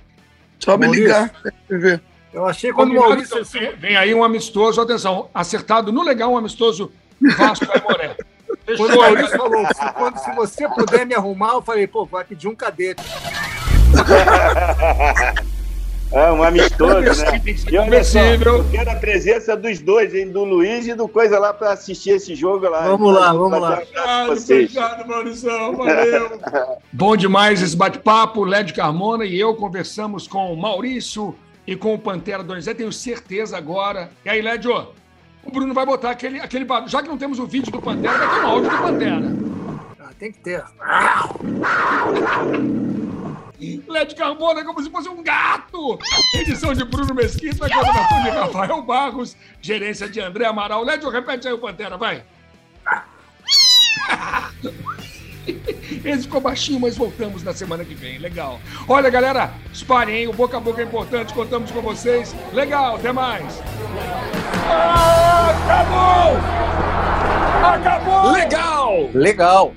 Só 0.61 0.79
me 0.79 0.87
Maurício. 0.87 1.05
ligar. 1.05 2.01
Eu 2.33 2.47
achei 2.47 2.73
quando 2.73 2.93
o 2.93 2.95
Maurício. 2.95 3.45
vem, 3.77 3.97
aí 3.97 4.15
um 4.15 4.23
amistoso, 4.23 4.81
atenção, 4.81 5.31
acertado 5.35 5.91
no 5.91 6.05
legal, 6.05 6.31
um 6.31 6.37
amistoso 6.37 6.93
Vasco. 7.37 7.67
Quando 8.77 8.95
o. 8.95 9.01
Maurício 9.01 9.37
falou, 9.37 9.67
se, 9.67 9.93
quando- 9.95 10.19
se 10.19 10.35
você 10.35 10.69
puder 10.69 11.07
me 11.07 11.15
arrumar, 11.15 11.53
eu 11.55 11.63
falei, 11.63 11.87
pô, 11.87 12.05
vai 12.05 12.25
pedir 12.25 12.49
um 12.49 12.55
cadete. 12.55 13.03
É 16.13 16.33
um 16.33 16.43
amistoso, 16.43 17.01
né? 17.01 17.15
Ser 17.15 17.73
E 17.73 17.79
olha 17.79 18.03
só, 18.03 18.19
eu 18.19 18.65
quero 18.69 18.91
a 18.91 18.97
presença 18.97 19.57
dos 19.57 19.79
dois, 19.79 20.13
hein? 20.13 20.29
Do 20.33 20.43
Luiz 20.43 20.89
e 20.89 20.95
do 20.95 21.07
Coisa 21.07 21.39
lá 21.39 21.55
para 21.55 21.73
assistir 21.73 22.11
esse 22.11 22.35
jogo 22.35 22.69
lá. 22.69 22.81
Vamos 22.81 23.15
lá, 23.15 23.33
vamos 23.33 23.61
lá. 23.61 23.75
Obrigado, 23.75 24.33
obrigado, 24.33 25.09
Maurição. 25.09 25.77
Valeu. 25.77 26.41
Bom 26.93 27.17
demais 27.17 27.63
esse 27.63 27.77
bate-papo. 27.77 28.43
Led 28.43 28.73
Carmona 28.73 29.25
e 29.25 29.39
eu 29.39 29.55
conversamos 29.55 30.27
com 30.27 30.53
o 30.53 30.57
Maurício 30.61 31.33
e 31.65 31.77
com 31.77 31.95
o 31.95 31.99
Pantera 31.99 32.43
Donizete. 32.43 32.79
Tenho 32.79 32.93
certeza 32.93 33.57
agora. 33.57 34.11
E 34.25 34.29
aí, 34.31 34.43
ó, 34.67 34.87
o 35.45 35.51
Bruno 35.51 35.75
vai 35.75 35.87
botar 35.87 36.11
aquele, 36.11 36.41
aquele 36.41 36.65
barulho. 36.65 36.91
Já 36.91 37.03
que 37.03 37.09
não 37.09 37.19
temos 37.19 37.39
o 37.39 37.47
vídeo 37.47 37.73
do 37.73 37.81
Pantera, 37.81 38.19
vai 38.19 38.29
ter 38.29 38.45
um 38.45 38.47
áudio 38.47 38.71
do 38.71 38.79
Pantera. 38.79 39.37
Ah, 39.99 40.11
tem 40.19 40.33
que 40.33 40.39
ter. 40.39 40.65
Led 43.89 44.15
Carmona 44.15 44.65
como 44.65 44.83
se 44.83 44.91
fosse 44.91 45.09
um 45.09 45.23
gato. 45.23 45.99
Edição 46.35 46.73
de 46.73 46.85
Bruno 46.85 47.15
Mesquita, 47.15 47.69
coordenação 47.69 48.23
de 48.23 48.31
Rafael 48.31 48.83
Barros, 48.83 49.37
gerência 49.61 50.09
de 50.09 50.21
André 50.21 50.47
Amaral. 50.47 50.83
Led, 50.83 51.05
repete 51.09 51.49
aí 51.49 51.55
o 51.55 51.59
Pantera, 51.59 51.97
vai. 51.97 52.25
Esse 56.05 56.23
ficou 56.23 56.41
baixinho, 56.41 56.81
mas 56.81 56.97
voltamos 56.97 57.43
na 57.43 57.53
semana 57.53 57.85
que 57.85 57.95
vem. 57.95 58.19
Legal. 58.19 58.61
Olha, 58.89 59.11
galera, 59.11 59.53
espalhem? 59.73 60.29
O 60.29 60.33
boca 60.33 60.57
a 60.57 60.61
boca 60.61 60.81
é 60.81 60.85
importante. 60.85 61.33
Contamos 61.33 61.71
com 61.71 61.81
vocês. 61.81 62.35
Legal, 62.53 62.97
até 62.97 63.13
mais. 63.13 63.63
Ah, 64.69 65.51
acabou! 65.65 66.61
Acabou! 67.63 68.33
Legal! 68.33 69.11
Legal. 69.15 69.75